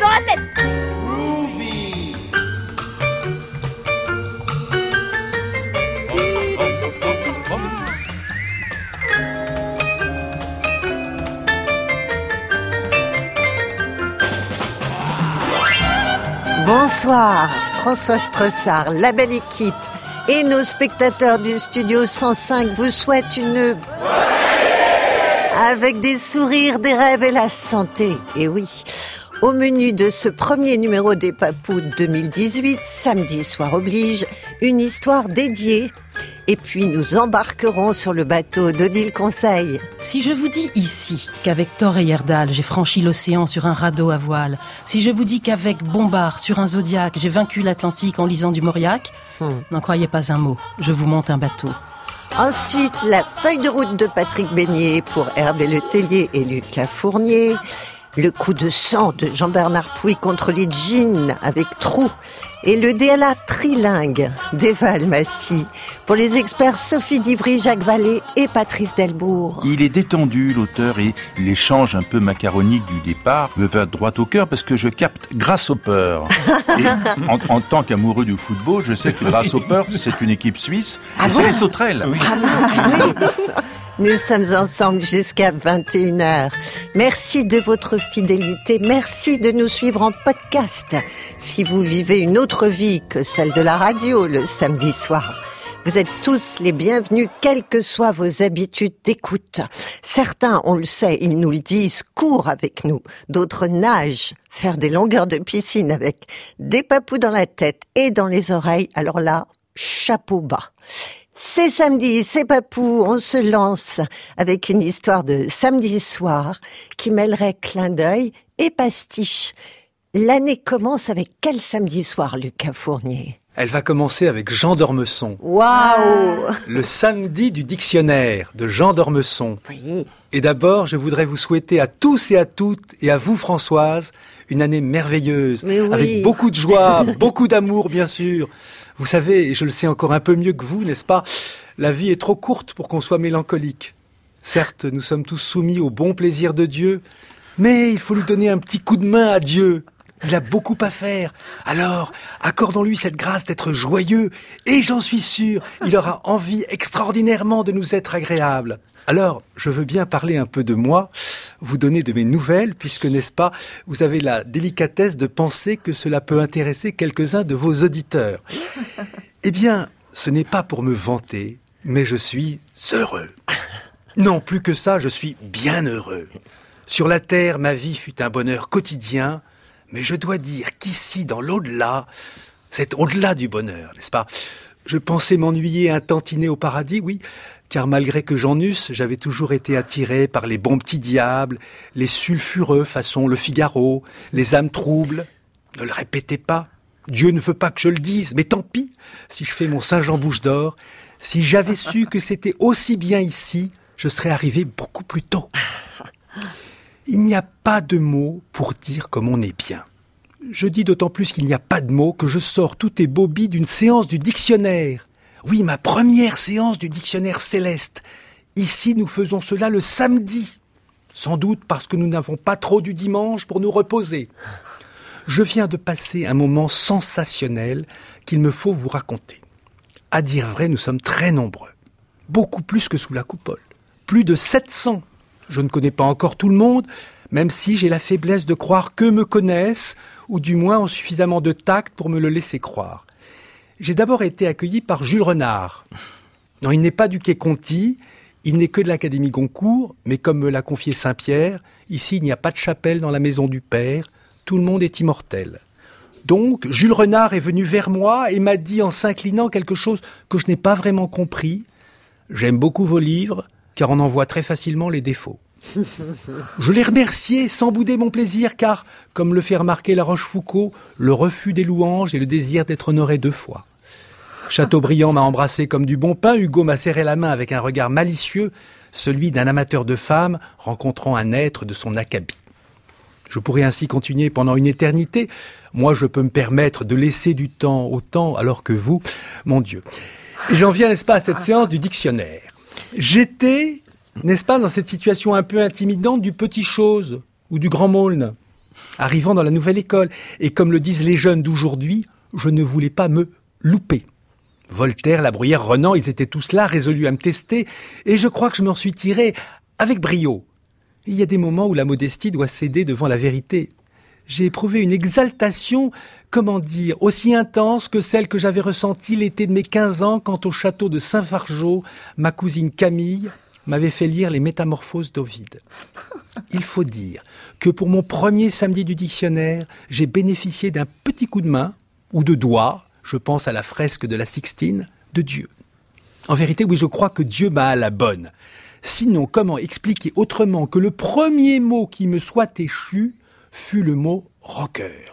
dans 0.00 0.08
la 0.08 0.20
tête 0.20 0.40
Bonsoir, 16.64 17.50
François 17.80 18.18
Strossard, 18.18 18.90
la 18.92 19.12
belle 19.12 19.32
équipe 19.32 19.74
et 20.28 20.44
nos 20.44 20.62
spectateurs 20.62 21.38
du 21.38 21.58
studio 21.58 22.06
105 22.06 22.68
vous 22.76 22.90
souhaitent 22.90 23.36
une... 23.36 23.76
Avec 25.54 26.00
des 26.00 26.18
sourires, 26.18 26.78
des 26.78 26.94
rêves 26.94 27.22
et 27.22 27.30
la 27.30 27.48
santé. 27.48 28.16
Et 28.36 28.48
oui, 28.48 28.66
au 29.42 29.52
menu 29.52 29.92
de 29.92 30.08
ce 30.08 30.28
premier 30.28 30.78
numéro 30.78 31.16
des 31.16 31.32
Papous 31.32 31.80
2018, 31.98 32.78
samedi 32.84 33.42
soir 33.42 33.74
oblige, 33.74 34.24
une 34.60 34.78
histoire 34.78 35.28
dédiée 35.28 35.92
et 36.46 36.54
puis 36.54 36.86
nous 36.86 37.16
embarquerons 37.16 37.92
sur 37.92 38.12
le 38.12 38.22
bateau 38.22 38.70
d'Odile 38.70 39.12
Conseil. 39.12 39.80
Si 40.02 40.22
je 40.22 40.30
vous 40.32 40.48
dis 40.48 40.70
ici 40.76 41.28
qu'avec 41.42 41.76
Thor 41.76 41.98
et 41.98 42.04
Yerdal, 42.04 42.50
j'ai 42.50 42.62
franchi 42.62 43.02
l'océan 43.02 43.46
sur 43.46 43.66
un 43.66 43.72
radeau 43.72 44.10
à 44.10 44.16
voile, 44.16 44.58
si 44.86 45.02
je 45.02 45.10
vous 45.10 45.24
dis 45.24 45.40
qu'avec 45.40 45.82
Bombard 45.82 46.38
sur 46.38 46.60
un 46.60 46.68
Zodiac, 46.68 47.14
j'ai 47.18 47.28
vaincu 47.28 47.62
l'Atlantique 47.62 48.20
en 48.20 48.26
lisant 48.26 48.52
du 48.52 48.62
Mauriac, 48.62 49.12
hmm. 49.40 49.62
n'en 49.72 49.80
croyez 49.80 50.06
pas 50.06 50.32
un 50.32 50.38
mot, 50.38 50.56
je 50.78 50.92
vous 50.92 51.06
monte 51.06 51.30
un 51.30 51.38
bateau. 51.38 51.70
Ensuite, 52.38 52.94
la 53.04 53.24
feuille 53.24 53.58
de 53.58 53.68
route 53.68 53.98
de 53.98 54.06
Patrick 54.06 54.50
Beignet 54.54 55.02
pour 55.02 55.26
Hervé 55.36 55.66
Letellier 55.66 56.30
et 56.32 56.44
Lucas 56.44 56.86
Fournier. 56.86 57.56
Le 58.18 58.30
coup 58.30 58.52
de 58.52 58.68
sang 58.68 59.14
de 59.16 59.30
Jean-Bernard 59.32 59.94
Pouy 59.94 60.16
contre 60.16 60.52
les 60.52 60.70
jeans 60.70 61.34
avec 61.40 61.66
trou 61.80 62.10
et 62.62 62.78
le 62.78 62.92
DLA 62.92 63.34
trilingue 63.46 64.30
d'Eva 64.52 64.90
Almassi 64.90 65.66
pour 66.04 66.16
les 66.16 66.36
experts 66.36 66.76
Sophie 66.76 67.20
Divry, 67.20 67.58
Jacques 67.58 67.82
Vallée 67.82 68.20
et 68.36 68.48
Patrice 68.48 68.94
Delbourg. 68.94 69.62
Il 69.64 69.80
est 69.80 69.88
détendu, 69.88 70.52
l'auteur, 70.52 70.98
et 70.98 71.14
l'échange 71.38 71.94
un 71.94 72.02
peu 72.02 72.20
macaronique 72.20 72.84
du 72.84 73.00
départ 73.00 73.48
me 73.56 73.66
va 73.66 73.86
droit 73.86 74.12
au 74.18 74.26
cœur 74.26 74.46
parce 74.46 74.62
que 74.62 74.76
je 74.76 74.90
capte 74.90 75.34
Grasshopper. 75.34 76.20
et 76.78 76.86
en, 77.30 77.38
en 77.48 77.60
tant 77.62 77.82
qu'amoureux 77.82 78.26
du 78.26 78.36
football, 78.36 78.84
je 78.84 78.92
sais 78.92 79.14
que 79.14 79.24
Grasshopper, 79.24 79.84
c'est 79.88 80.20
une 80.20 80.28
équipe 80.28 80.58
suisse 80.58 81.00
ah 81.18 81.28
et 81.28 81.30
c'est 81.30 81.44
les 81.44 81.52
sauterelles. 81.52 82.04
Ah 82.20 82.36
bah, 82.36 83.32
nous 83.98 84.16
sommes 84.16 84.54
ensemble 84.54 85.02
jusqu'à 85.02 85.52
21h. 85.52 86.50
Merci 86.94 87.44
de 87.44 87.58
votre 87.58 87.98
fidélité. 87.98 88.78
Merci 88.78 89.38
de 89.38 89.52
nous 89.52 89.68
suivre 89.68 90.02
en 90.02 90.10
podcast. 90.24 90.96
Si 91.38 91.62
vous 91.62 91.82
vivez 91.82 92.18
une 92.20 92.38
autre 92.38 92.66
vie 92.66 93.02
que 93.08 93.22
celle 93.22 93.52
de 93.52 93.60
la 93.60 93.76
radio 93.76 94.26
le 94.26 94.46
samedi 94.46 94.92
soir, 94.92 95.42
vous 95.84 95.98
êtes 95.98 96.08
tous 96.22 96.60
les 96.60 96.72
bienvenus, 96.72 97.28
quelles 97.40 97.64
que 97.64 97.82
soient 97.82 98.12
vos 98.12 98.42
habitudes 98.42 98.94
d'écoute. 99.04 99.60
Certains, 100.02 100.62
on 100.64 100.76
le 100.76 100.84
sait, 100.84 101.18
ils 101.20 101.38
nous 101.38 101.50
le 101.50 101.58
disent, 101.58 102.02
courent 102.14 102.48
avec 102.48 102.84
nous. 102.84 103.00
D'autres 103.28 103.66
nagent, 103.66 104.34
faire 104.48 104.78
des 104.78 104.90
longueurs 104.90 105.26
de 105.26 105.38
piscine 105.38 105.90
avec 105.90 106.26
des 106.58 106.82
papous 106.82 107.18
dans 107.18 107.30
la 107.30 107.46
tête 107.46 107.82
et 107.94 108.10
dans 108.10 108.28
les 108.28 108.52
oreilles. 108.52 108.88
Alors 108.94 109.20
là, 109.20 109.48
chapeau 109.74 110.40
bas. 110.40 110.70
C'est 111.34 111.70
samedi, 111.70 112.24
c'est 112.24 112.44
Papou, 112.44 113.04
on 113.06 113.18
se 113.18 113.38
lance 113.38 114.00
avec 114.36 114.68
une 114.68 114.82
histoire 114.82 115.24
de 115.24 115.46
samedi 115.48 115.98
soir 115.98 116.60
qui 116.98 117.10
mêlerait 117.10 117.56
clin 117.58 117.88
d'œil 117.88 118.32
et 118.58 118.68
pastiche. 118.68 119.54
L'année 120.12 120.58
commence 120.58 121.08
avec 121.08 121.28
quel 121.40 121.62
samedi 121.62 122.04
soir, 122.04 122.36
Lucas 122.36 122.74
Fournier? 122.74 123.40
Elle 123.54 123.68
va 123.68 123.80
commencer 123.80 124.28
avec 124.28 124.50
Jean 124.50 124.76
d'Ormesson. 124.76 125.36
Waouh 125.40 126.54
Le 126.68 126.82
samedi 126.82 127.50
du 127.50 127.64
dictionnaire 127.64 128.50
de 128.54 128.66
Jean 128.66 128.92
d'Ormesson. 128.94 129.58
Oui. 129.68 130.06
Et 130.32 130.40
d'abord, 130.40 130.86
je 130.86 130.96
voudrais 130.96 131.26
vous 131.26 131.36
souhaiter 131.36 131.80
à 131.80 131.86
tous 131.86 132.30
et 132.30 132.36
à 132.36 132.46
toutes, 132.46 132.94
et 133.02 133.10
à 133.10 133.18
vous 133.18 133.36
Françoise, 133.36 134.12
une 134.48 134.62
année 134.62 134.80
merveilleuse, 134.80 135.64
avec 135.92 136.22
beaucoup 136.22 136.50
de 136.50 136.56
joie, 136.56 137.04
beaucoup 137.18 137.46
d'amour 137.46 137.90
bien 137.90 138.06
sûr, 138.06 138.48
vous 139.02 139.06
savez, 139.06 139.48
et 139.48 139.54
je 139.54 139.64
le 139.64 139.72
sais 139.72 139.88
encore 139.88 140.12
un 140.12 140.20
peu 140.20 140.36
mieux 140.36 140.52
que 140.52 140.64
vous, 140.64 140.84
n'est-ce 140.84 141.04
pas 141.04 141.24
La 141.76 141.90
vie 141.90 142.10
est 142.10 142.20
trop 142.20 142.36
courte 142.36 142.72
pour 142.72 142.86
qu'on 142.86 143.00
soit 143.00 143.18
mélancolique. 143.18 143.96
Certes, 144.42 144.84
nous 144.84 145.00
sommes 145.00 145.24
tous 145.24 145.38
soumis 145.38 145.80
au 145.80 145.90
bon 145.90 146.14
plaisir 146.14 146.54
de 146.54 146.66
Dieu, 146.66 147.00
mais 147.58 147.90
il 147.90 147.98
faut 147.98 148.14
lui 148.14 148.22
donner 148.22 148.48
un 148.48 148.58
petit 148.58 148.78
coup 148.78 148.96
de 148.96 149.04
main 149.04 149.26
à 149.26 149.40
Dieu. 149.40 149.84
Il 150.24 150.34
a 150.34 150.40
beaucoup 150.40 150.78
à 150.80 150.90
faire. 150.90 151.32
Alors, 151.64 152.12
accordons-lui 152.40 152.96
cette 152.96 153.16
grâce 153.16 153.44
d'être 153.44 153.72
joyeux, 153.72 154.30
et 154.66 154.82
j'en 154.82 155.00
suis 155.00 155.20
sûr, 155.20 155.62
il 155.84 155.96
aura 155.96 156.20
envie 156.24 156.64
extraordinairement 156.68 157.64
de 157.64 157.72
nous 157.72 157.94
être 157.94 158.14
agréable. 158.14 158.78
Alors, 159.08 159.42
je 159.56 159.68
veux 159.68 159.84
bien 159.84 160.06
parler 160.06 160.36
un 160.36 160.46
peu 160.46 160.62
de 160.62 160.74
moi, 160.74 161.10
vous 161.60 161.76
donner 161.76 162.02
de 162.02 162.12
mes 162.12 162.24
nouvelles, 162.24 162.74
puisque, 162.74 163.06
n'est-ce 163.06 163.32
pas, 163.32 163.50
vous 163.86 164.04
avez 164.04 164.20
la 164.20 164.44
délicatesse 164.44 165.16
de 165.16 165.26
penser 165.26 165.76
que 165.76 165.92
cela 165.92 166.20
peut 166.20 166.40
intéresser 166.40 166.92
quelques-uns 166.92 167.42
de 167.42 167.54
vos 167.54 167.84
auditeurs. 167.84 168.40
Eh 169.44 169.50
bien, 169.50 169.88
ce 170.12 170.30
n'est 170.30 170.44
pas 170.44 170.62
pour 170.62 170.84
me 170.84 170.94
vanter, 170.94 171.58
mais 171.84 172.04
je 172.04 172.14
suis 172.14 172.60
heureux. 172.92 173.28
Non, 174.16 174.38
plus 174.38 174.62
que 174.62 174.72
ça, 174.72 175.00
je 175.00 175.08
suis 175.08 175.36
bien 175.42 175.84
heureux. 175.84 176.28
Sur 176.86 177.08
la 177.08 177.18
terre, 177.18 177.58
ma 177.58 177.74
vie 177.74 177.96
fut 177.96 178.22
un 178.22 178.30
bonheur 178.30 178.68
quotidien, 178.68 179.42
mais 179.92 180.02
je 180.02 180.14
dois 180.14 180.38
dire 180.38 180.78
qu'ici, 180.78 181.24
dans 181.24 181.40
l'au-delà, 181.40 182.06
c'est 182.70 182.94
au-delà 182.94 183.34
du 183.34 183.48
bonheur, 183.48 183.92
n'est-ce 183.94 184.10
pas? 184.10 184.26
Je 184.86 184.98
pensais 184.98 185.36
m'ennuyer 185.36 185.90
un 185.90 186.00
tantinet 186.00 186.48
au 186.48 186.56
paradis, 186.56 187.00
oui, 187.00 187.20
car 187.68 187.86
malgré 187.86 188.22
que 188.22 188.36
j'en 188.36 188.58
eusse, 188.58 188.92
j'avais 188.92 189.16
toujours 189.16 189.52
été 189.52 189.76
attiré 189.76 190.26
par 190.28 190.46
les 190.46 190.58
bons 190.58 190.78
petits 190.78 190.98
diables, 190.98 191.58
les 191.94 192.06
sulfureux 192.06 192.84
façon 192.84 193.28
le 193.28 193.36
Figaro, 193.36 194.02
les 194.32 194.54
âmes 194.54 194.70
troubles. 194.70 195.26
Ne 195.78 195.84
le 195.84 195.92
répétez 195.92 196.38
pas. 196.38 196.68
Dieu 197.08 197.30
ne 197.30 197.40
veut 197.40 197.54
pas 197.54 197.70
que 197.70 197.80
je 197.80 197.88
le 197.88 197.98
dise, 197.98 198.34
mais 198.34 198.44
tant 198.44 198.62
pis 198.62 198.92
si 199.28 199.44
je 199.44 199.52
fais 199.52 199.68
mon 199.68 199.80
Saint-Jean 199.80 200.18
bouche 200.18 200.40
d'or. 200.40 200.76
Si 201.18 201.42
j'avais 201.42 201.76
su 201.76 202.06
que 202.06 202.20
c'était 202.20 202.54
aussi 202.58 202.96
bien 202.96 203.20
ici, 203.20 203.70
je 203.96 204.08
serais 204.08 204.30
arrivé 204.30 204.64
beaucoup 204.64 205.04
plus 205.04 205.22
tôt. 205.22 205.48
Il 207.06 207.20
n'y 207.22 207.34
a 207.34 207.42
pas 207.42 207.80
de 207.80 207.98
mots 207.98 208.42
pour 208.52 208.74
dire 208.74 209.10
comme 209.10 209.28
on 209.28 209.42
est 209.42 209.56
bien. 209.56 209.84
Je 210.50 210.68
dis 210.68 210.84
d'autant 210.84 211.10
plus 211.10 211.32
qu'il 211.32 211.44
n'y 211.44 211.54
a 211.54 211.58
pas 211.58 211.80
de 211.80 211.92
mots 211.92 212.12
que 212.12 212.28
je 212.28 212.38
sors 212.38 212.76
tout 212.76 212.92
et 213.02 213.06
d'une 213.06 213.64
séance 213.64 214.06
du 214.06 214.18
dictionnaire. 214.18 215.06
Oui, 215.44 215.62
ma 215.62 215.78
première 215.78 216.38
séance 216.38 216.78
du 216.78 216.88
dictionnaire 216.88 217.40
céleste. 217.40 218.02
Ici, 218.54 218.94
nous 218.94 219.06
faisons 219.06 219.40
cela 219.40 219.68
le 219.68 219.80
samedi. 219.80 220.60
Sans 221.14 221.36
doute 221.36 221.64
parce 221.66 221.86
que 221.86 221.96
nous 221.96 222.06
n'avons 222.06 222.36
pas 222.36 222.56
trop 222.56 222.80
du 222.80 222.94
dimanche 222.94 223.46
pour 223.46 223.60
nous 223.60 223.70
reposer. 223.70 224.28
Je 225.26 225.42
viens 225.42 225.66
de 225.66 225.76
passer 225.76 226.26
un 226.26 226.34
moment 226.34 226.68
sensationnel 226.68 227.86
qu'il 228.26 228.40
me 228.40 228.50
faut 228.50 228.72
vous 228.72 228.88
raconter. 228.88 229.40
À 230.10 230.22
dire 230.22 230.48
vrai, 230.48 230.68
nous 230.68 230.76
sommes 230.76 231.00
très 231.00 231.32
nombreux. 231.32 231.70
Beaucoup 232.28 232.62
plus 232.62 232.88
que 232.88 232.96
sous 232.96 233.12
la 233.12 233.24
coupole. 233.24 233.60
Plus 234.06 234.24
de 234.24 234.34
700. 234.34 235.02
Je 235.52 235.60
ne 235.60 235.68
connais 235.68 235.90
pas 235.90 236.04
encore 236.04 236.36
tout 236.36 236.48
le 236.48 236.56
monde, 236.56 236.86
même 237.30 237.50
si 237.50 237.76
j'ai 237.76 237.88
la 237.88 237.98
faiblesse 237.98 238.46
de 238.46 238.54
croire 238.54 238.94
que 238.94 239.04
me 239.04 239.24
connaissent, 239.24 239.96
ou 240.28 240.40
du 240.40 240.56
moins 240.56 240.80
ont 240.80 240.86
suffisamment 240.88 241.40
de 241.40 241.52
tact 241.52 241.94
pour 241.94 242.08
me 242.08 242.18
le 242.18 242.28
laisser 242.28 242.58
croire 242.58 243.06
j'ai 243.82 243.94
d'abord 243.94 244.22
été 244.22 244.46
accueilli 244.46 244.80
par 244.80 245.02
Jules 245.02 245.22
Renard. 245.22 245.84
Non, 246.62 246.70
il 246.70 246.80
n'est 246.80 246.92
pas 246.92 247.08
du 247.08 247.18
Quai 247.18 247.34
Conti, 247.34 247.98
il 248.44 248.56
n'est 248.56 248.68
que 248.68 248.80
de 248.80 248.86
l'Académie 248.86 249.32
Goncourt, 249.32 249.96
mais 250.04 250.18
comme 250.18 250.38
me 250.38 250.50
l'a 250.50 250.62
confié 250.62 250.94
Saint-Pierre, 250.94 251.60
ici 251.88 252.18
il 252.18 252.22
n'y 252.22 252.30
a 252.30 252.36
pas 252.36 252.52
de 252.52 252.56
chapelle 252.56 253.00
dans 253.00 253.10
la 253.10 253.18
maison 253.18 253.48
du 253.48 253.60
Père, 253.60 254.08
tout 254.44 254.56
le 254.56 254.62
monde 254.62 254.84
est 254.84 255.00
immortel. 255.00 255.58
Donc, 256.24 256.70
Jules 256.70 256.92
Renard 256.92 257.34
est 257.34 257.40
venu 257.40 257.64
vers 257.64 257.90
moi 257.90 258.30
et 258.30 258.38
m'a 258.38 258.56
dit 258.56 258.82
en 258.82 258.92
s'inclinant 258.92 259.48
quelque 259.48 259.74
chose 259.74 260.00
que 260.28 260.38
je 260.38 260.46
n'ai 260.46 260.56
pas 260.56 260.76
vraiment 260.76 261.08
compris. 261.08 261.64
J'aime 262.30 262.58
beaucoup 262.58 262.84
vos 262.84 263.00
livres, 263.00 263.48
car 263.74 263.90
on 263.90 263.98
en 263.98 264.06
voit 264.06 264.26
très 264.26 264.42
facilement 264.42 264.90
les 264.90 265.00
défauts. 265.00 265.40
Je 266.58 266.72
l'ai 266.72 266.82
remercié 266.82 267.48
sans 267.48 267.72
bouder 267.72 267.96
mon 267.96 268.10
plaisir, 268.10 268.56
car, 268.56 268.84
comme 269.14 269.34
le 269.34 269.40
fait 269.40 269.56
remarquer 269.56 269.94
La 269.94 270.04
Rochefoucauld, 270.04 270.72
le 270.96 271.12
refus 271.12 271.52
des 271.52 271.64
louanges 271.64 272.14
et 272.14 272.18
le 272.18 272.26
désir 272.26 272.64
d'être 272.64 272.88
honoré 272.88 273.18
deux 273.18 273.30
fois. 273.30 273.64
Chateaubriand 274.50 275.12
m'a 275.12 275.22
embrassé 275.22 275.66
comme 275.66 275.86
du 275.86 275.96
bon 275.96 276.14
pain, 276.14 276.34
Hugo 276.34 276.64
m'a 276.64 276.76
serré 276.76 277.04
la 277.04 277.16
main 277.16 277.30
avec 277.30 277.52
un 277.52 277.60
regard 277.60 277.90
malicieux, 277.90 278.52
celui 278.90 279.30
d'un 279.30 279.46
amateur 279.46 279.84
de 279.84 279.96
femmes 279.96 280.38
rencontrant 280.58 281.16
un 281.16 281.32
être 281.32 281.64
de 281.64 281.72
son 281.72 281.96
acabit. 281.96 282.42
Je 283.30 283.38
pourrais 283.38 283.62
ainsi 283.62 283.86
continuer 283.86 284.28
pendant 284.28 284.56
une 284.56 284.66
éternité. 284.66 285.30
Moi, 285.72 285.94
je 285.94 286.04
peux 286.04 286.22
me 286.22 286.28
permettre 286.28 286.84
de 286.84 286.94
laisser 286.94 287.32
du 287.32 287.48
temps 287.48 287.86
au 287.86 288.02
temps, 288.02 288.34
alors 288.36 288.62
que 288.62 288.74
vous, 288.74 289.00
mon 289.46 289.62
Dieu. 289.62 289.82
Et 290.50 290.56
j'en 290.56 290.70
viens, 290.70 290.88
n'est-ce 290.88 291.06
pas, 291.06 291.14
à 291.14 291.20
cette 291.20 291.38
séance 291.38 291.70
du 291.70 291.78
dictionnaire. 291.78 292.42
J'étais, 292.94 293.81
n'est-ce 294.22 294.44
pas, 294.44 294.58
dans 294.58 294.68
cette 294.68 294.88
situation 294.88 295.34
un 295.34 295.42
peu 295.42 295.60
intimidante 295.60 296.20
du 296.20 296.32
petit 296.32 296.62
chose 296.62 297.20
ou 297.50 297.58
du 297.58 297.68
grand 297.68 297.88
môle. 297.88 298.34
arrivant 298.98 299.34
dans 299.34 299.42
la 299.42 299.50
nouvelle 299.50 299.78
école. 299.78 300.08
Et 300.40 300.50
comme 300.50 300.72
le 300.72 300.80
disent 300.80 301.02
les 301.02 301.16
jeunes 301.16 301.42
d'aujourd'hui, 301.42 302.06
je 302.34 302.48
ne 302.48 302.62
voulais 302.62 302.90
pas 302.90 303.08
me 303.08 303.28
louper. 303.60 304.06
Voltaire, 304.70 305.20
La 305.20 305.30
Bruyère, 305.30 305.64
Renan, 305.64 305.94
ils 305.94 306.08
étaient 306.08 306.26
tous 306.26 306.52
là, 306.52 306.66
résolus 306.66 307.06
à 307.06 307.10
me 307.10 307.18
tester, 307.18 307.66
et 308.06 308.16
je 308.16 308.28
crois 308.28 308.48
que 308.48 308.56
je 308.56 308.62
m'en 308.62 308.74
suis 308.74 308.92
tiré 308.92 309.34
avec 309.78 310.00
brio. 310.00 310.46
Il 311.06 311.14
y 311.14 311.22
a 311.22 311.26
des 311.26 311.36
moments 311.36 311.66
où 311.66 311.74
la 311.74 311.84
modestie 311.84 312.30
doit 312.30 312.46
céder 312.46 312.84
devant 312.84 313.08
la 313.08 313.18
vérité. 313.18 313.68
J'ai 314.26 314.46
éprouvé 314.46 314.80
une 314.80 314.92
exaltation, 314.92 315.90
comment 316.30 316.60
dire, 316.60 316.96
aussi 317.02 317.34
intense 317.34 317.88
que 317.88 318.00
celle 318.00 318.28
que 318.28 318.38
j'avais 318.38 318.60
ressentie 318.60 319.16
l'été 319.16 319.46
de 319.46 319.52
mes 319.52 319.64
quinze 319.64 320.02
ans 320.02 320.20
quand 320.20 320.46
au 320.46 320.50
château 320.50 320.88
de 320.88 320.98
Saint-Fargeau, 320.98 321.82
ma 322.16 322.32
cousine 322.32 322.70
Camille 322.70 323.28
m'avait 323.66 323.90
fait 323.90 324.06
lire 324.06 324.30
les 324.30 324.40
métamorphoses 324.40 325.12
d'Ovide. 325.12 325.60
Il 326.50 326.62
faut 326.62 326.84
dire 326.84 327.22
que 327.58 327.70
pour 327.70 327.88
mon 327.88 328.02
premier 328.02 328.50
samedi 328.50 328.84
du 328.84 328.94
dictionnaire, 328.94 329.66
j'ai 329.88 330.06
bénéficié 330.06 330.70
d'un 330.70 330.86
petit 331.04 331.26
coup 331.26 331.40
de 331.40 331.48
main, 331.48 331.74
ou 332.12 332.24
de 332.24 332.34
doigt, 332.34 332.84
je 333.02 333.16
pense 333.16 333.48
à 333.48 333.52
la 333.52 333.62
fresque 333.62 334.06
de 334.06 334.16
la 334.16 334.26
Sixtine, 334.26 334.88
de 335.14 335.22
Dieu. 335.22 335.48
En 336.28 336.34
vérité, 336.34 336.64
oui, 336.64 336.76
je 336.76 336.86
crois 336.86 337.10
que 337.10 337.22
Dieu 337.22 337.50
m'a 337.50 337.68
à 337.68 337.76
la 337.76 337.90
bonne. 337.90 338.30
Sinon, 338.82 339.26
comment 339.26 339.58
expliquer 339.58 340.12
autrement 340.16 340.66
que 340.66 340.78
le 340.78 340.90
premier 340.90 341.60
mot 341.60 341.86
qui 341.86 342.06
me 342.06 342.18
soit 342.18 342.58
échu 342.58 343.14
fut 343.50 343.82
le 343.82 343.94
mot 343.94 344.24
rocker 344.40 345.12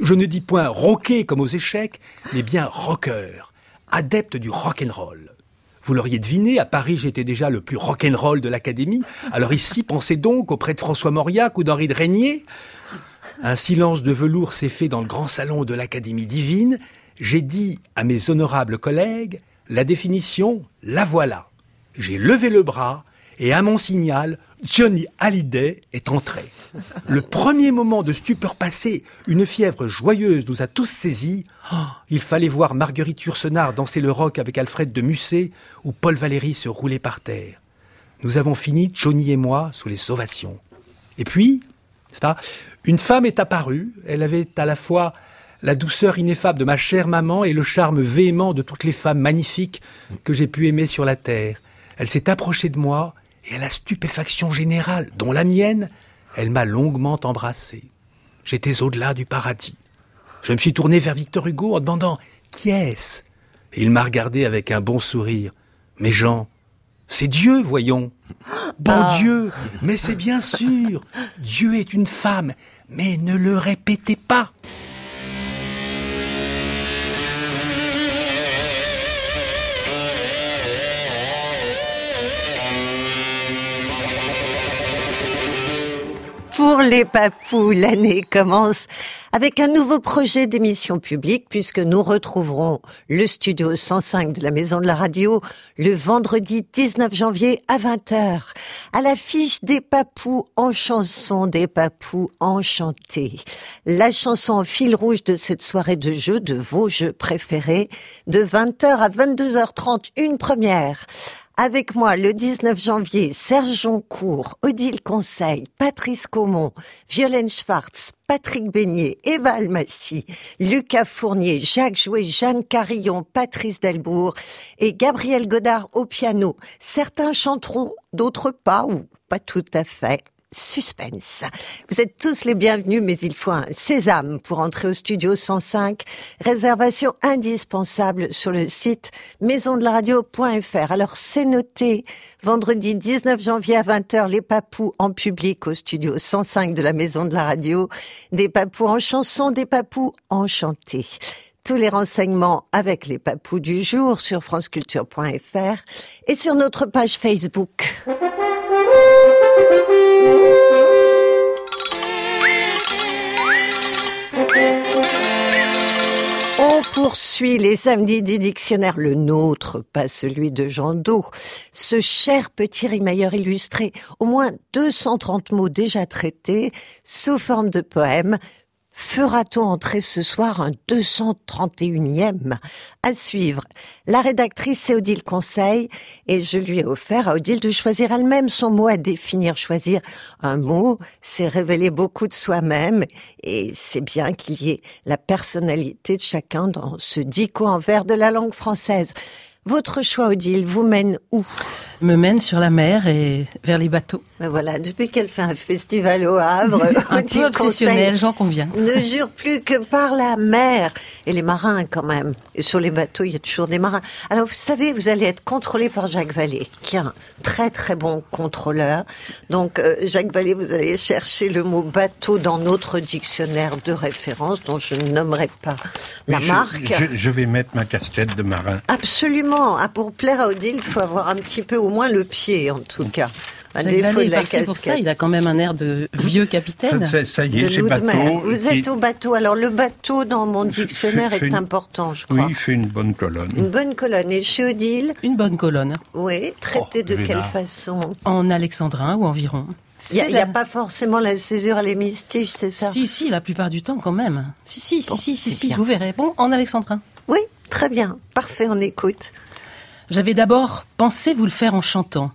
Je 0.00 0.14
ne 0.14 0.26
dis 0.26 0.40
point 0.40 0.68
rocker 0.68 1.24
comme 1.24 1.40
aux 1.40 1.46
échecs, 1.46 2.00
mais 2.32 2.42
bien 2.42 2.66
rocker, 2.66 3.52
adepte 3.90 4.36
du 4.36 4.50
rock'n'roll. 4.50 5.34
Vous 5.82 5.94
l'auriez 5.94 6.18
deviné, 6.18 6.58
à 6.58 6.64
Paris 6.66 6.96
j'étais 6.96 7.24
déjà 7.24 7.48
le 7.50 7.60
plus 7.60 7.76
rock'n'roll 7.76 8.40
de 8.40 8.48
l'académie, 8.48 9.02
alors 9.32 9.52
ici 9.52 9.82
pensez 9.82 10.16
donc 10.16 10.52
auprès 10.52 10.74
de 10.74 10.80
François 10.80 11.10
Mauriac 11.10 11.56
ou 11.56 11.64
d'Henri 11.64 11.88
de 11.88 11.94
Régnier. 11.94 12.44
Un 13.42 13.56
silence 13.56 14.02
de 14.02 14.12
velours 14.12 14.52
s'est 14.52 14.68
fait 14.68 14.88
dans 14.88 15.00
le 15.00 15.06
grand 15.06 15.26
salon 15.26 15.64
de 15.64 15.74
l'Académie 15.74 16.26
divine. 16.26 16.78
J'ai 17.18 17.40
dit 17.40 17.78
à 17.96 18.04
mes 18.04 18.28
honorables 18.28 18.78
collègues, 18.78 19.40
la 19.68 19.84
définition, 19.84 20.62
la 20.82 21.04
voilà. 21.04 21.48
J'ai 21.94 22.18
levé 22.18 22.50
le 22.50 22.62
bras 22.62 23.04
et 23.38 23.54
à 23.54 23.62
mon 23.62 23.78
signal, 23.78 24.38
Johnny 24.62 25.06
Hallyday 25.18 25.80
est 25.92 26.08
entré. 26.08 26.44
Le 27.08 27.22
premier 27.22 27.70
moment 27.70 28.02
de 28.02 28.12
stupeur 28.12 28.54
passé, 28.54 29.04
une 29.26 29.46
fièvre 29.46 29.88
joyeuse 29.88 30.46
nous 30.48 30.62
a 30.62 30.66
tous 30.66 30.88
saisis. 30.88 31.46
Oh, 31.72 31.76
il 32.10 32.20
fallait 32.20 32.48
voir 32.48 32.74
Marguerite 32.74 33.22
Yourcenar 33.22 33.72
danser 33.72 34.00
le 34.00 34.10
rock 34.10 34.38
avec 34.38 34.58
Alfred 34.58 34.92
de 34.92 35.00
Musset 35.00 35.50
ou 35.84 35.92
Paul 35.92 36.14
Valéry 36.16 36.54
se 36.54 36.68
rouler 36.68 36.98
par 36.98 37.20
terre. 37.20 37.60
Nous 38.22 38.36
avons 38.36 38.54
fini, 38.54 38.90
Johnny 38.92 39.30
et 39.30 39.36
moi, 39.36 39.70
sous 39.72 39.88
les 39.88 40.10
ovations. 40.10 40.58
Et 41.16 41.24
puis, 41.24 41.62
c'est 42.12 42.22
pas, 42.22 42.36
une 42.84 42.98
femme 42.98 43.24
est 43.24 43.38
apparue. 43.38 43.88
Elle 44.06 44.22
avait 44.22 44.48
à 44.56 44.66
la 44.66 44.76
fois 44.76 45.14
la 45.62 45.74
douceur 45.74 46.18
ineffable 46.18 46.58
de 46.58 46.64
ma 46.64 46.76
chère 46.76 47.08
maman 47.08 47.44
et 47.44 47.52
le 47.52 47.62
charme 47.62 48.00
véhément 48.00 48.52
de 48.52 48.62
toutes 48.62 48.84
les 48.84 48.92
femmes 48.92 49.20
magnifiques 49.20 49.80
que 50.24 50.34
j'ai 50.34 50.46
pu 50.46 50.68
aimer 50.68 50.86
sur 50.86 51.04
la 51.04 51.16
terre. 51.16 51.60
Elle 51.96 52.08
s'est 52.08 52.28
approchée 52.30 52.68
de 52.68 52.78
moi 52.78 53.14
et 53.46 53.56
à 53.56 53.58
la 53.58 53.68
stupéfaction 53.68 54.50
générale, 54.50 55.10
dont 55.16 55.32
la 55.32 55.44
mienne, 55.44 55.90
elle 56.36 56.50
m'a 56.50 56.64
longuement 56.64 57.18
embrassé. 57.24 57.84
J'étais 58.44 58.82
au-delà 58.82 59.14
du 59.14 59.26
paradis. 59.26 59.76
Je 60.42 60.52
me 60.52 60.58
suis 60.58 60.72
tourné 60.72 61.00
vers 61.00 61.14
Victor 61.14 61.46
Hugo 61.46 61.76
en 61.76 61.80
demandant 61.80 62.18
Qui 62.50 62.70
est-ce? 62.70 63.22
Et 63.72 63.82
il 63.82 63.90
m'a 63.90 64.02
regardé 64.02 64.44
avec 64.44 64.70
un 64.70 64.80
bon 64.80 64.98
sourire. 64.98 65.52
Mais 65.98 66.12
Jean, 66.12 66.48
c'est 67.06 67.28
Dieu, 67.28 67.62
voyons. 67.62 68.12
Bon 68.78 68.92
ah. 68.94 69.18
Dieu, 69.18 69.52
mais 69.82 69.98
c'est 69.98 70.14
bien 70.14 70.40
sûr. 70.40 71.02
Dieu 71.38 71.74
est 71.74 71.92
une 71.92 72.06
femme, 72.06 72.54
mais 72.88 73.18
ne 73.18 73.34
le 73.34 73.58
répétez 73.58 74.16
pas. 74.16 74.52
Pour 86.56 86.78
les 86.78 87.04
papous, 87.04 87.72
l'année 87.72 88.22
commence 88.22 88.86
avec 89.32 89.60
un 89.60 89.68
nouveau 89.68 90.00
projet 90.00 90.46
d'émission 90.46 90.98
publique 90.98 91.46
puisque 91.48 91.78
nous 91.78 92.02
retrouverons 92.02 92.80
le 93.08 93.26
studio 93.26 93.76
105 93.76 94.32
de 94.32 94.42
la 94.42 94.50
Maison 94.50 94.80
de 94.80 94.86
la 94.86 94.96
Radio 94.96 95.40
le 95.78 95.94
vendredi 95.94 96.66
19 96.72 97.14
janvier 97.14 97.62
à 97.68 97.78
20h 97.78 98.40
à 98.92 99.02
l'affiche 99.02 99.62
des 99.62 99.80
papous 99.80 100.44
en 100.56 100.72
chanson, 100.72 101.46
des 101.46 101.68
papous 101.68 102.30
enchantés. 102.40 103.40
La 103.86 104.10
chanson 104.10 104.54
en 104.54 104.64
fil 104.64 104.96
rouge 104.96 105.22
de 105.22 105.36
cette 105.36 105.62
soirée 105.62 105.96
de 105.96 106.12
jeux, 106.12 106.40
de 106.40 106.54
vos 106.54 106.88
jeux 106.88 107.12
préférés, 107.12 107.88
de 108.26 108.44
20h 108.44 108.86
à 108.86 109.08
22h30, 109.08 110.10
une 110.16 110.38
première 110.38 111.06
avec 111.62 111.94
moi, 111.94 112.16
le 112.16 112.32
19 112.32 112.82
janvier, 112.82 113.34
Serge 113.34 113.82
Joncourt, 113.82 114.56
Odile 114.62 115.02
Conseil, 115.02 115.66
Patrice 115.76 116.26
Caumont, 116.26 116.72
Violaine 117.10 117.50
Schwartz, 117.50 118.12
Patrick 118.26 118.70
Beignet, 118.72 119.18
Eva 119.24 119.50
Almassi, 119.52 120.24
Lucas 120.58 121.04
Fournier, 121.04 121.58
Jacques 121.58 121.98
Jouet, 121.98 122.24
Jeanne 122.24 122.64
Carillon, 122.64 123.24
Patrice 123.24 123.78
Delbourg 123.78 124.32
et 124.78 124.94
Gabriel 124.94 125.48
Godard 125.48 125.90
au 125.92 126.06
piano. 126.06 126.56
Certains 126.78 127.34
chanteront, 127.34 127.92
d'autres 128.14 128.52
pas 128.52 128.86
ou 128.86 129.02
pas 129.28 129.38
tout 129.38 129.64
à 129.74 129.84
fait 129.84 130.22
suspense. 130.52 131.44
Vous 131.88 132.00
êtes 132.00 132.16
tous 132.18 132.44
les 132.44 132.54
bienvenus, 132.54 133.02
mais 133.02 133.14
il 133.14 133.34
faut 133.34 133.52
un 133.52 133.66
sésame 133.70 134.40
pour 134.40 134.58
entrer 134.58 134.88
au 134.88 134.94
studio 134.94 135.36
105. 135.36 136.02
Réservation 136.40 137.14
indispensable 137.22 138.32
sur 138.32 138.50
le 138.50 138.68
site 138.68 139.10
maisondelaradio.fr. 139.40 140.92
Alors 140.92 141.16
c'est 141.16 141.44
noté, 141.44 142.04
vendredi 142.42 142.94
19 142.94 143.40
janvier 143.40 143.76
à 143.76 143.82
20h, 143.82 144.28
les 144.28 144.42
papous 144.42 144.92
en 144.98 145.10
public 145.10 145.66
au 145.68 145.74
studio 145.74 146.18
105 146.18 146.74
de 146.74 146.82
la 146.82 146.92
Maison 146.92 147.24
de 147.26 147.34
la 147.34 147.44
Radio. 147.44 147.88
Des 148.32 148.48
papous 148.48 148.86
en 148.86 148.98
chanson, 148.98 149.52
des 149.52 149.66
papous 149.66 150.12
enchantés. 150.30 151.06
Tous 151.64 151.76
les 151.76 151.90
renseignements 151.90 152.64
avec 152.72 153.06
les 153.06 153.18
papous 153.18 153.60
du 153.60 153.82
jour 153.82 154.20
sur 154.20 154.42
franceculture.fr 154.42 155.84
et 156.26 156.34
sur 156.34 156.54
notre 156.54 156.86
page 156.86 157.18
Facebook. 157.18 157.86
Poursuit 166.92 167.58
les 167.58 167.76
samedis 167.76 168.22
du 168.22 168.38
dictionnaire, 168.38 168.94
le 168.96 169.14
nôtre, 169.14 169.84
pas 169.92 170.08
celui 170.08 170.50
de 170.50 170.68
Jean 170.68 170.94
Do. 170.94 171.24
Ce 171.70 172.00
cher 172.00 172.50
petit 172.50 172.88
rimailleur 172.88 173.32
illustré, 173.34 173.92
au 174.18 174.24
moins 174.24 174.50
230 174.72 175.52
mots 175.52 175.68
déjà 175.68 176.06
traités, 176.06 176.72
sous 177.04 177.38
forme 177.38 177.70
de 177.70 177.80
poèmes, 177.80 178.38
Fera-t-on 179.02 179.62
entrer 179.62 180.00
ce 180.00 180.22
soir 180.22 180.60
un 180.60 180.70
231e 180.88 182.58
à 183.02 183.14
suivre? 183.14 183.64
La 184.06 184.20
rédactrice 184.20 184.78
c'est 184.78 184.94
Odile 184.94 185.24
Conseil 185.24 185.88
et 186.28 186.42
je 186.42 186.58
lui 186.58 186.80
ai 186.80 186.84
offert 186.84 187.26
à 187.26 187.34
Odile 187.34 187.58
de 187.58 187.72
choisir 187.72 188.12
elle-même 188.12 188.48
son 188.48 188.70
mot 188.70 188.86
à 188.86 188.98
définir. 188.98 189.56
Choisir 189.56 190.00
un 190.42 190.58
mot, 190.58 190.98
c'est 191.22 191.48
révéler 191.48 191.90
beaucoup 191.90 192.28
de 192.28 192.34
soi-même 192.34 193.04
et 193.42 193.72
c'est 193.74 194.02
bien 194.02 194.32
qu'il 194.32 194.62
y 194.62 194.70
ait 194.70 194.82
la 195.06 195.16
personnalité 195.16 196.16
de 196.16 196.22
chacun 196.22 196.68
dans 196.68 196.96
ce 196.98 197.20
dico 197.20 197.66
en 197.66 197.78
vers 197.78 198.04
de 198.04 198.14
la 198.14 198.30
langue 198.30 198.54
française. 198.54 199.14
Votre 199.64 200.02
choix, 200.02 200.28
Odile, 200.28 200.66
vous 200.66 200.84
mène 200.84 201.18
où? 201.32 201.44
Me 202.02 202.16
mène 202.16 202.40
sur 202.40 202.58
la 202.58 202.70
mer 202.70 203.06
et 203.06 203.46
vers 203.62 203.78
les 203.78 203.88
bateaux. 203.88 204.22
Ben 204.40 204.48
voilà, 204.48 204.78
depuis 204.78 205.10
qu'elle 205.10 205.28
fait 205.28 205.42
un 205.42 205.54
festival 205.54 206.26
au 206.26 206.36
Havre, 206.36 206.82
un 207.10 207.22
peu 207.22 207.44
obsessionnel, 207.44 208.16
j'en 208.16 208.32
conviens. 208.32 208.68
Ne 208.80 208.98
jure 209.00 209.28
plus 209.28 209.60
que 209.60 209.78
par 209.84 210.12
la 210.12 210.36
mer 210.38 210.94
et 211.26 211.32
les 211.32 211.42
marins 211.42 211.84
quand 211.84 212.02
même. 212.02 212.32
Et 212.54 212.62
sur 212.62 212.80
les 212.80 212.90
bateaux, 212.90 213.24
il 213.24 213.32
y 213.32 213.36
a 213.36 213.38
toujours 213.38 213.68
des 213.68 213.78
marins. 213.78 214.00
Alors 214.30 214.46
vous 214.46 214.54
savez, 214.54 214.94
vous 214.94 215.10
allez 215.10 215.26
être 215.26 215.44
contrôlé 215.44 215.90
par 215.90 216.06
Jacques 216.06 216.32
Vallée, 216.32 216.66
qui 216.80 216.96
est 216.96 217.00
un 217.00 217.12
très 217.42 217.68
très 217.68 217.96
bon 217.96 218.22
contrôleur. 218.30 219.04
Donc 219.50 219.78
euh, 219.78 219.96
Jacques 220.04 220.32
Vallée, 220.32 220.54
vous 220.54 220.72
allez 220.72 220.96
chercher 220.96 221.50
le 221.50 221.62
mot 221.62 221.82
bateau 221.82 222.38
dans 222.38 222.56
notre 222.56 222.98
dictionnaire 222.98 223.76
de 223.84 223.92
référence, 223.92 224.64
dont 224.64 224.78
je 224.78 224.94
ne 224.94 225.10
nommerai 225.10 225.50
pas 225.60 225.76
la 226.26 226.40
marque. 226.40 226.94
Je, 227.12 227.30
vais 227.30 227.44
mettre 227.44 227.70
ma 227.74 227.84
casquette 227.84 228.34
de 228.36 228.42
marin. 228.42 228.80
Absolument. 228.88 229.76
Ah, 229.76 229.88
pour 229.88 230.12
plaire 230.12 230.40
à 230.40 230.48
Odile, 230.48 230.76
il 230.76 230.82
faut 230.82 231.00
avoir 231.00 231.28
un 231.28 231.36
petit 231.36 231.62
peu 231.62 231.76
au 231.76 231.89
moins 231.90 232.08
le 232.08 232.24
pied, 232.24 232.70
en 232.70 232.80
tout 232.80 233.08
cas. 233.08 233.30
Un 233.74 233.84
défaut 233.84 234.22
de 234.22 234.30
la 234.30 234.42
pour 234.64 234.76
ça, 234.76 234.96
il 234.96 235.08
a 235.08 235.14
quand 235.14 235.28
même 235.28 235.46
un 235.46 235.58
air 235.58 235.74
de 235.74 236.08
vieux 236.14 236.46
capitaine. 236.46 237.06
Ça, 237.06 237.46
y 237.46 237.60
est, 237.60 237.68
j'ai 237.68 237.82
bateau. 237.82 238.40
Vous 238.44 238.68
êtes 238.68 238.88
au 238.88 238.96
bateau. 238.96 239.34
Alors 239.34 239.54
le 239.54 239.70
bateau 239.70 240.24
dans 240.24 240.46
mon 240.46 240.64
dictionnaire 240.64 241.32
est 241.32 241.54
important, 241.54 242.14
je 242.14 242.26
crois. 242.26 242.36
Oui, 242.36 242.44
il 242.48 242.54
fait 242.54 242.72
une 242.72 242.86
bonne 242.86 243.14
colonne. 243.14 243.52
Une 243.56 243.70
bonne 243.70 243.94
colonne. 243.94 244.32
Et 244.32 244.42
chez 244.42 244.64
Odile 244.64 245.14
Une 245.22 245.36
bonne 245.36 245.56
colonne. 245.56 245.94
Oui, 246.14 246.52
traité 246.60 247.00
oh, 247.00 247.02
de 247.02 247.14
quelle 247.16 247.42
façon 247.42 248.00
En 248.24 248.50
alexandrin 248.50 249.14
ou 249.16 249.24
environ. 249.24 249.66
Il 250.12 250.26
n'y 250.26 250.38
a, 250.38 250.46
pas 250.46 250.64
forcément 250.64 251.20
la 251.20 251.36
césure 251.36 251.76
à 251.76 251.82
l'hémistiche, 251.82 252.52
c'est 252.54 252.70
ça 252.70 252.90
Si, 252.90 253.06
si, 253.06 253.28
la 253.28 253.42
plupart 253.42 253.68
du 253.68 253.82
temps 253.82 253.98
quand 253.98 254.12
même. 254.12 254.52
Si, 254.64 254.80
si, 254.80 255.02
si, 255.02 255.16
si, 255.16 255.36
si, 255.36 255.52
si, 255.52 255.74
vous 255.74 255.84
verrez. 255.84 256.14
Bon, 256.16 256.32
en 256.38 256.52
alexandrin. 256.52 257.00
Oui, 257.28 257.38
très 257.68 257.90
bien. 257.90 258.16
Parfait, 258.34 258.66
on 258.68 258.80
écoute. 258.80 259.32
J'avais 260.10 260.34
d'abord 260.34 260.84
pensé 260.96 261.34
vous 261.34 261.44
le 261.44 261.52
faire 261.52 261.74
en 261.74 261.82
chantant. 261.82 262.32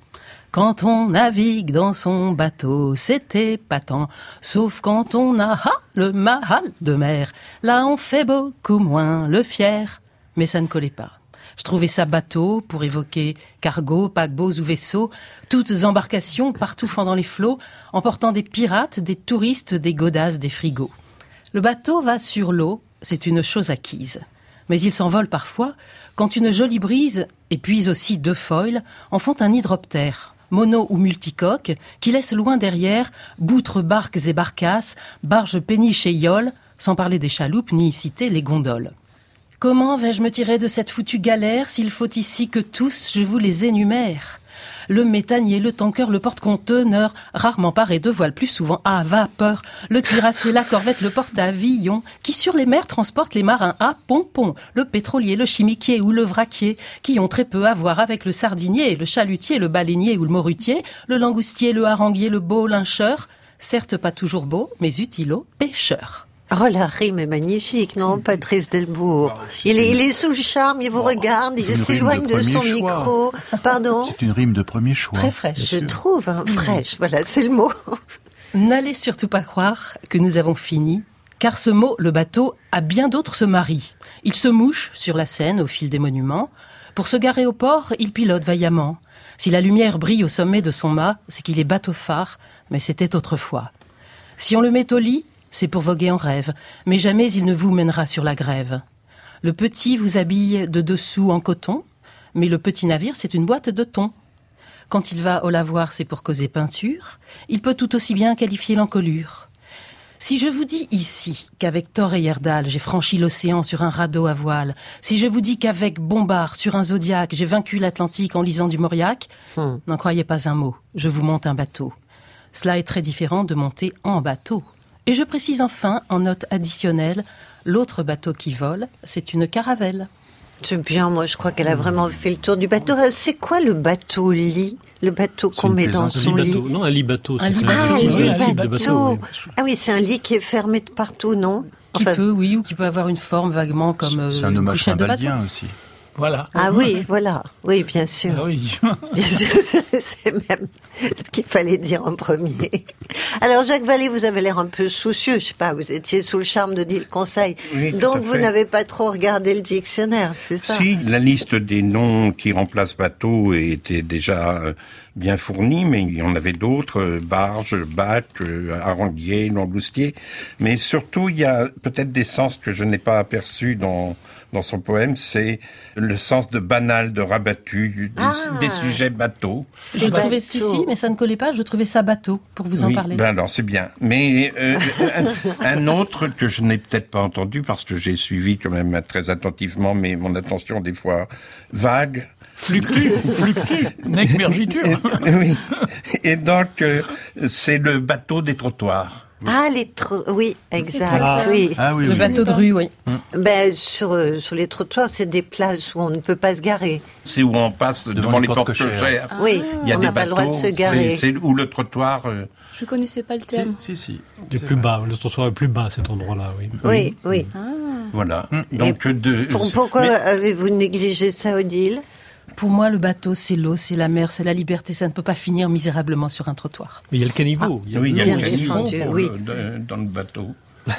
Quand 0.52 0.86
on 0.86 1.10
navigue 1.10 1.72
dans 1.72 1.94
son 1.94 2.32
bateau, 2.32 2.96
c'était 2.96 3.58
patent. 3.58 4.08
Sauf 4.42 4.80
quand 4.80 5.14
on 5.14 5.38
a 5.42 5.60
le 5.94 6.14
mahal 6.14 6.64
de 6.80 6.96
mer. 6.96 7.34
Là, 7.64 7.86
on 7.86 7.98
fait 7.98 8.24
beaucoup 8.24 8.80
moins 8.80 9.28
le 9.28 9.44
fier. 9.44 10.02
Mais 10.38 10.46
ça 10.46 10.62
ne 10.62 10.68
collait 10.68 10.90
pas. 10.90 11.20
Je 11.58 11.64
trouvais 11.64 11.88
ça 11.88 12.06
bateau 12.06 12.62
pour 12.62 12.86
évoquer 12.86 13.36
cargo, 13.60 14.08
paquebots 14.08 14.60
ou 14.60 14.64
vaisseaux, 14.64 15.12
toutes 15.50 15.84
embarcations 15.84 16.54
partout 16.54 16.88
fendant 16.88 17.14
les 17.14 17.24
flots, 17.24 17.60
emportant 17.92 18.32
des 18.32 18.44
pirates, 18.44 19.02
des 19.02 19.18
touristes, 19.18 19.74
des 19.74 19.94
godasses, 19.94 20.40
des 20.40 20.50
frigos. 20.50 20.92
Le 21.52 21.60
bateau 21.60 22.02
va 22.02 22.20
sur 22.20 22.54
l'eau, 22.54 22.82
c'est 23.02 23.26
une 23.26 23.44
chose 23.44 23.70
acquise. 23.70 24.22
Mais 24.70 24.80
il 24.82 24.94
s'envole 24.94 25.28
parfois 25.28 25.74
quand 26.16 26.36
une 26.36 26.52
jolie 26.52 26.80
brise, 26.80 27.28
et 27.50 27.58
puis 27.58 27.90
aussi 27.90 28.18
deux 28.18 28.34
foils, 28.34 28.84
en 29.12 29.20
font 29.20 29.36
un 29.40 29.54
hydroptère 29.54 30.34
mono 30.52 30.88
ou 30.90 30.98
multicoque, 30.98 31.76
qui 32.00 32.12
laisse 32.12 32.32
loin 32.32 32.58
derrière 32.58 33.12
boutres, 33.40 33.82
barques 33.82 34.28
et 34.28 34.34
barcasses, 34.34 34.96
barges, 35.24 35.60
péniches 35.60 36.06
et 36.06 36.14
yoles, 36.14 36.54
sans 36.78 36.96
parler 36.96 37.20
des 37.20 37.30
chaloupes 37.30 37.72
ni 37.72 37.92
citer 37.92 38.30
les 38.30 38.42
gondoles. 38.42 38.92
Comment 39.60 39.98
vais-je 39.98 40.22
me 40.22 40.30
tirer 40.30 40.58
de 40.58 40.68
cette 40.68 40.92
foutue 40.92 41.20
galère 41.20 41.70
s'il 41.70 41.90
faut 41.90 42.10
ici 42.16 42.50
que 42.50 42.60
tous 42.60 43.12
je 43.14 43.24
vous 43.24 43.38
les 43.38 43.66
énumère? 43.66 44.40
Le 44.90 45.04
méthanier, 45.04 45.60
le 45.60 45.72
tanker, 45.72 46.08
le 46.10 46.20
porte-conteneur, 46.20 47.14
rarement 47.34 47.72
paré 47.72 48.00
de 48.00 48.10
voile, 48.10 48.34
plus 48.34 48.48
souvent 48.48 48.82
à 48.86 49.04
vapeur, 49.04 49.62
le 49.90 50.02
cuirassé, 50.02 50.52
la 50.52 50.64
corvette, 50.64 51.02
le 51.02 51.10
porte-avions, 51.10 52.04
qui 52.24 52.34
sur 52.34 52.56
les 52.56 52.66
mers 52.66 52.88
transportent 52.88 53.34
les 53.34 53.44
marins 53.44 53.76
à 53.80 53.96
pompon, 54.08 54.56
le 54.74 54.86
pétrolier, 54.86 55.36
le 55.36 55.46
chimiquier 55.46 56.02
ou 56.02 56.12
le 56.12 56.24
vraquier, 56.24 56.78
qui 57.04 57.20
ont 57.20 57.28
très 57.28 57.46
peu 57.46 57.66
à 57.66 57.74
voir 57.74 58.00
avec 58.00 58.26
le 58.26 58.32
sardinier, 58.32 58.96
le 58.96 59.06
chalutier, 59.06 59.60
le 59.60 59.68
baleinier 59.68 60.18
ou 60.18 60.24
le 60.24 60.32
morutier, 60.32 60.84
le 61.08 61.18
langoustier, 61.18 61.74
le 61.74 61.86
haranguier, 61.86 62.30
le 62.30 62.40
beau 62.40 62.68
lyncheur, 62.68 63.28
certes 63.60 63.98
pas 63.98 64.12
toujours 64.12 64.46
beau, 64.46 64.70
mais 64.80 64.96
utile 64.98 65.34
aux 65.34 65.46
pêcheurs. 65.58 66.28
Oh, 66.52 66.68
la 66.70 66.86
rime 66.86 67.18
est 67.18 67.26
magnifique, 67.26 67.96
non, 67.96 68.20
Patrice 68.20 68.70
Delbourg 68.70 69.30
bah, 69.30 69.42
il, 69.66 69.78
est, 69.78 69.92
il 69.92 70.00
est 70.00 70.12
sous 70.12 70.30
le 70.30 70.36
charme, 70.36 70.82
il 70.82 70.92
vous 70.92 71.02
regarde, 71.02 71.58
il 71.58 71.76
s'éloigne 71.76 72.28
de, 72.28 72.40
son 72.40 72.62
micro. 72.64 73.34
Pardon 73.64 74.06
C'est 74.06 74.22
une 74.22 74.32
rime 74.32 74.54
de 74.54 74.62
premier 74.62 74.94
choix. 74.94 75.18
Très 75.18 75.32
fraîche. 75.32 75.66
Je 75.66 75.80
trouve, 75.80 76.30
hein, 76.30 76.44
fraîche, 76.56 76.98
voilà, 77.00 77.24
c'est 77.24 77.42
le 77.42 77.50
mot. 77.50 77.72
N'allez 78.54 78.94
surtout 78.94 79.28
pas 79.28 79.42
croire 79.42 79.98
que 80.08 80.20
nous 80.20 80.38
avons 80.38 80.54
fini, 80.54 81.02
car 81.40 81.58
ce 81.58 81.72
mot, 81.72 81.96
le 81.98 82.12
bateau, 82.12 82.56
a 82.72 82.82
bien 82.82 83.10
d'autres 83.10 83.36
se 83.36 83.46
marient. 83.46 83.96
Il 84.24 84.36
se 84.36 84.48
mouche 84.48 84.92
sur 84.94 85.18
la 85.18 85.26
Seine 85.26 85.60
au 85.60 85.68
fil 85.68 85.90
des 85.90 86.00
monuments. 86.00 86.52
Pour 86.94 87.08
se 87.08 87.18
garer 87.18 87.48
au 87.48 87.54
port, 87.54 87.92
il 87.98 88.14
pilote 88.14 88.44
vaillamment. 88.44 88.98
Si 89.38 89.50
la 89.50 89.62
lumière 89.62 90.00
brille 90.00 90.24
au 90.24 90.30
sommet 90.30 90.62
de 90.62 90.72
son 90.72 90.90
mât, 90.90 91.18
c'est 91.28 91.42
qu'il 91.42 91.60
est 91.60 91.66
bateau 91.66 91.92
phare, 91.92 92.40
mais 92.70 92.80
c'était 92.80 93.16
autrefois. 93.16 93.72
Si 94.38 94.56
on 94.56 94.62
le 94.62 94.72
met 94.72 94.94
au 94.94 95.00
lit, 95.00 95.26
c'est 95.56 95.70
pour 95.70 95.82
voguer 95.82 96.12
en 96.12 96.18
rêve, 96.18 96.54
mais 96.86 97.00
jamais 97.00 97.32
il 97.32 97.46
ne 97.46 97.54
vous 97.54 97.72
mènera 97.72 98.06
sur 98.06 98.26
la 98.26 98.36
grève. 98.36 98.82
Le 99.42 99.54
petit 99.54 99.96
vous 99.96 100.18
habille 100.18 100.68
de 100.68 100.82
dessous 100.82 101.32
en 101.32 101.40
coton, 101.40 101.86
mais 102.34 102.50
le 102.50 102.58
petit 102.58 102.86
navire, 102.86 103.16
c'est 103.16 103.34
une 103.34 103.46
boîte 103.46 103.70
de 103.70 103.86
thon. 103.86 104.12
Quand 104.90 105.14
il 105.14 105.22
va 105.22 105.46
au 105.46 105.50
lavoir, 105.50 105.94
c'est 105.94 106.04
pour 106.04 106.24
causer 106.24 106.50
peinture, 106.50 107.20
il 107.48 107.62
peut 107.62 107.74
tout 107.74 107.96
aussi 107.96 108.14
bien 108.14 108.36
qualifier 108.36 108.76
l'encolure. 108.76 109.48
Si 110.20 110.40
je 110.40 110.48
vous 110.48 110.66
dis 110.66 110.90
ici 110.92 111.48
qu'avec 111.58 111.94
Thor 111.94 112.16
et 112.16 112.22
Yerdal, 112.22 112.68
j'ai 112.68 112.80
franchi 112.80 113.18
l'océan 113.18 113.64
sur 113.64 113.82
un 113.82 113.90
radeau 113.90 114.26
à 114.26 114.34
voile, 114.34 114.76
si 115.00 115.18
je 115.18 115.28
vous 115.28 115.40
dis 115.40 115.58
qu'avec 115.58 116.02
Bombard 116.02 116.58
sur 116.58 116.76
un 116.76 116.84
zodiaque, 116.84 117.34
j'ai 117.34 117.46
vaincu 117.46 117.78
l'Atlantique 117.78 118.36
en 118.36 118.42
lisant 118.42 118.68
du 118.68 118.78
Mauriac, 118.78 119.30
hmm. 119.56 119.78
n'en 119.88 119.98
croyez 119.98 120.26
pas 120.26 120.50
un 120.50 120.56
mot, 120.56 120.76
je 120.96 121.08
vous 121.08 121.24
monte 121.24 121.48
un 121.48 121.56
bateau. 121.56 121.94
Cela 122.52 122.78
est 122.78 122.84
très 122.84 123.02
différent 123.02 123.46
de 123.46 123.56
monter 123.56 123.94
en 124.04 124.20
bateau. 124.20 124.62
Et 125.08 125.14
je 125.14 125.24
précise 125.24 125.62
enfin, 125.62 126.02
en 126.10 126.20
note 126.20 126.46
additionnelle, 126.50 127.24
l'autre 127.66 128.04
bateau 128.04 128.34
qui 128.34 128.54
vole, 128.54 128.88
c'est 129.04 129.34
une 129.34 129.48
caravelle. 129.48 130.08
C'est 130.62 130.82
bien, 130.82 131.10
moi 131.10 131.26
je 131.26 131.38
crois 131.38 131.52
qu'elle 131.52 131.68
a 131.68 131.76
vraiment 131.76 132.10
fait 132.10 132.32
le 132.32 132.38
tour 132.38 132.58
du 132.58 132.68
bateau. 132.68 132.94
C'est 133.12 133.36
quoi 133.36 133.60
le 133.60 133.74
bateau 133.74 134.32
lit 134.32 134.78
Le 135.02 135.12
bateau 135.12 135.52
qu'on 135.52 135.70
met 135.70 135.88
dans 135.88 136.10
son 136.10 136.36
lit 136.36 136.60
Non, 136.60 136.84
un 136.84 136.90
lit 136.90 137.04
bateau. 137.04 137.38
Un 137.40 137.50
lit 137.50 137.64
bateau. 138.54 139.20
Ah, 139.58 139.64
oui, 139.64 139.76
c'est 139.76 139.92
un 139.92 140.00
lit 140.00 140.20
qui 140.20 140.36
est 140.36 140.40
fermé 140.40 140.80
de 140.80 140.90
partout, 140.90 141.36
non? 141.36 141.66
Qui 141.94 142.04
peut, 142.04 142.32
oui, 142.32 142.58
ou 142.58 142.64
qui 142.64 142.74
peut 142.74 142.84
avoir 142.84 143.08
une 143.08 143.18
forme 143.18 143.52
vaguement 143.52 143.94
comme. 143.94 144.32
C'est 144.32 144.44
un 144.44 144.54
euh, 144.54 144.58
hommage 144.58 144.88
à 144.88 144.96
aussi. 145.46 145.66
Voilà. 146.18 146.48
Ah 146.54 146.72
oui, 146.72 147.04
voilà. 147.08 147.44
Oui, 147.64 147.84
bien 147.84 148.06
sûr. 148.06 148.32
Ah 148.38 148.44
oui. 148.46 148.80
bien 149.14 149.24
sûr. 149.24 149.48
C'est 150.00 150.32
même 150.32 150.68
ce 151.02 151.30
qu'il 151.30 151.44
fallait 151.44 151.78
dire 151.78 152.06
en 152.06 152.16
premier. 152.16 152.86
Alors, 153.42 153.66
Jacques 153.66 153.84
Vallée, 153.84 154.08
vous 154.08 154.24
avez 154.24 154.42
l'air 154.42 154.58
un 154.58 154.68
peu 154.68 154.88
soucieux. 154.88 155.40
Je 155.40 155.48
sais 155.48 155.54
pas, 155.54 155.74
vous 155.74 155.92
étiez 155.92 156.24
sous 156.24 156.38
le 156.38 156.44
charme 156.46 156.74
de 156.74 156.84
dire 156.84 157.00
le 157.00 157.06
conseil. 157.06 157.56
Donc, 158.00 158.24
vous 158.24 158.38
n'avez 158.38 158.66
pas 158.66 158.86
trop 158.86 159.12
regardé 159.12 159.54
le 159.54 159.62
dictionnaire, 159.62 160.32
c'est 160.36 160.58
ça? 160.58 160.78
Si, 160.78 160.96
la 161.06 161.20
liste 161.20 161.56
des 161.56 161.82
noms 161.82 162.32
qui 162.32 162.54
remplacent 162.54 162.96
bateau 162.96 163.54
était 163.54 164.02
déjà 164.02 164.56
euh, 164.62 164.74
bien 165.16 165.38
fournie, 165.38 165.86
mais 165.86 166.02
il 166.02 166.16
y 166.16 166.22
en 166.22 166.36
avait 166.36 166.54
d'autres, 166.54 167.00
euh, 167.00 167.20
barge, 167.22 167.84
bac, 167.86 168.26
euh, 168.42 168.78
haranguier, 168.82 169.50
langoustier. 169.50 170.14
Mais 170.60 170.78
surtout, 170.78 171.30
il 171.30 171.38
y 171.38 171.46
a 171.46 171.70
peut-être 171.82 172.12
des 172.12 172.24
sens 172.24 172.58
que 172.58 172.72
je 172.72 172.84
n'ai 172.84 172.98
pas 172.98 173.20
aperçus 173.20 173.76
dans 173.76 174.16
dans 174.56 174.62
son 174.62 174.80
poème, 174.80 175.16
c'est 175.16 175.60
le 175.96 176.16
sens 176.16 176.50
de 176.50 176.60
banal, 176.60 177.14
de 177.14 177.22
rabattu, 177.22 178.12
des, 178.16 178.22
ah. 178.22 178.70
sujets 178.70 179.10
bateaux. 179.10 179.66
Je 179.96 180.08
trouvais 180.08 180.40
si, 180.40 180.62
si, 180.62 180.86
mais 180.88 180.96
ça 180.96 181.10
ne 181.10 181.16
collait 181.16 181.36
pas. 181.36 181.52
Je 181.52 181.62
trouvais 181.62 181.86
ça 181.86 182.02
bateau 182.02 182.40
pour 182.56 182.66
vous 182.66 182.84
en 182.84 182.94
parler. 182.94 183.18
Ben 183.18 183.26
alors 183.26 183.50
c'est 183.50 183.64
bien. 183.66 183.90
Mais 184.00 184.54
euh, 184.60 184.80
un, 185.62 185.88
autre 185.88 186.28
que 186.28 186.48
je 186.48 186.62
n'ai 186.62 186.78
peut-être 186.78 187.12
pas 187.12 187.20
entendu 187.20 187.62
parce 187.62 187.84
que 187.84 187.98
j'ai 187.98 188.16
suivi 188.16 188.58
quand 188.58 188.70
même 188.70 189.02
très 189.08 189.30
attentivement, 189.30 189.94
mais 189.94 190.16
mon 190.16 190.34
attention 190.36 190.80
des 190.80 190.94
fois 190.94 191.28
vague. 191.74 192.28
Fluctue, 192.56 193.12
fluctue, 193.38 193.88
necmergiture. 194.06 195.00
oui. 195.22 195.56
Et 196.24 196.36
donc, 196.36 196.82
euh, 196.82 197.02
c'est 197.48 197.78
le 197.78 198.00
bateau 198.00 198.42
des 198.42 198.56
trottoirs. 198.56 199.26
Ah, 199.48 199.68
les 199.72 199.88
oui, 200.28 200.56
exact, 200.72 201.48
oui. 201.50 201.72
Ah, 201.78 201.94
oui. 201.94 202.08
Le 202.08 202.16
bateau 202.16 202.44
de 202.44 202.52
rue, 202.52 202.72
oui. 202.72 202.90
Hum. 203.06 203.20
Ben, 203.38 203.76
sur, 203.76 204.14
euh, 204.14 204.40
sur 204.40 204.56
les 204.56 204.68
trottoirs, 204.68 205.10
c'est 205.10 205.26
des 205.26 205.42
places 205.42 205.94
où 205.94 206.00
on 206.00 206.10
ne 206.10 206.20
peut 206.20 206.36
pas 206.36 206.56
se 206.56 206.62
garer. 206.62 207.02
C'est 207.26 207.44
où 207.44 207.56
on 207.56 207.72
passe 207.72 208.08
devant, 208.08 208.40
les 208.40 208.48
portes 208.48 208.66
cochères. 208.66 209.30
Oui, 209.42 209.62
il 209.84 209.90
y 209.90 209.92
a 209.92 209.98
on 209.98 210.02
n'a 210.02 210.12
pas 210.12 210.24
le 210.24 210.32
droit 210.32 210.46
de 210.46 210.52
se 210.52 210.68
garer. 210.68 211.16
C'est 211.16 211.36
où 211.36 211.54
le 211.54 211.70
trottoir... 211.70 212.26
Euh... 212.26 212.46
Je 212.74 212.86
connaissais 212.86 213.24
pas 213.24 213.36
le 213.36 213.42
terme. 213.42 213.76
Si, 213.80 213.96
si. 213.96 214.20
si. 214.52 214.60
plus 214.60 214.76
bas, 214.76 215.04
le 215.08 215.16
trottoir 215.16 215.48
est 215.48 215.52
plus 215.52 215.68
bas, 215.68 215.90
cet 215.92 216.10
endroit-là, 216.10 216.54
oui. 216.58 216.70
Oui, 216.84 217.16
oui. 217.26 217.46
Ah. 217.56 217.60
Voilà. 218.14 218.50
Donc, 218.72 219.08
de... 219.08 219.48
pourquoi 219.74 220.02
avez-vous 220.02 220.70
négligé 220.70 221.32
ça, 221.32 221.56
Odile? 221.56 222.02
Pour 222.56 222.70
moi, 222.70 222.90
le 222.90 222.98
bateau, 222.98 223.34
c'est 223.34 223.56
l'eau, 223.56 223.76
c'est 223.76 223.96
la 223.96 224.08
mer, 224.08 224.32
c'est 224.32 224.44
la 224.44 224.54
liberté. 224.54 224.94
Ça 224.94 225.08
ne 225.08 225.14
peut 225.14 225.22
pas 225.22 225.34
finir 225.34 225.70
misérablement 225.70 226.30
sur 226.30 226.48
un 226.48 226.54
trottoir. 226.54 227.04
Mais 227.12 227.18
il 227.18 227.22
y 227.22 227.24
a 227.24 227.28
le 227.28 227.34
caniveau. 227.34 227.82
il 227.86 227.94
y 227.94 227.98
a, 227.98 228.00
oui, 228.00 228.12
il 228.12 228.18
y 228.18 228.22
a 228.22 228.36
le 228.36 228.42
caniveau 228.42 228.88
oui. 229.10 229.30
dans 229.88 229.98
le 229.98 230.08
bateau. 230.08 230.56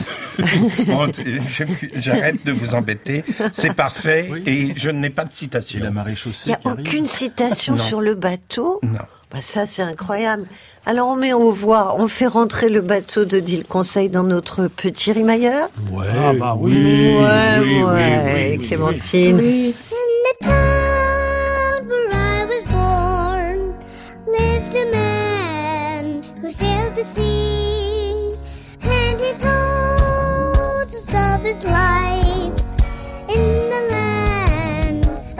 J'arrête 1.96 2.44
de 2.44 2.52
vous 2.52 2.74
embêter. 2.74 3.24
C'est 3.52 3.74
parfait 3.74 4.30
et 4.44 4.72
je 4.74 4.90
n'ai 4.90 5.10
pas 5.10 5.24
de 5.24 5.32
citation. 5.32 5.78
La 5.80 5.90
Il 5.90 6.48
n'y 6.48 6.54
a 6.54 6.58
aucune 6.64 7.06
citation 7.06 7.78
sur 7.78 8.00
le 8.00 8.14
bateau? 8.14 8.80
Non. 8.82 8.98
Bah 9.32 9.40
ça, 9.40 9.66
c'est 9.66 9.82
incroyable. 9.82 10.44
Alors, 10.86 11.08
on 11.08 11.16
met 11.16 11.32
au 11.32 11.52
voix, 11.52 11.96
on 11.98 12.06
fait 12.06 12.28
rentrer 12.28 12.68
le 12.68 12.80
bateau 12.80 13.24
de 13.24 13.40
Dile 13.40 13.64
Conseil 13.64 14.08
dans 14.08 14.22
notre 14.22 14.68
petit 14.68 15.10
rimailleur 15.10 15.68
Ouais, 15.90 16.06
ah 16.16 16.32
bah 16.32 16.56
oui. 16.56 17.16
Ouais, 17.16 17.58
oui, 17.60 17.82
ouais, 17.82 18.58
oui, 18.58 18.66
Clémentine. 18.66 19.36
Oui. 19.36 19.74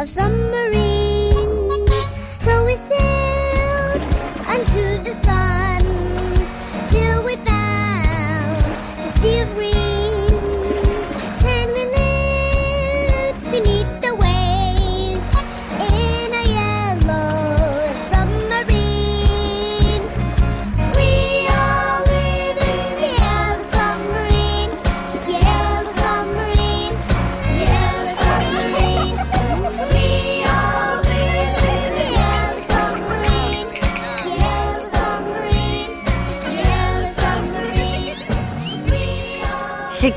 of 0.06 0.10
submarine. 0.10 0.95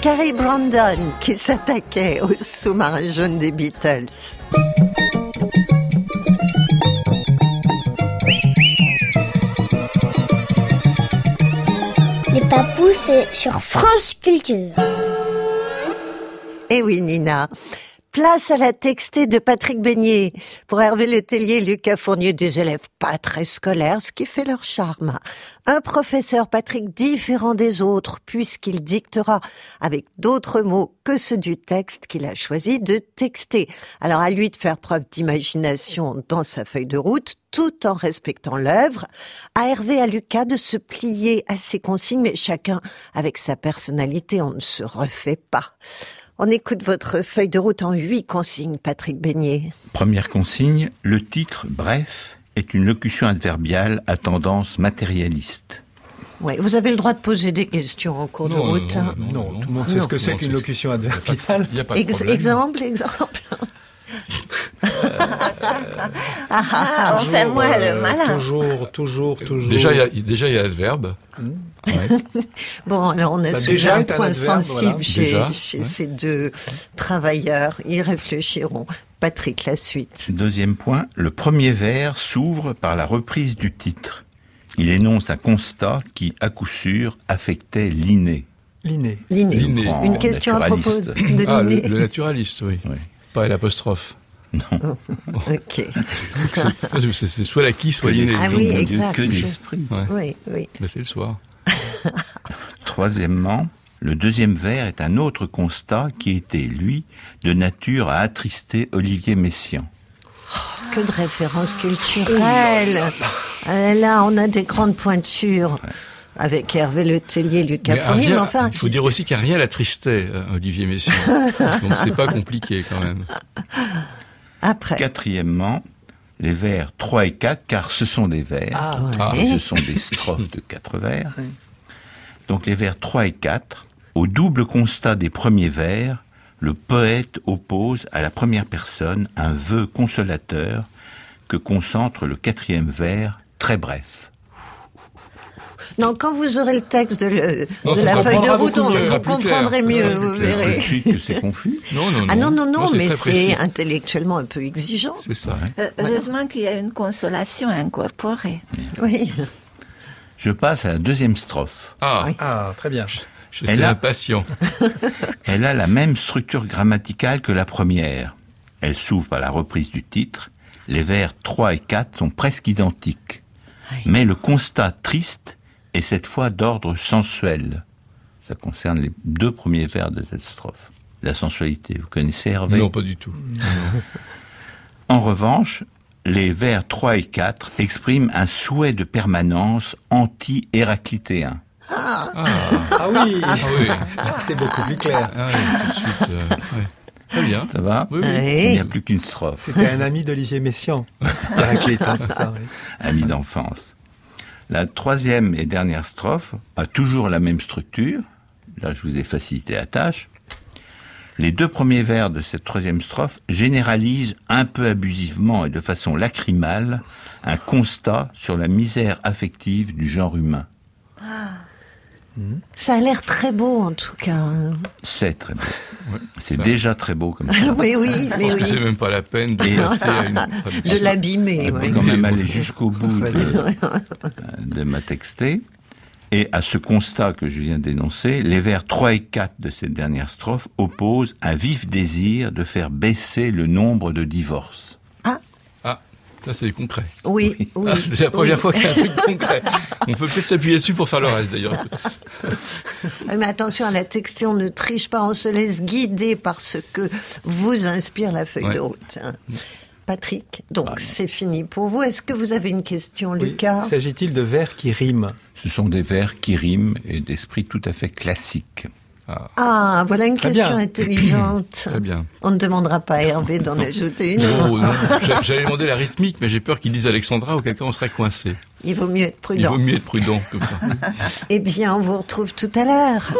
Carrie 0.01 0.31
Brandon 0.31 0.97
qui 1.19 1.37
s'attaquait 1.37 2.21
au 2.21 2.33
sous-marin 2.33 3.05
jaune 3.05 3.37
des 3.37 3.51
Beatles. 3.51 4.05
Les 12.33 12.41
papous, 12.49 12.93
c'est 12.93 13.33
sur 13.33 13.61
France 13.61 14.13
Culture. 14.21 14.71
Eh 16.69 16.81
oui, 16.81 17.01
Nina. 17.01 17.49
Place 18.19 18.51
à 18.51 18.57
la 18.57 18.73
textée 18.73 19.27
de 19.27 19.39
Patrick 19.39 19.79
Beignet. 19.79 20.33
Pour 20.67 20.81
Hervé 20.81 21.07
Letellier 21.07 21.59
et 21.59 21.61
Lucas 21.61 21.95
Fournier, 21.95 22.33
des 22.33 22.59
élèves 22.59 22.89
pas 22.99 23.17
très 23.17 23.45
scolaires, 23.45 24.01
ce 24.01 24.11
qui 24.11 24.25
fait 24.25 24.43
leur 24.43 24.65
charme. 24.65 25.17
Un 25.65 25.79
professeur 25.79 26.49
Patrick 26.49 26.93
différent 26.93 27.55
des 27.55 27.81
autres, 27.81 28.19
puisqu'il 28.25 28.83
dictera 28.83 29.39
avec 29.79 30.03
d'autres 30.17 30.63
mots 30.63 30.97
que 31.05 31.17
ceux 31.17 31.38
du 31.38 31.55
texte 31.55 32.07
qu'il 32.07 32.25
a 32.25 32.35
choisi 32.35 32.81
de 32.81 32.97
texter. 32.97 33.69
Alors 34.01 34.19
à 34.19 34.29
lui 34.31 34.49
de 34.49 34.57
faire 34.57 34.77
preuve 34.77 35.05
d'imagination 35.09 36.21
dans 36.27 36.43
sa 36.43 36.65
feuille 36.65 36.88
de 36.88 36.97
route, 36.97 37.35
tout 37.51 37.88
en 37.88 37.93
respectant 37.93 38.57
l'œuvre. 38.57 39.05
À 39.55 39.69
Hervé 39.69 39.95
et 39.95 40.01
à 40.01 40.07
Lucas 40.07 40.43
de 40.43 40.57
se 40.57 40.75
plier 40.75 41.45
à 41.47 41.55
ses 41.55 41.79
consignes, 41.79 42.21
mais 42.21 42.35
chacun 42.35 42.81
avec 43.13 43.38
sa 43.38 43.55
personnalité, 43.55 44.41
on 44.41 44.55
ne 44.55 44.59
se 44.59 44.83
refait 44.83 45.39
pas. 45.49 45.77
On 46.41 46.48
écoute 46.48 46.84
votre 46.84 47.22
feuille 47.22 47.50
de 47.50 47.60
route 47.60 47.84
en 47.84 47.91
huit 47.91 48.24
consignes, 48.24 48.77
Patrick 48.77 49.19
Beignet. 49.19 49.72
Première 49.91 50.29
consigne, 50.29 50.89
le 51.03 51.22
titre 51.22 51.65
bref 51.69 52.38
est 52.55 52.74
une 52.74 52.86
locution 52.86 53.27
adverbiale 53.27 54.01
à 54.08 54.15
tendance 54.15 54.79
matérialiste. 54.79 55.84
Oui, 56.39 56.53
vous 56.58 56.75
avez 56.75 56.91
le 56.91 56.96
droit 56.96 57.12
de 57.12 57.19
poser 57.19 57.51
des 57.51 57.65
questions 57.65 58.17
en 58.17 58.27
cours 58.27 58.48
de 58.48 58.55
route. 58.55 58.96
Non, 58.96 59.34
non, 59.34 59.60
tout 59.60 59.67
le 59.67 59.74
monde 59.74 59.89
sait 59.89 60.00
ce 60.00 60.08
que 60.08 60.17
c'est 60.17 60.38
qu'une 60.38 60.53
locution 60.53 60.91
adverbiale. 60.91 61.67
Il 61.72 61.74
n'y 61.74 61.79
a 61.81 61.84
pas 61.84 61.96
de 61.96 62.03
problème. 62.03 62.29
exemple, 62.34 62.84
exemple. 62.84 63.41
ah, 64.84 65.48
ah, 66.49 67.17
on 67.19 67.23
fait 67.25 67.45
moi 67.45 67.77
le 67.77 67.99
malin. 68.01 68.35
Toujours, 68.35 68.91
toujours, 68.91 69.37
toujours. 69.39 69.69
Déjà, 69.71 69.91
il 69.91 69.97
y 69.97 70.01
a, 70.01 70.07
déjà, 70.07 70.47
il 70.47 70.55
y 70.55 70.57
a 70.57 70.63
le 70.63 70.69
verbe. 70.69 71.15
Bon, 72.87 73.09
alors 73.09 73.33
on 73.33 73.39
a 73.43 73.51
Bah, 73.51 73.59
déjà 73.65 73.95
un 73.97 74.03
point 74.03 74.27
adverbe, 74.27 74.31
sensible 74.61 74.89
voilà. 74.91 75.01
chez, 75.03 75.21
Déjà, 75.25 75.51
chez 75.51 75.83
ces 75.83 76.07
deux 76.07 76.51
travailleurs. 76.95 77.79
Ils 77.85 78.01
réfléchiront. 78.01 78.85
Patrick, 79.19 79.65
la 79.65 79.75
suite. 79.75 80.27
Deuxième 80.29 80.75
point, 80.75 81.05
le 81.15 81.31
premier 81.31 81.71
vers 81.71 82.17
s'ouvre 82.17 82.73
par 82.73 82.95
la 82.95 83.05
reprise 83.05 83.55
du 83.55 83.73
titre. 83.73 84.23
Il 84.77 84.89
énonce 84.89 85.29
un 85.29 85.35
constat 85.37 85.99
qui, 86.15 86.35
à 86.39 86.49
coup 86.49 86.65
sûr, 86.67 87.17
affectait 87.27 87.89
l'inné. 87.89 88.45
L'inné. 88.85 89.17
Une 89.29 90.17
question 90.19 90.55
à 90.55 90.67
propos 90.67 91.01
de 91.01 91.13
Ah, 91.47 91.63
le, 91.63 91.69
Linné. 91.69 91.87
le 91.89 91.99
naturaliste, 91.99 92.61
oui. 92.61 92.79
Oui. 92.85 92.95
Pas 93.33 93.47
l'apostrophe. 93.49 94.15
Ok. 95.33 95.83
C'est 97.12 97.45
soit 97.45 97.63
la 97.63 97.71
qui, 97.71 97.91
soit 97.91 98.12
l'inné. 98.12 98.31
Ah 98.39 98.47
l'esprit, 98.47 98.67
oui, 98.67 98.75
exact. 98.75 99.15
que 99.15 99.21
l'esprit. 99.21 99.79
Ouais. 99.91 100.05
Oui, 100.09 100.35
oui. 100.51 100.69
Bah, 100.79 100.88
c'est 100.91 100.99
le 100.99 101.05
soir. 101.05 101.38
Troisièmement, 102.85 103.67
le 103.99 104.15
deuxième 104.15 104.55
vers 104.55 104.85
est 104.85 105.01
un 105.01 105.17
autre 105.17 105.45
constat 105.45 106.07
qui 106.17 106.35
était, 106.35 106.57
lui, 106.57 107.03
de 107.43 107.53
nature 107.53 108.09
à 108.09 108.19
attrister 108.19 108.89
Olivier 108.91 109.35
Messiaen. 109.35 109.85
Que 110.93 111.01
de 111.01 111.12
références 111.12 111.75
culturelles. 111.75 113.03
Ah 113.65 113.71
là, 113.71 113.95
là, 113.95 114.23
on 114.23 114.35
a 114.38 114.47
des 114.47 114.63
grandes 114.63 114.95
pointures. 114.95 115.79
Avec 116.41 116.73
Hervé 116.73 117.03
Letellier, 117.03 117.63
Lucas 117.63 117.95
Mais 117.95 117.99
Fournier, 117.99 118.29
mais 118.29 118.38
enfin, 118.38 118.69
il 118.71 118.77
faut 118.77 118.88
dire 118.88 119.03
aussi 119.03 119.25
qu'il 119.25 119.35
n'y 119.35 119.43
a 119.43 119.45
rien 119.45 119.55
à 119.55 119.59
l'attristait, 119.59 120.29
euh, 120.33 120.43
Olivier 120.53 120.85
Messiaen. 120.85 121.13
Donc 121.81 121.97
c'est 121.97 122.15
pas 122.15 122.27
compliqué 122.27 122.85
quand 122.89 123.03
même. 123.03 123.25
Après. 124.62 124.95
Quatrièmement, 124.98 125.84
les 126.39 126.54
vers 126.54 126.91
3 126.98 127.26
et 127.26 127.32
4, 127.32 127.63
car 127.67 127.91
ce 127.91 128.06
sont 128.06 128.28
des 128.28 128.43
vers. 128.43 128.69
Ah, 128.74 129.12
Ah. 129.19 129.34
Et 129.36 129.54
ce 129.54 129.60
sont 129.60 129.76
des 129.76 130.00
strophes 130.00 130.50
de 130.52 130.60
quatre 130.60 130.98
vers. 130.98 131.34
Donc 132.48 132.65
les 132.65 132.76
vers 132.76 132.98
3 132.98 133.28
et 133.28 133.32
4, 133.32 133.86
au 134.15 134.28
double 134.28 134.65
constat 134.65 135.15
des 135.15 135.30
premiers 135.30 135.69
vers, 135.69 136.24
le 136.60 136.74
poète 136.74 137.39
oppose 137.45 138.06
à 138.12 138.22
la 138.22 138.30
première 138.30 138.65
personne 138.65 139.28
un 139.38 139.52
vœu 139.52 139.86
consolateur 139.86 140.86
que 141.48 141.58
concentre 141.58 142.26
le 142.26 142.36
quatrième 142.36 142.89
vers, 142.89 143.39
très 143.60 143.78
bref. 143.78 144.28
Non, 145.99 146.15
quand 146.17 146.33
vous 146.33 146.57
aurez 146.57 146.73
le 146.75 146.81
texte 146.81 147.19
de, 147.21 147.25
le- 147.27 147.67
Non, 147.85 147.93
de 147.93 147.99
ça 147.99 148.15
la 148.15 148.23
feuille 148.23 148.39
de 148.39 148.49
route, 148.49 148.77
on, 148.79 148.89
vous 148.89 149.19
comprendrez 149.19 149.81
mieux, 149.83 150.03
vous 150.13 150.33
verrez. 150.35 150.81
c'est 151.19 151.39
confus. 151.41 151.79
Non, 151.93 152.09
non, 152.12 152.19
non. 152.21 152.27
Ah 152.29 152.35
non, 152.35 152.51
non, 152.51 152.65
non, 152.71 152.89
mais 152.95 153.09
c'est 153.09 153.55
intellectuellement 153.57 154.38
un 154.38 154.45
peu 154.45 154.63
exigeant. 154.63 155.15
C'est 155.25 155.35
ça. 155.35 155.57
Euh, 155.77 155.89
Heureusement 155.99 156.47
qu'il 156.47 156.62
y 156.62 156.67
a 156.67 156.73
une 156.79 156.91
consolation 156.91 157.67
incorporée. 157.69 158.62
Oui. 159.01 159.31
Je 160.38 160.51
passe 160.51 160.85
à 160.85 160.93
la 160.93 160.97
deuxième 160.99 161.35
strophe. 161.35 161.95
Ah, 162.01 162.27
Ah, 162.39 162.73
très 162.77 162.89
bien. 162.89 163.05
Elle 163.67 163.83
a- 163.83 163.89
impatient. 163.89 164.43
Elle 165.43 165.65
a 165.65 165.73
la 165.73 165.88
même 165.88 166.15
structure 166.15 166.65
grammaticale 166.65 167.41
que 167.41 167.51
la 167.51 167.65
première. 167.65 168.35
Elle 168.81 168.95
s'ouvre 168.95 169.27
par 169.27 169.39
la 169.39 169.49
reprise 169.49 169.91
du 169.91 170.03
titre. 170.03 170.49
Les 170.88 171.03
vers 171.03 171.33
3 171.38 171.73
et 171.73 171.79
4 171.79 172.17
sont 172.17 172.29
presque 172.29 172.67
identiques. 172.67 173.43
Mais 174.05 174.23
le 174.23 174.35
constat 174.35 174.91
triste 174.91 175.57
est 175.93 176.02
cette 176.02 176.28
fois 176.28 176.49
d'ordre 176.49 176.95
sensuel. 176.95 177.84
Ça 178.47 178.56
concerne 178.56 178.99
les 178.99 179.12
deux 179.25 179.52
premiers 179.52 179.88
vers 179.88 180.12
de 180.12 180.23
cette 180.30 180.43
strophe. 180.43 180.91
La 181.21 181.34
sensualité, 181.34 181.97
vous 182.02 182.08
connaissez 182.08 182.52
Hervé 182.52 182.78
Non, 182.80 182.89
pas 182.89 183.02
du 183.02 183.15
tout. 183.17 183.34
En 185.08 185.21
revanche, 185.21 185.84
les 186.25 186.52
vers 186.52 186.88
3 186.88 187.17
et 187.17 187.23
4 187.23 187.71
expriment 187.80 188.32
un 188.34 188.45
souhait 188.45 188.93
de 188.93 189.04
permanence 189.04 189.95
anti-héraclitéen. 190.10 191.62
Ah 191.91 193.08
oui, 193.12 193.41
Ah 193.43 193.56
oui, 193.80 193.88
c'est 194.38 194.56
beaucoup 194.56 194.84
plus 194.84 194.95
clair. 194.95 195.30
ah 195.36 195.47
oui 195.47 195.54
tout 195.80 195.88
de 195.88 195.93
suite. 196.13 196.30
euh, 196.30 196.78
ouais. 196.78 196.84
Très 197.30 197.43
bien. 197.43 197.67
Ça 197.71 197.82
va 197.82 198.08
Oui, 198.12 198.19
oui. 198.23 198.30
Oui. 198.32 198.63
Il 198.65 198.71
n'y 198.73 198.80
a 198.80 198.86
plus 198.86 199.02
qu'une 199.02 199.19
strophe. 199.19 199.60
C'était 199.60 199.89
un 199.89 200.02
ami 200.02 200.23
d'Olivier 200.23 200.60
Messiaen. 200.60 201.06
Héraclite, 201.58 202.02
hein, 202.04 202.15
c'est 202.19 202.34
ça, 202.34 202.54
oui. 202.56 202.65
ami 202.99 203.23
d'enfance. 203.23 203.95
La 204.69 204.86
troisième 204.86 205.55
et 205.55 205.65
dernière 205.65 206.05
strophe 206.05 206.53
a 206.75 206.86
toujours 206.86 207.27
la 207.27 207.39
même 207.39 207.60
structure. 207.60 208.21
Là, 208.82 208.93
je 208.93 209.01
vous 209.01 209.17
ai 209.17 209.23
facilité 209.23 209.73
la 209.73 209.88
tâche. 209.88 210.29
Les 211.39 211.51
deux 211.51 211.67
premiers 211.67 212.03
vers 212.03 212.29
de 212.29 212.39
cette 212.39 212.65
troisième 212.65 213.01
strophe 213.01 213.39
généralisent 213.49 214.36
un 214.47 214.65
peu 214.65 214.86
abusivement 214.86 215.65
et 215.65 215.71
de 215.71 215.79
façon 215.79 216.15
lacrymale 216.15 217.01
un 217.43 217.58
constat 217.58 218.29
sur 218.34 218.58
la 218.58 218.67
misère 218.67 219.19
affective 219.23 219.95
du 219.95 220.08
genre 220.08 220.38
humain. 220.38 220.67
Ça 222.75 222.95
a 222.95 222.99
l'air 222.99 223.21
très 223.21 223.52
beau, 223.52 223.82
en 223.82 223.91
tout 223.91 224.15
cas. 224.17 224.43
C'est 225.04 225.38
très 225.38 225.54
beau. 225.54 225.62
C'est 226.39 226.58
ça. 226.58 226.63
déjà 226.63 226.95
très 226.95 227.15
beau 227.15 227.32
comme 227.32 227.52
ça. 227.54 227.73
Oui, 227.78 227.95
oui, 227.97 228.30
Je 228.32 228.38
mais 228.38 228.43
pense 228.45 228.56
que 228.56 228.65
c'est 228.65 228.78
oui. 228.78 228.84
même 228.86 228.95
pas 228.97 229.10
la 229.10 229.21
peine 229.21 229.56
de 229.56 229.63
à 229.63 230.25
une. 230.25 230.36
De 230.91 230.97
l'abîmer, 231.04 231.69
On 231.71 231.75
oui. 231.75 231.88
peut 231.89 231.93
quand 231.95 232.04
même 232.04 232.25
aller 232.25 232.45
jusqu'au 232.47 232.89
bout 232.89 233.19
de, 233.19 234.65
de 234.65 234.84
ma 234.84 235.02
textée. 235.02 235.62
Et 236.32 236.47
à 236.52 236.62
ce 236.62 236.78
constat 236.78 237.34
que 237.34 237.49
je 237.49 237.60
viens 237.60 237.80
d'énoncer, 237.80 238.43
les 238.43 238.60
vers 238.60 238.86
3 238.86 239.13
et 239.13 239.19
4 239.19 239.56
de 239.60 239.71
cette 239.71 239.93
dernière 239.93 240.30
strophe 240.30 240.67
opposent 240.78 241.34
un 241.41 241.56
vif 241.56 241.88
désir 241.88 242.52
de 242.52 242.63
faire 242.63 242.91
baisser 242.91 243.49
le 243.49 243.65
nombre 243.65 244.12
de 244.12 244.23
divorces. 244.23 244.99
Ah, 245.23 245.39
ça 246.45 246.54
c'est 246.54 246.71
concret. 246.71 247.06
Oui, 247.25 247.56
oui. 247.75 247.89
Ah, 247.91 247.95
c'est 247.99 248.23
la 248.23 248.32
première 248.32 248.56
oui. 248.56 248.62
fois 248.62 248.73
qu'il 248.73 248.84
y 248.84 248.88
a 248.88 248.91
un 248.91 248.93
truc 248.93 249.15
concret. 249.25 249.62
On 250.08 250.13
peut 250.13 250.28
peut-être 250.28 250.47
s'appuyer 250.47 250.78
dessus 250.78 250.93
pour 250.93 251.08
faire 251.10 251.19
le 251.19 251.28
reste 251.28 251.52
d'ailleurs. 251.52 251.73
Mais 253.38 253.45
attention 253.45 253.86
à 253.86 253.91
la 253.91 254.04
textée, 254.04 254.45
on 254.45 254.54
ne 254.54 254.69
triche 254.69 255.10
pas, 255.10 255.23
on 255.23 255.34
se 255.34 255.49
laisse 255.49 255.82
guider 255.82 256.36
par 256.36 256.62
ce 256.62 256.78
que 256.80 257.10
vous 257.43 257.88
inspire 257.88 258.32
la 258.32 258.45
feuille 258.45 258.65
Ouais. 258.65 258.75
de 258.75 258.80
route. 258.80 259.17
hein. 259.23 259.34
Patrick, 260.06 260.63
donc 260.71 260.99
c'est 260.99 261.28
fini 261.28 261.63
pour 261.63 261.88
vous. 261.88 262.02
Est-ce 262.02 262.23
que 262.23 262.34
vous 262.34 262.52
avez 262.52 262.69
une 262.69 262.82
question, 262.82 263.32
Oui. 263.34 263.41
Lucas? 263.52 263.84
S'agit-il 263.84 264.34
de 264.34 264.41
vers 264.41 264.75
qui 264.75 264.91
riment? 264.91 265.34
Ce 265.62 265.69
sont 265.69 265.88
des 265.88 266.02
vers 266.02 266.39
qui 266.39 266.56
riment 266.56 266.95
et 267.06 267.19
d'esprit 267.19 267.63
tout 267.65 267.82
à 267.86 267.93
fait 267.93 268.10
classique. 268.10 268.88
Ah, 269.57 270.03
voilà 270.07 270.25
une 270.25 270.35
Très 270.37 270.49
question 270.51 270.75
bien. 270.75 270.83
intelligente. 270.85 271.65
Très 271.85 271.99
bien. 271.99 272.25
On 272.41 272.51
ne 272.51 272.55
demandera 272.57 272.99
pas 272.99 273.15
à 273.15 273.21
Hervé 273.21 273.59
d'en 273.59 273.77
ajouter 273.79 274.33
une. 274.35 274.41
Non, 274.41 274.81
j'a- 275.21 275.41
J'allais 275.41 275.63
demander 275.65 275.85
la 275.87 275.95
rythmique, 275.95 276.37
mais 276.41 276.49
j'ai 276.49 276.59
peur 276.59 276.79
qu'ils 276.79 276.91
disent 276.91 277.07
Alexandra 277.07 277.55
ou 277.57 277.61
quelqu'un 277.61 277.85
on 277.85 277.91
serait 277.91 278.09
coincé. 278.09 278.55
Il 278.83 278.95
vaut 278.95 279.07
mieux 279.07 279.23
être 279.23 279.35
Il 279.37 279.41
prudent. 279.41 279.71
vaut 279.71 279.77
mieux 279.77 279.95
être 279.95 280.05
prudent 280.05 280.41
comme 280.51 280.61
ça. 280.61 280.79
Eh 281.49 281.59
bien, 281.59 281.95
on 281.95 282.01
vous 282.01 282.17
retrouve 282.17 282.53
tout 282.53 282.71
à 282.75 282.83
l'heure. 282.85 283.31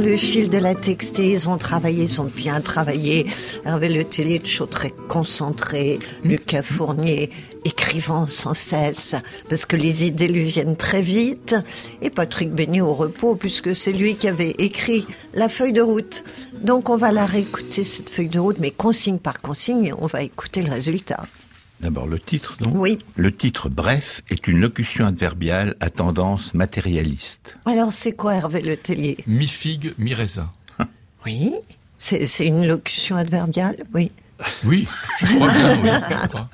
Le 0.00 0.16
fil 0.16 0.48
de 0.48 0.58
la 0.58 0.74
textée. 0.74 1.30
Ils 1.30 1.48
ont 1.48 1.56
travaillé, 1.56 2.04
ils 2.04 2.20
ont 2.20 2.30
bien 2.34 2.60
travaillé. 2.60 3.26
Hervé 3.64 3.88
Le 3.88 4.04
toujours 4.38 4.68
très 4.68 4.92
concentré. 5.08 5.98
Lucas 6.24 6.62
Fournier, 6.62 7.30
écrivant 7.64 8.26
sans 8.26 8.54
cesse, 8.54 9.14
parce 9.48 9.66
que 9.66 9.76
les 9.76 10.06
idées 10.06 10.28
lui 10.28 10.44
viennent 10.44 10.76
très 10.76 11.02
vite. 11.02 11.54
Et 12.02 12.10
Patrick 12.10 12.50
Beignet 12.52 12.80
au 12.80 12.94
repos, 12.94 13.36
puisque 13.36 13.74
c'est 13.74 13.92
lui 13.92 14.16
qui 14.16 14.28
avait 14.28 14.54
écrit 14.58 15.06
la 15.34 15.48
feuille 15.48 15.72
de 15.72 15.82
route. 15.82 16.24
Donc 16.62 16.88
on 16.88 16.96
va 16.96 17.12
la 17.12 17.26
réécouter, 17.26 17.84
cette 17.84 18.10
feuille 18.10 18.28
de 18.28 18.38
route, 18.38 18.58
mais 18.58 18.70
consigne 18.70 19.18
par 19.18 19.40
consigne, 19.40 19.94
on 19.98 20.06
va 20.06 20.22
écouter 20.22 20.62
le 20.62 20.70
résultat. 20.70 21.22
D'abord 21.80 22.06
le 22.06 22.18
titre, 22.20 22.56
donc. 22.60 22.74
Oui. 22.76 22.98
Le 23.16 23.32
titre 23.32 23.68
bref 23.70 24.20
est 24.28 24.46
une 24.46 24.60
locution 24.60 25.06
adverbiale 25.06 25.76
à 25.80 25.88
tendance 25.90 26.52
matérialiste. 26.54 27.56
Alors 27.64 27.90
c'est 27.92 28.12
quoi 28.12 28.34
Hervé 28.34 28.60
Le 28.60 28.76
Tellier 28.76 29.16
Mi-figue, 29.26 29.94
mi-raisin. 29.98 30.50
Oui. 31.26 31.52
C'est 31.98 32.24
c'est 32.26 32.46
une 32.46 32.66
locution 32.66 33.16
adverbiale, 33.16 33.76
oui. 33.94 34.10
Oui, 34.64 34.88
je 35.20 35.34
crois 35.34 35.50
bien, 35.50 35.78
oui. 35.82 35.90
je 36.22 36.28
crois. 36.28 36.48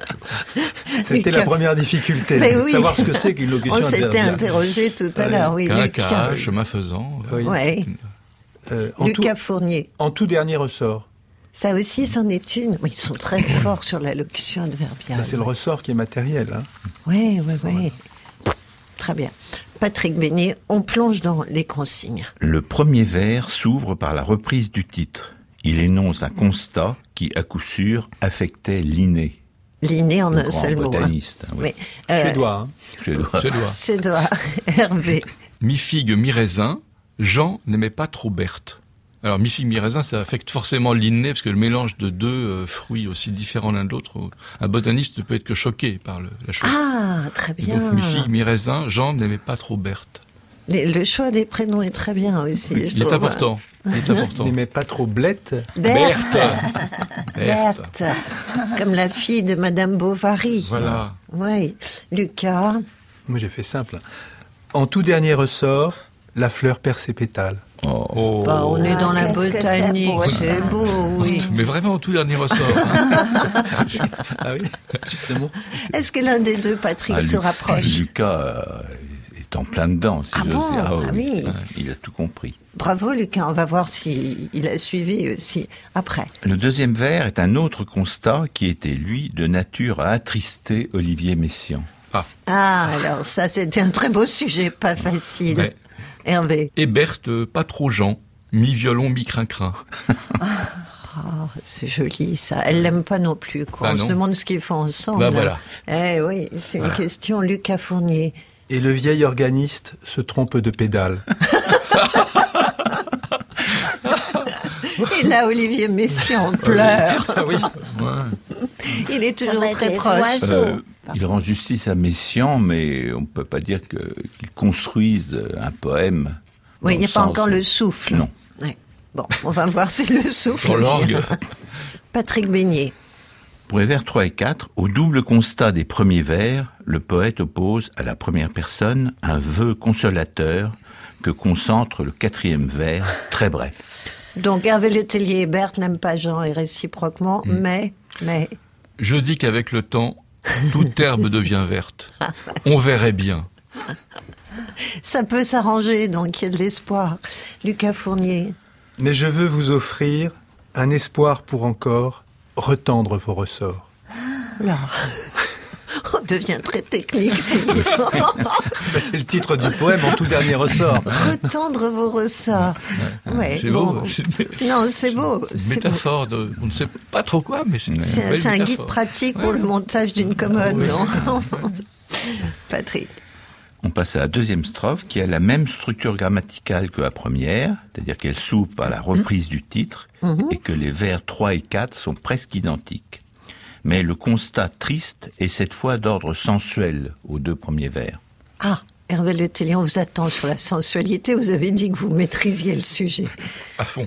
C'était 1.05 1.31
la 1.31 1.39
Lucas- 1.39 1.45
première 1.51 1.75
difficulté, 1.77 2.41
Mais 2.41 2.53
de 2.55 2.63
oui. 2.63 2.73
savoir 2.73 2.97
ce 2.97 3.03
que 3.03 3.13
c'est 3.13 3.33
qu'une 3.33 3.51
locution 3.51 3.77
On 3.79 3.83
s'était 3.83 4.05
adverbiale. 4.07 4.35
interrogé 4.35 4.91
tout 4.91 5.13
à 5.17 5.29
l'heure, 5.29 5.55
oui. 5.55 5.69
Lucas, 5.69 5.89
cas, 6.09 6.35
chemin 6.35 6.65
faisant. 6.65 7.23
Oui. 7.33 7.43
Ouais. 7.45 7.85
Euh, 8.73 8.91
en, 8.99 9.05
tout, 9.05 9.23
Lucas 9.23 9.37
Fournier. 9.37 9.89
en 10.01 10.11
tout 10.11 10.27
dernier 10.27 10.57
ressort. 10.57 11.09
Ça 11.59 11.75
aussi, 11.75 12.07
c'en 12.07 12.29
est 12.29 12.57
une. 12.57 12.77
Oui, 12.83 12.91
ils 12.95 12.99
sont 13.01 13.15
très 13.15 13.41
forts 13.63 13.83
sur 13.83 13.99
la 13.99 14.15
locution 14.15 14.65
adverbiale. 14.65 15.25
C'est 15.25 15.37
le 15.37 15.43
ressort 15.43 15.83
qui 15.83 15.93
est 15.93 15.95
matériel. 15.95 16.53
Hein. 16.55 16.63
Oui, 17.07 17.41
oui, 17.47 17.55
oui. 17.65 17.93
Très 18.99 19.15
bien. 19.15 19.31
Patrick 19.81 20.17
Beignet, 20.17 20.57
on 20.69 20.83
plonge 20.83 21.21
dans 21.23 21.43
les 21.45 21.65
consignes. 21.65 22.27
Le 22.41 22.61
premier 22.63 23.05
vers 23.05 23.51
s'ouvre 23.51 23.95
par 23.95 24.15
la 24.15 24.23
reprise 24.23 24.71
du 24.71 24.85
titre. 24.87 25.33
Il 25.65 25.81
énonce 25.81 26.23
un 26.23 26.29
constat 26.31 26.97
qui, 27.15 27.31
à 27.37 27.43
coup 27.43 27.61
sûr, 27.61 28.09
affectait 28.21 28.81
Linné, 28.83 29.41
L'inné 29.83 30.23
en 30.23 30.31
le 30.31 30.39
un 30.47 30.51
seul 30.51 30.77
mot. 30.77 30.83
hein. 30.85 30.91
botaniste. 30.91 31.47
hein, 31.51 31.57
oui. 31.59 31.75
Euh, 32.11 32.23
Suédois. 32.23 32.69
Hein. 33.05 33.43
Suédois. 33.73 34.31
Hervé. 34.67 35.23
Mi-figue, 35.61 36.13
mi-raisin. 36.17 36.81
Jean 37.19 37.61
n'aimait 37.67 37.91
pas 37.91 38.07
trop 38.07 38.31
Berthe. 38.31 38.81
Alors, 39.23 39.39
mi-figue, 39.39 39.67
mi-raisin, 39.67 40.03
ça 40.03 40.21
affecte 40.21 40.51
forcément 40.51 40.93
l'inné, 40.93 41.31
parce 41.31 41.43
que 41.43 41.49
le 41.49 41.57
mélange 41.57 41.97
de 41.97 42.11
deux 42.11 42.29
euh, 42.29 42.67
fruits 42.67 43.09
aussi 43.09 43.31
différents 43.33 43.73
l'un 43.73 43.85
de 43.85 43.91
l'autre, 43.91 44.19
euh, 44.19 44.31
un 44.61 44.69
botaniste 44.69 45.19
ne 45.19 45.23
peut 45.25 45.35
être 45.35 45.43
que 45.45 45.55
choqué 45.55 45.99
par 45.99 46.21
le- 46.21 46.31
la 46.47 46.53
chose. 46.53 46.71
Ah, 46.73 47.23
très 47.35 47.55
bien. 47.55 47.77
Donc, 47.79 48.29
mi-raisin, 48.29 48.89
Jean 48.89 49.15
n'aimait 49.15 49.39
pas 49.39 49.57
trop 49.57 49.77
Berthe. 49.77 50.23
Les- 50.69 50.87
le 50.93 51.05
choix 51.05 51.31
des 51.31 51.45
prénoms 51.47 51.81
est 51.83 51.91
très 51.91 52.13
bien 52.13 52.43
aussi. 52.43 52.89
je 52.89 52.97
Il 52.97 53.03
est 53.03 53.13
important. 53.13 53.59
Il 53.87 53.95
est 53.97 54.11
important. 54.11 54.45
N'aimait 54.45 54.67
pas 54.67 54.83
trop 54.83 55.07
blette. 55.07 55.55
Berthe. 55.77 56.33
Berthe. 56.33 57.35
Berthe. 57.37 58.03
Comme 58.77 58.93
la 58.95 59.09
fille 59.09 59.45
de 59.45 59.55
Madame 59.55 59.97
Bovary. 59.97 60.67
Voilà. 60.69 61.15
Oui. 61.33 61.77
Lucas. 62.13 62.75
Moi, 63.29 63.39
j'ai 63.39 63.49
fait 63.49 63.63
simple. 63.63 63.99
En 64.75 64.87
tout 64.89 65.03
dernier 65.03 65.35
ressort, 65.35 65.95
la 66.37 66.49
fleur 66.51 66.79
perd 66.79 66.99
ses 66.99 67.13
pétales. 67.15 67.57
Oh. 67.83 68.43
Bah, 68.47 68.65
on 68.67 68.83
est 68.85 68.97
dans 68.97 69.13
la 69.13 69.27
c'est 69.29 69.33
botanique. 69.35 70.07
beau, 70.15 70.25
C'est 70.25 70.61
beau, 70.63 70.87
oui. 71.19 71.47
Mais 71.53 71.63
vraiment 71.65 71.95
au 71.95 71.99
tout 71.99 72.13
dernier 72.13 72.37
ressort. 72.37 72.59
hein. 72.77 73.19
Ah 74.39 74.53
oui, 74.55 74.63
justement. 75.11 75.51
Est-ce 75.93 76.13
que 76.13 76.21
l'un 76.21 76.39
des 76.39 76.57
deux, 76.57 76.77
Patrick, 76.77 77.17
Ah, 77.19 77.23
se 77.23 77.37
rapproche? 77.37 77.99
Lucas 77.99 78.29
euh, 78.29 78.63
est 79.39 79.57
en 79.57 79.65
plein 79.65 79.89
dedans, 79.89 80.23
si 80.25 80.31
Ah 80.35 80.43
bon? 80.45 80.71
dire. 80.73 80.85
Ah 81.09 81.11
oui. 81.13 81.45
Il 81.77 81.91
a 81.91 81.95
tout 81.95 82.13
compris. 82.13 82.55
Bravo, 82.75 83.13
Lucas. 83.13 83.47
On 83.49 83.53
va 83.53 83.65
voir 83.65 83.89
s'il 83.89 84.49
il 84.53 84.67
a 84.69 84.79
suivi 84.79 85.33
aussi 85.35 85.69
après. 85.95 86.27
Le 86.43 86.57
deuxième 86.57 86.95
vers 86.95 87.27
est 87.27 87.39
un 87.39 87.57
autre 87.57 87.85
constat 87.85 88.45
qui 88.53 88.67
était, 88.67 88.91
lui, 88.95 89.31
de 89.35 89.47
nature 89.47 90.01
à 90.01 90.09
attrister 90.11 90.91
Olivier 90.93 91.37
Messiaen. 91.37 91.83
Ah, 92.47 92.89
alors 92.95 93.25
ça, 93.25 93.49
c'était 93.49 93.81
un 93.83 93.91
très 93.91 94.09
beau 94.09 94.27
sujet, 94.27 94.71
pas 94.71 94.97
facile. 94.97 95.75
Hervé. 96.27 96.71
Et 96.77 96.87
Berthe, 96.87 97.45
pas 97.47 97.65
trop 97.65 97.89
Jean. 97.89 98.19
Mi-violon, 98.53 99.09
mi-crin-crin. 99.09 99.73
Ah, 100.41 101.49
c'est 101.65 101.87
joli, 101.87 102.37
ça. 102.37 102.61
Elle 102.65 102.83
l'aime 102.83 103.03
pas 103.03 103.19
non 103.19 103.35
plus, 103.37 103.65
quoi. 103.65 103.89
Ah, 103.89 103.93
On 103.93 103.97
non. 103.97 104.05
se 104.05 104.09
demande 104.09 104.35
ce 104.35 104.45
qu'ils 104.45 104.61
font 104.61 104.75
ensemble. 104.75 105.21
Bah, 105.21 105.31
voilà. 105.31 105.59
Eh 105.89 106.21
oui, 106.21 106.49
c'est 106.61 106.79
une 106.79 106.91
question, 106.91 107.41
Lucas 107.41 107.79
Fournier. 107.79 108.35
Et 108.69 108.81
le 108.81 108.91
vieil 108.91 109.25
organiste 109.25 109.95
se 110.05 110.21
trompe 110.21 110.57
de 110.59 110.71
pédale. 110.71 111.21
Et 115.23 115.27
là, 115.27 115.47
Olivier 115.47 115.89
Messiaen 115.89 116.53
pleure. 116.53 117.27
Ah 117.37 117.45
oui. 117.47 117.57
Ouais. 118.01 118.23
Il 119.11 119.25
est 119.25 119.37
toujours 119.39 119.71
très 119.71 119.91
proche. 119.95 120.43
Il 121.15 121.25
rend 121.27 121.41
justice 121.41 121.89
à 121.89 121.95
Messiaen, 121.95 122.59
mais 122.59 123.13
on 123.13 123.21
ne 123.23 123.27
peut 123.27 123.45
pas 123.45 123.61
dire 123.61 123.81
que- 123.87 124.13
qu'il 124.39 124.51
construise 124.55 125.39
un 125.61 125.71
poème. 125.71 126.37
Oui, 126.83 126.95
il 126.95 126.99
n'y 127.01 127.05
a 127.05 127.09
pas 127.09 127.23
encore 127.23 127.47
le 127.47 127.63
souffle. 127.63 128.15
Non. 128.17 128.29
Ouais. 128.63 128.77
Bon, 129.15 129.27
on 129.45 129.51
va 129.51 129.67
voir 129.67 129.91
si 129.91 130.07
le 130.13 130.23
souffle. 130.31 130.73
Patrick 132.13 132.49
Beignet. 132.49 132.93
Pour 133.69 133.79
les 133.81 133.87
vers 133.87 134.05
3 134.05 134.27
et 134.27 134.31
4, 134.31 134.71
au 134.77 134.89
double 134.89 135.23
constat 135.23 135.73
des 135.73 135.85
premiers 135.85 136.23
vers, 136.23 136.73
le 136.85 137.01
poète 137.01 137.41
oppose 137.41 137.91
à 137.97 138.03
la 138.05 138.15
première 138.15 138.51
personne 138.51 139.13
un 139.23 139.39
vœu 139.39 139.75
consolateur 139.75 140.73
que 141.23 141.31
concentre 141.31 142.05
le 142.05 142.13
quatrième 142.13 142.69
vers, 142.69 143.05
très 143.31 143.51
bref. 143.51 143.95
Donc 144.37 144.67
Hervé 144.67 144.91
Letellier 144.91 145.41
et 145.41 145.47
Berthe 145.47 145.79
n'aiment 145.79 145.99
pas 145.99 146.15
Jean 146.17 146.43
et 146.45 146.53
réciproquement, 146.53 147.43
Hmm. 147.45 147.59
mais, 147.61 147.95
mais, 148.23 148.49
Je 148.99 149.17
dis 149.17 149.37
qu'avec 149.37 149.73
le 149.73 149.83
temps, 149.83 150.17
toute 150.73 150.99
herbe 151.01 151.29
devient 151.29 151.65
verte. 151.69 152.11
On 152.65 152.77
verrait 152.77 153.13
bien. 153.13 153.47
ça 155.03 155.23
peut 155.23 155.45
s'arranger, 155.45 156.09
donc 156.09 156.41
il 156.41 156.45
y 156.47 156.49
a 156.49 156.51
de 156.51 156.59
l'espoir. 156.59 157.19
Lucas 157.65 157.93
Fournier. 157.93 158.55
Mais 159.01 159.13
je 159.13 159.27
veux 159.27 159.47
vous 159.47 159.71
offrir 159.71 160.31
un 160.75 160.91
espoir 160.91 161.43
pour 161.43 161.65
encore 161.65 162.25
retendre 162.57 163.19
vos 163.19 163.35
ressorts. 163.35 163.89
Là. 164.61 164.79
On 166.15 166.25
devient 166.25 166.61
très 166.63 166.83
technique, 166.83 167.33
c'est 169.11 169.17
le 169.19 169.25
titre 169.25 169.57
du 169.57 169.69
poème 169.79 170.01
en 170.05 170.13
tout 170.13 170.27
dernier 170.27 170.55
ressort. 170.55 171.03
Retendre 171.05 171.89
vos 171.91 172.11
ressorts. 172.11 172.75
Ouais, 173.27 173.57
C'est 173.61 173.71
bon. 173.71 173.93
beau. 173.95 174.03
Non, 174.63 174.87
c'est 174.91 175.11
beau. 175.13 175.47
métaphore 175.69 176.27
de, 176.27 176.53
on 176.63 176.67
ne 176.67 176.71
sait 176.71 176.89
pas 177.11 177.23
trop 177.23 177.41
quoi, 177.43 177.63
mais 177.67 177.79
c'est 177.79 177.93
une 177.93 178.03
C'est 178.03 178.47
un 178.47 178.59
guide 178.59 178.85
pratique 178.87 179.39
pour 179.39 179.53
le 179.53 179.61
montage 179.61 180.13
d'une 180.13 180.35
commode, 180.35 180.77
Oui. 180.77 180.87
non 180.87 181.41
Patrick. 182.69 183.09
On 183.83 183.91
passe 183.91 184.17
à 184.17 184.21
la 184.21 184.29
deuxième 184.29 184.65
strophe 184.65 185.07
qui 185.07 185.21
a 185.21 185.27
la 185.27 185.39
même 185.39 185.69
structure 185.69 186.17
grammaticale 186.17 186.91
que 186.91 187.01
la 187.01 187.11
première, 187.11 187.77
c'est-à-dire 187.95 188.17
qu'elle 188.17 188.39
s'ouvre 188.39 188.69
par 188.75 188.91
la 188.91 189.01
reprise 189.01 189.49
du 189.49 189.63
titre 189.63 190.09
et 190.51 190.57
que 190.57 190.73
les 190.73 190.91
vers 190.91 191.25
3 191.25 191.55
et 191.55 191.61
4 191.61 191.95
sont 191.95 192.15
presque 192.15 192.55
identiques. 192.57 193.21
Mais 193.85 194.03
le 194.03 194.17
constat 194.17 194.69
triste 194.69 195.31
est 195.39 195.47
cette 195.47 195.73
fois 195.73 195.99
d'ordre 195.99 196.35
sensuel 196.35 197.15
aux 197.29 197.39
deux 197.39 197.55
premiers 197.55 197.89
vers. 197.89 198.19
Ah, 198.59 198.83
Hervé 199.09 199.33
Letellier, 199.33 199.77
on 199.77 199.83
vous 199.83 199.99
attend 199.99 200.29
sur 200.29 200.49
la 200.49 200.57
sensualité. 200.57 201.35
Vous 201.35 201.51
avez 201.51 201.71
dit 201.71 201.91
que 201.93 201.97
vous 201.97 202.11
maîtrisiez 202.11 202.75
le 202.75 202.83
sujet. 202.83 203.27
À 203.79 203.85
fond. 203.85 204.07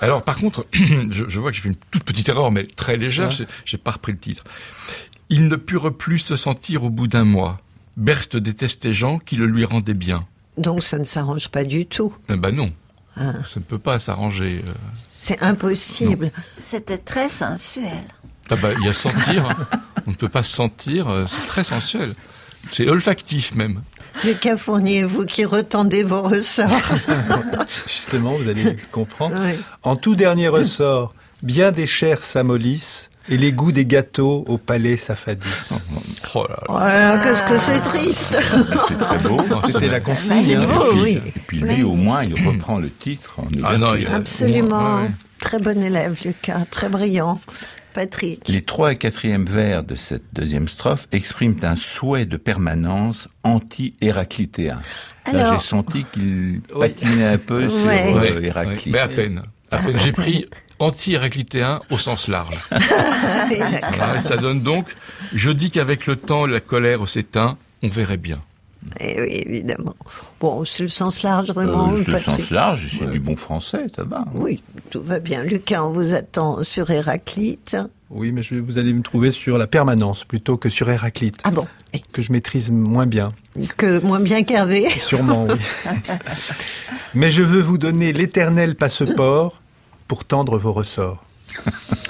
Alors, 0.00 0.22
par 0.24 0.36
contre, 0.38 0.66
je, 0.72 1.28
je 1.28 1.38
vois 1.38 1.50
que 1.50 1.56
j'ai 1.56 1.62
fait 1.62 1.68
une 1.68 1.76
toute 1.92 2.02
petite 2.02 2.28
erreur, 2.28 2.50
mais 2.50 2.64
très 2.64 2.96
légère. 2.96 3.30
j'ai- 3.30 3.46
J'ai 3.64 3.78
pas 3.78 3.92
repris 3.92 4.12
le 4.12 4.18
titre. 4.18 4.42
Ils 5.28 5.46
ne 5.46 5.54
purent 5.56 5.96
plus 5.96 6.18
se 6.18 6.34
sentir 6.34 6.82
au 6.82 6.90
bout 6.90 7.06
d'un 7.06 7.24
mois. 7.24 7.58
Berthe 7.96 8.36
détestait 8.36 8.92
Jean 8.92 9.18
qui 9.18 9.36
le 9.36 9.46
lui 9.46 9.64
rendait 9.64 9.94
bien. 9.94 10.26
Donc 10.58 10.82
ça 10.82 10.98
ne 10.98 11.04
s'arrange 11.04 11.48
pas 11.48 11.62
du 11.64 11.86
tout. 11.86 12.12
Eh 12.28 12.36
ben 12.36 12.50
non. 12.54 12.72
Ah. 13.16 13.34
Ça 13.44 13.60
ne 13.60 13.64
peut 13.64 13.78
pas 13.78 13.98
s'arranger. 13.98 14.62
euh. 14.66 14.72
C'est 15.10 15.40
impossible. 15.42 16.32
C'était 16.60 16.98
très 16.98 17.28
sensuel. 17.28 18.02
Ah 18.50 18.56
bah, 18.56 18.70
il 18.80 18.86
y 18.86 18.88
a 18.88 18.92
sentir. 18.94 19.46
hein. 19.48 19.78
On 20.06 20.10
ne 20.10 20.16
peut 20.16 20.28
pas 20.28 20.42
sentir. 20.42 21.08
euh, 21.08 21.26
C'est 21.28 21.46
très 21.46 21.64
sensuel. 21.64 22.14
C'est 22.70 22.88
olfactif 22.88 23.54
même. 23.54 23.82
Lucas 24.24 24.56
Fournier, 24.56 25.04
vous 25.04 25.24
qui 25.26 25.44
retendez 25.44 26.02
vos 26.04 26.22
ressorts? 26.22 26.68
Justement, 27.86 28.32
vous 28.32 28.48
allez 28.48 28.76
comprendre. 28.92 29.36
En 29.82 29.96
tout 29.96 30.14
dernier 30.14 30.48
ressort, 30.48 31.14
bien 31.42 31.72
des 31.72 31.86
chairs 31.86 32.22
s'amollissent 32.24 33.10
et 33.28 33.36
les 33.36 33.52
goûts 33.52 33.72
des 33.72 33.86
gâteaux 33.86 34.44
au 34.48 34.58
palais 34.58 34.96
s'affadissent. 34.96 35.74
Oh 36.34 36.44
là 36.48 36.56
là. 36.68 37.14
Ouais, 37.16 37.22
Qu'est-ce 37.22 37.42
que 37.44 37.58
c'est 37.58 37.80
triste. 37.80 38.36
C'est 38.88 38.98
très 38.98 39.18
beau. 39.18 39.36
C'est 39.64 39.72
C'était 39.72 39.86
la 39.86 40.00
vrai. 40.00 40.12
consigne. 40.12 40.40
C'est 40.42 40.56
hein. 40.56 40.64
beau, 40.64 40.82
Et 40.84 40.90
puis- 40.92 41.00
oui. 41.02 41.20
Et 41.36 41.40
puis 41.46 41.60
lui, 41.60 41.74
Oui. 41.76 41.82
au 41.84 41.94
moins, 41.94 42.24
il 42.24 42.34
reprend 42.46 42.78
le 42.78 42.90
titre 42.90 43.34
en 43.38 43.46
Ah 43.64 43.76
non, 43.78 43.94
il 43.94 44.06
a- 44.06 44.14
Absolument. 44.16 44.96
Ouais, 44.96 45.02
ouais. 45.04 45.10
Très 45.40 45.58
bon 45.58 45.82
élève, 45.82 46.16
Lucas. 46.24 46.64
Très 46.70 46.88
brillant. 46.88 47.40
Patrick. 47.92 48.48
Les 48.48 48.62
trois 48.62 48.92
et 48.92 48.96
quatrième 48.96 49.44
vers 49.44 49.82
de 49.82 49.94
cette 49.94 50.24
deuxième 50.32 50.68
strophe 50.68 51.06
expriment 51.12 51.56
un 51.62 51.76
souhait 51.76 52.26
de 52.26 52.36
permanence 52.36 53.28
anti-héraclitéen. 53.42 54.80
Là, 55.32 55.54
j'ai 55.54 55.60
senti 55.60 56.04
qu'il 56.12 56.60
patinait 56.78 57.26
un 57.26 57.38
peu 57.38 57.68
sur 57.68 57.88
euh, 57.88 58.40
Héraclite. 58.40 58.92
mais 58.92 58.98
à 58.98 59.08
peine. 59.08 59.42
À 59.70 59.78
peine. 59.78 59.98
J'ai 59.98 60.12
pris 60.12 60.46
anti-héraclitéen 60.78 61.80
au 61.90 61.98
sens 61.98 62.28
large. 62.28 62.58
ça 64.20 64.36
donne 64.36 64.62
donc, 64.62 64.86
je 65.32 65.50
dis 65.50 65.70
qu'avec 65.70 66.06
le 66.06 66.16
temps, 66.16 66.46
la 66.46 66.60
colère 66.60 67.06
s'éteint, 67.08 67.56
on 67.82 67.88
verrait 67.88 68.16
bien. 68.16 68.38
Eh 69.00 69.20
oui, 69.20 69.42
évidemment. 69.46 69.94
Bon, 70.40 70.64
c'est 70.64 70.82
le 70.82 70.88
sens 70.88 71.22
large, 71.22 71.50
vraiment. 71.52 71.92
Euh, 71.92 72.02
c'est 72.04 72.10
le 72.10 72.18
sens 72.18 72.50
large, 72.50 72.96
c'est 72.98 73.10
du 73.10 73.20
bon 73.20 73.36
français, 73.36 73.86
ça 73.94 74.02
va. 74.02 74.24
Oui, 74.34 74.60
tout 74.92 75.02
va 75.02 75.20
bien. 75.20 75.42
Lucas, 75.42 75.82
on 75.82 75.90
vous 75.90 76.12
attend 76.12 76.62
sur 76.62 76.90
Héraclite. 76.90 77.78
Oui, 78.10 78.30
mais 78.30 78.42
je, 78.42 78.56
vous 78.56 78.76
allez 78.76 78.92
me 78.92 79.00
trouver 79.00 79.30
sur 79.30 79.56
la 79.56 79.66
permanence 79.66 80.24
plutôt 80.24 80.58
que 80.58 80.68
sur 80.68 80.90
Héraclite. 80.90 81.36
Ah 81.44 81.50
bon 81.50 81.66
Que 82.12 82.20
je 82.20 82.30
maîtrise 82.30 82.70
moins 82.70 83.06
bien. 83.06 83.32
Que 83.78 84.00
moins 84.04 84.20
bien 84.20 84.42
qu'Hervé 84.42 84.90
Sûrement, 84.98 85.46
oui. 85.48 85.56
mais 87.14 87.30
je 87.30 87.42
veux 87.42 87.62
vous 87.62 87.78
donner 87.78 88.12
l'éternel 88.12 88.74
passeport 88.76 89.62
pour 90.08 90.26
tendre 90.26 90.58
vos 90.58 90.74
ressorts. 90.74 91.24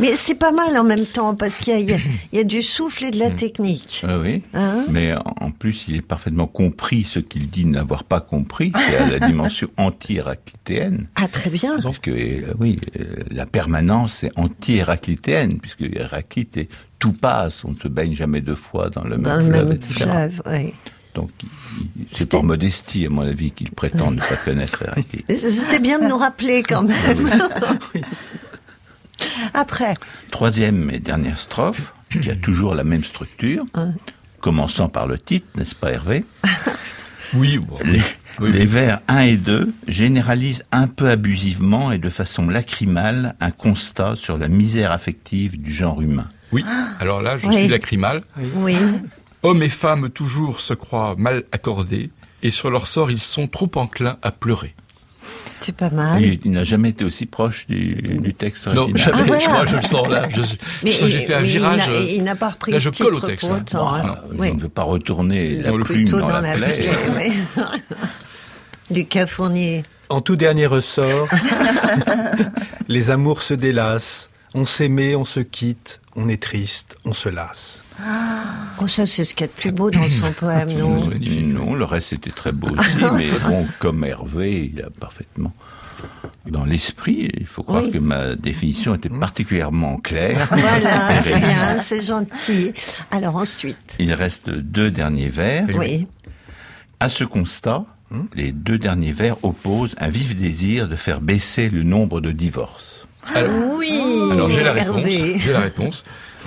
Mais 0.00 0.14
c'est 0.14 0.34
pas 0.34 0.52
mal 0.52 0.76
en 0.76 0.84
même 0.84 1.06
temps 1.06 1.34
parce 1.34 1.58
qu'il 1.58 1.78
y, 1.90 2.36
y, 2.36 2.38
a 2.38 2.44
du 2.44 2.62
souffle 2.62 3.04
et 3.04 3.10
de 3.10 3.18
la 3.18 3.30
hmm. 3.30 3.36
technique. 3.36 4.02
Ah 4.06 4.18
oui. 4.18 4.42
Hein 4.54 4.84
mais 4.88 5.14
en 5.14 5.50
plus, 5.50 5.86
il 5.88 5.96
est 5.96 6.02
parfaitement 6.02 6.46
compris 6.46 7.04
ce 7.04 7.18
qu'il 7.18 7.50
dit 7.50 7.64
n'avoir 7.64 8.04
pas 8.04 8.20
compris, 8.20 8.72
c'est 8.74 9.18
la 9.18 9.26
dimension 9.28 9.68
anti-héraclitéenne. 9.76 11.06
Ah 11.16 11.28
très 11.28 11.50
bien. 11.50 11.78
Parce 11.80 11.98
que 11.98 12.10
euh, 12.10 12.54
oui, 12.58 12.76
euh, 12.98 13.16
la 13.30 13.46
permanence 13.46 14.24
est 14.24 14.32
anti-héraclitéenne 14.36 15.58
puisque 15.60 15.82
Héraclite 15.82 16.56
est 16.56 16.68
tout 16.98 17.12
passe, 17.12 17.64
on 17.64 17.70
ne 17.70 17.76
se 17.76 17.88
baigne 17.88 18.14
jamais 18.14 18.40
deux 18.40 18.54
fois 18.54 18.90
dans 18.90 19.04
le 19.04 19.16
dans 19.16 19.36
même 19.36 19.46
le 19.46 19.52
fleuve, 19.52 19.68
même 19.68 19.80
fleuve 19.80 20.42
oui. 20.46 20.74
Donc, 21.14 21.30
c'est 22.14 22.28
pour 22.28 22.42
modestie, 22.42 23.04
à 23.04 23.10
mon 23.10 23.20
avis, 23.20 23.50
qu'il 23.50 23.70
prétend 23.70 24.12
ne 24.12 24.20
pas 24.20 24.36
connaître 24.44 24.82
Héraclite. 24.82 25.30
C'était 25.36 25.78
bien 25.78 25.98
de 25.98 26.06
nous 26.06 26.16
rappeler 26.16 26.62
quand 26.62 26.82
même. 26.82 27.30
Après. 29.54 29.94
Troisième 30.30 30.90
et 30.90 30.98
dernière 30.98 31.38
strophe, 31.38 31.92
qui 32.10 32.30
a 32.30 32.34
toujours 32.34 32.74
la 32.74 32.84
même 32.84 33.04
structure, 33.04 33.64
commençant 34.40 34.88
par 34.88 35.06
le 35.06 35.18
titre, 35.18 35.46
n'est-ce 35.56 35.74
pas 35.74 35.92
Hervé? 35.92 36.24
Oui. 37.34 37.58
les, 38.40 38.66
vers 38.66 39.00
1 39.08 39.20
et 39.20 39.36
2 39.36 39.72
généralisent 39.88 40.64
un 40.70 40.86
peu 40.86 41.08
abusivement 41.08 41.92
et 41.92 41.98
de 41.98 42.10
façon 42.10 42.46
lacrymale 42.46 43.34
un 43.40 43.50
constat 43.50 44.16
sur 44.16 44.36
la 44.36 44.48
misère 44.48 44.92
affective 44.92 45.56
du 45.56 45.72
genre 45.72 46.02
humain. 46.02 46.28
Oui, 46.52 46.62
alors 47.00 47.22
là, 47.22 47.38
je 47.38 47.50
suis 47.50 47.68
lacrymal. 47.68 48.22
Oui. 48.56 48.76
Hommes 49.42 49.62
et 49.62 49.70
femmes 49.70 50.10
toujours 50.10 50.60
se 50.60 50.74
croient 50.74 51.14
mal 51.16 51.44
accordés, 51.52 52.10
et 52.42 52.50
sur 52.50 52.70
leur 52.70 52.86
sort 52.86 53.10
ils 53.10 53.20
sont 53.20 53.48
trop 53.48 53.70
enclins 53.76 54.18
à 54.22 54.30
pleurer. 54.30 54.74
C'est 55.62 55.76
pas 55.76 55.90
mal. 55.90 56.22
Il, 56.22 56.50
n'a 56.50 56.64
jamais 56.64 56.90
été 56.90 57.04
aussi 57.04 57.26
proche 57.26 57.66
du, 57.68 58.34
texte 58.36 58.66
original. 58.66 58.90
Non, 58.90 58.96
jamais. 58.96 59.22
Ah, 59.32 59.38
je 59.38 59.46
crois, 59.46 59.66
je 59.66 59.76
le 59.76 59.82
sens 59.82 60.08
là. 60.08 60.28
Je, 60.30 60.42
j'ai 60.84 61.20
fait 61.20 61.34
un 61.34 61.42
virage. 61.42 61.88
Il 62.10 62.22
n'a 62.24 62.34
pas 62.34 62.50
repris 62.50 62.72
là, 62.72 62.78
je 62.78 62.90
colle 62.90 63.14
au 63.14 63.20
texte. 63.20 63.48
Hein. 63.48 63.64
Hein. 63.74 64.16
Je 64.38 64.44
ne 64.44 64.60
veux 64.60 64.68
pas 64.68 64.82
retourner 64.82 65.56
la 65.56 65.72
plume 65.72 66.08
dans, 66.08 66.20
dans, 66.20 66.40
la, 66.40 66.54
plaie. 66.54 67.32
du 68.90 69.06
Fournier. 69.26 69.84
En 70.08 70.20
tout 70.20 70.36
dernier 70.36 70.66
ressort, 70.66 71.28
les 72.88 73.10
amours 73.10 73.40
se 73.40 73.54
délassent. 73.54 74.30
On 74.54 74.66
s'aimait, 74.66 75.14
on 75.14 75.24
se 75.24 75.40
quitte, 75.40 76.01
on 76.16 76.28
est 76.28 76.42
triste, 76.42 76.96
on 77.04 77.12
se 77.12 77.28
lasse. 77.28 77.84
Oh, 78.80 78.86
ça, 78.86 79.06
c'est 79.06 79.24
ce 79.24 79.34
qu'il 79.34 79.42
y 79.42 79.44
a 79.44 79.52
de 79.52 79.52
plus 79.52 79.72
beau 79.72 79.90
dans 79.90 80.08
son 80.08 80.30
poème, 80.38 80.72
non 80.72 81.00
Non, 81.42 81.74
le 81.74 81.84
reste 81.84 82.12
était 82.12 82.30
très 82.30 82.52
beau 82.52 82.68
aussi, 82.78 83.04
mais 83.14 83.28
bon, 83.48 83.66
comme 83.78 84.04
Hervé, 84.04 84.70
il 84.74 84.82
a 84.82 84.90
parfaitement 84.90 85.52
dans 86.46 86.64
l'esprit. 86.64 87.30
Il 87.38 87.46
faut 87.46 87.62
croire 87.62 87.84
que 87.90 87.98
ma 87.98 88.34
définition 88.34 88.94
était 88.94 89.08
particulièrement 89.08 89.98
claire. 89.98 90.48
Voilà, 90.50 91.20
c'est 91.22 91.38
bien, 91.38 91.80
c'est 91.80 92.02
gentil. 92.02 92.72
Alors 93.10 93.36
ensuite. 93.36 93.96
Il 93.98 94.12
reste 94.12 94.50
deux 94.50 94.90
derniers 94.90 95.28
vers. 95.28 95.66
Oui. 95.76 96.06
À 97.00 97.08
ce 97.08 97.24
constat, 97.24 97.84
les 98.34 98.52
deux 98.52 98.78
derniers 98.78 99.12
vers 99.12 99.42
opposent 99.44 99.94
un 99.98 100.08
vif 100.08 100.36
désir 100.36 100.88
de 100.88 100.96
faire 100.96 101.20
baisser 101.20 101.68
le 101.68 101.82
nombre 101.82 102.20
de 102.20 102.32
divorces. 102.32 103.06
Alors, 103.34 103.76
oui. 103.76 104.00
Alors 104.32 104.50
j'ai 104.50 104.62
la 104.62 104.72
réponse. 104.72 105.06
J'ai 105.06 105.52
la 105.52 105.60
réponse. 105.60 106.04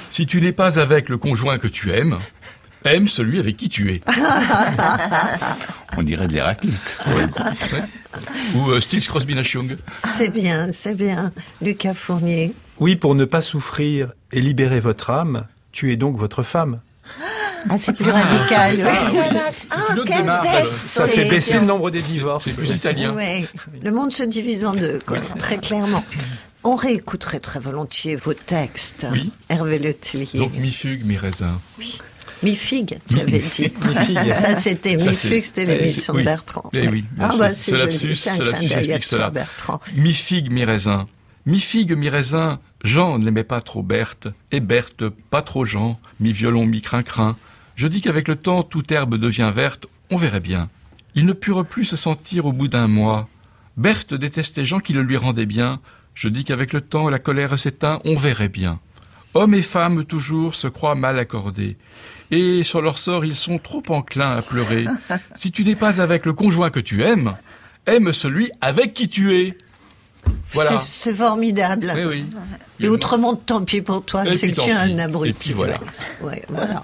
Si 0.10 0.26
tu 0.26 0.42
n'es 0.42 0.52
pas 0.52 0.80
avec 0.80 1.10
le 1.10 1.18
conjoint 1.18 1.58
que 1.58 1.68
tu 1.68 1.92
aimes, 1.92 2.18
aime 2.84 3.08
celui 3.08 3.40
avec 3.40 3.58
qui 3.58 3.70
tu 3.70 3.92
es. 3.92 4.02
On 5.98 6.04
dirait 6.04 6.28
de 6.28 6.34
l'Héraclite. 6.34 6.74
Ou 8.56 8.70
euh, 8.70 8.80
Stills 8.80 9.08
Crosby 9.08 9.36
Nash 9.36 9.54
Young. 9.54 9.78
C'est 9.92 10.30
bien, 10.30 10.72
c'est 10.72 10.96
bien. 10.96 11.32
Lucas 11.62 11.94
Fournier. 11.94 12.54
Oui, 12.80 12.96
pour 12.96 13.16
ne 13.16 13.26
pas 13.26 13.42
souffrir 13.42 14.12
et 14.32 14.42
libérer 14.42 14.80
votre 14.80 15.10
âme, 15.10 15.46
tuez 15.72 15.96
donc 15.96 16.18
votre 16.18 16.44
femme. 16.44 16.80
Ah, 17.70 17.78
c'est 17.78 17.94
plus 17.94 18.10
radical. 18.10 18.88
Ah, 19.70 20.64
ça 20.64 21.08
fait 21.08 21.28
baisser 21.28 21.56
le 21.56 21.66
nombre 21.66 21.90
des 21.90 22.02
divorces. 22.02 22.46
C'est 22.46 22.58
plus 22.58 22.76
italien. 22.76 23.14
Ouais. 23.14 23.46
Le 23.82 23.92
monde 23.92 24.12
se 24.12 24.24
divise 24.24 24.66
en 24.66 24.74
deux, 24.74 25.00
quoi, 25.06 25.18
très 25.40 25.58
clairement. 25.58 26.04
On 26.66 26.76
réécouterait 26.76 27.40
très 27.40 27.60
volontiers 27.60 28.16
vos 28.16 28.34
textes, 28.34 29.06
oui. 29.12 29.32
Hervé 29.50 29.78
Letellier. 29.78 30.40
Donc 30.40 30.56
mi-fugue, 30.56 31.06
mi-raisin. 31.06 31.62
Oui. 31.78 32.00
Mi-figue, 32.42 32.98
tu 33.08 33.20
avais 33.20 33.40
dit. 33.40 33.72
mi 34.10 34.34
Ça, 34.34 34.56
c'était 34.56 34.98
mi-fugue, 34.98 35.44
c'était 35.44 35.66
l'émission 35.66 36.16
de 36.16 36.24
Bertrand. 36.24 36.70
Eh 36.74 36.88
oui, 36.88 37.06
ah, 37.20 37.32
bah, 37.38 37.54
c'est 37.54 37.72
lapsus, 37.72 38.16
c'est 38.16 38.64
explique 38.64 39.04
cela. 39.04 39.30
Bertrand. 39.30 39.80
Mi-figue, 39.96 40.52
mi-raisin. 40.52 41.08
Mi-figue, 41.46 41.96
mi-raisin. 41.96 42.60
Jean 42.84 43.20
n'aimait 43.20 43.44
pas 43.44 43.62
trop 43.62 43.84
Berthe, 43.84 44.28
et 44.52 44.60
Berthe 44.60 45.10
pas 45.30 45.44
trop 45.44 45.66
Jean, 45.66 46.00
mi-violon, 46.20 46.66
mi-crin-crin. 46.66 47.38
Je 47.76 47.88
dis 47.88 48.02
qu'avec 48.02 48.28
le 48.28 48.38
temps, 48.38 48.64
toute 48.64 48.92
herbe 48.92 49.18
devient 49.18 49.52
verte, 49.54 49.86
on 50.10 50.18
verrait 50.18 50.40
bien. 50.40 50.70
Ils 51.14 51.28
ne 51.28 51.34
purent 51.34 51.66
plus 51.66 51.86
se 51.86 51.96
sentir 51.96 52.48
au 52.48 52.52
bout 52.52 52.68
d'un 52.68 52.88
mois. 52.88 53.28
Berthe 53.78 54.14
détestait 54.14 54.66
Jean 54.66 54.80
qui 54.80 54.94
le 54.94 55.04
lui 55.04 55.18
rendait 55.18 55.46
bien, 55.46 55.80
je 56.16 56.30
dis 56.30 56.44
qu'avec 56.44 56.74
le 56.74 56.82
temps, 56.82 57.10
la 57.10 57.20
colère 57.20 57.60
s'éteint, 57.60 58.02
on 58.06 58.16
verrait 58.16 58.50
bien. 58.50 58.80
Hommes 59.34 59.54
et 59.54 59.62
femmes 59.62 60.06
toujours 60.06 60.56
se 60.56 60.68
croient 60.68 60.96
mal 60.96 61.20
accordés. 61.20 61.78
Et 62.32 62.64
sur 62.64 62.82
leur 62.82 62.98
sort, 62.98 63.26
ils 63.26 63.36
sont 63.36 63.60
trop 63.60 63.84
enclins 63.90 64.38
à 64.38 64.42
pleurer. 64.42 64.86
Si 65.36 65.52
tu 65.52 65.66
n'es 65.66 65.76
pas 65.76 66.02
avec 66.02 66.26
le 66.26 66.34
conjoint 66.34 66.70
que 66.70 66.80
tu 66.80 67.04
aimes, 67.04 67.36
aime 67.86 68.14
celui 68.14 68.50
avec 68.62 68.94
qui 68.94 69.10
tu 69.10 69.38
es. 69.38 69.58
Voilà. 70.54 70.80
C'est 70.80 71.14
formidable. 71.14 71.92
Oui, 71.96 72.04
oui. 72.06 72.26
Et 72.80 72.88
autrement, 72.88 73.36
tant 73.36 73.62
pis 73.64 73.82
pour 73.82 74.04
toi, 74.04 74.26
c'est 74.26 74.52
que 74.52 74.62
tu 74.62 74.70
es 74.70 74.74
un 74.74 74.98
abruti. 74.98 75.30
Et 75.30 75.34
puis 75.34 75.54
voilà. 75.54 75.78
Ouais, 76.22 76.42
voilà. 76.50 76.84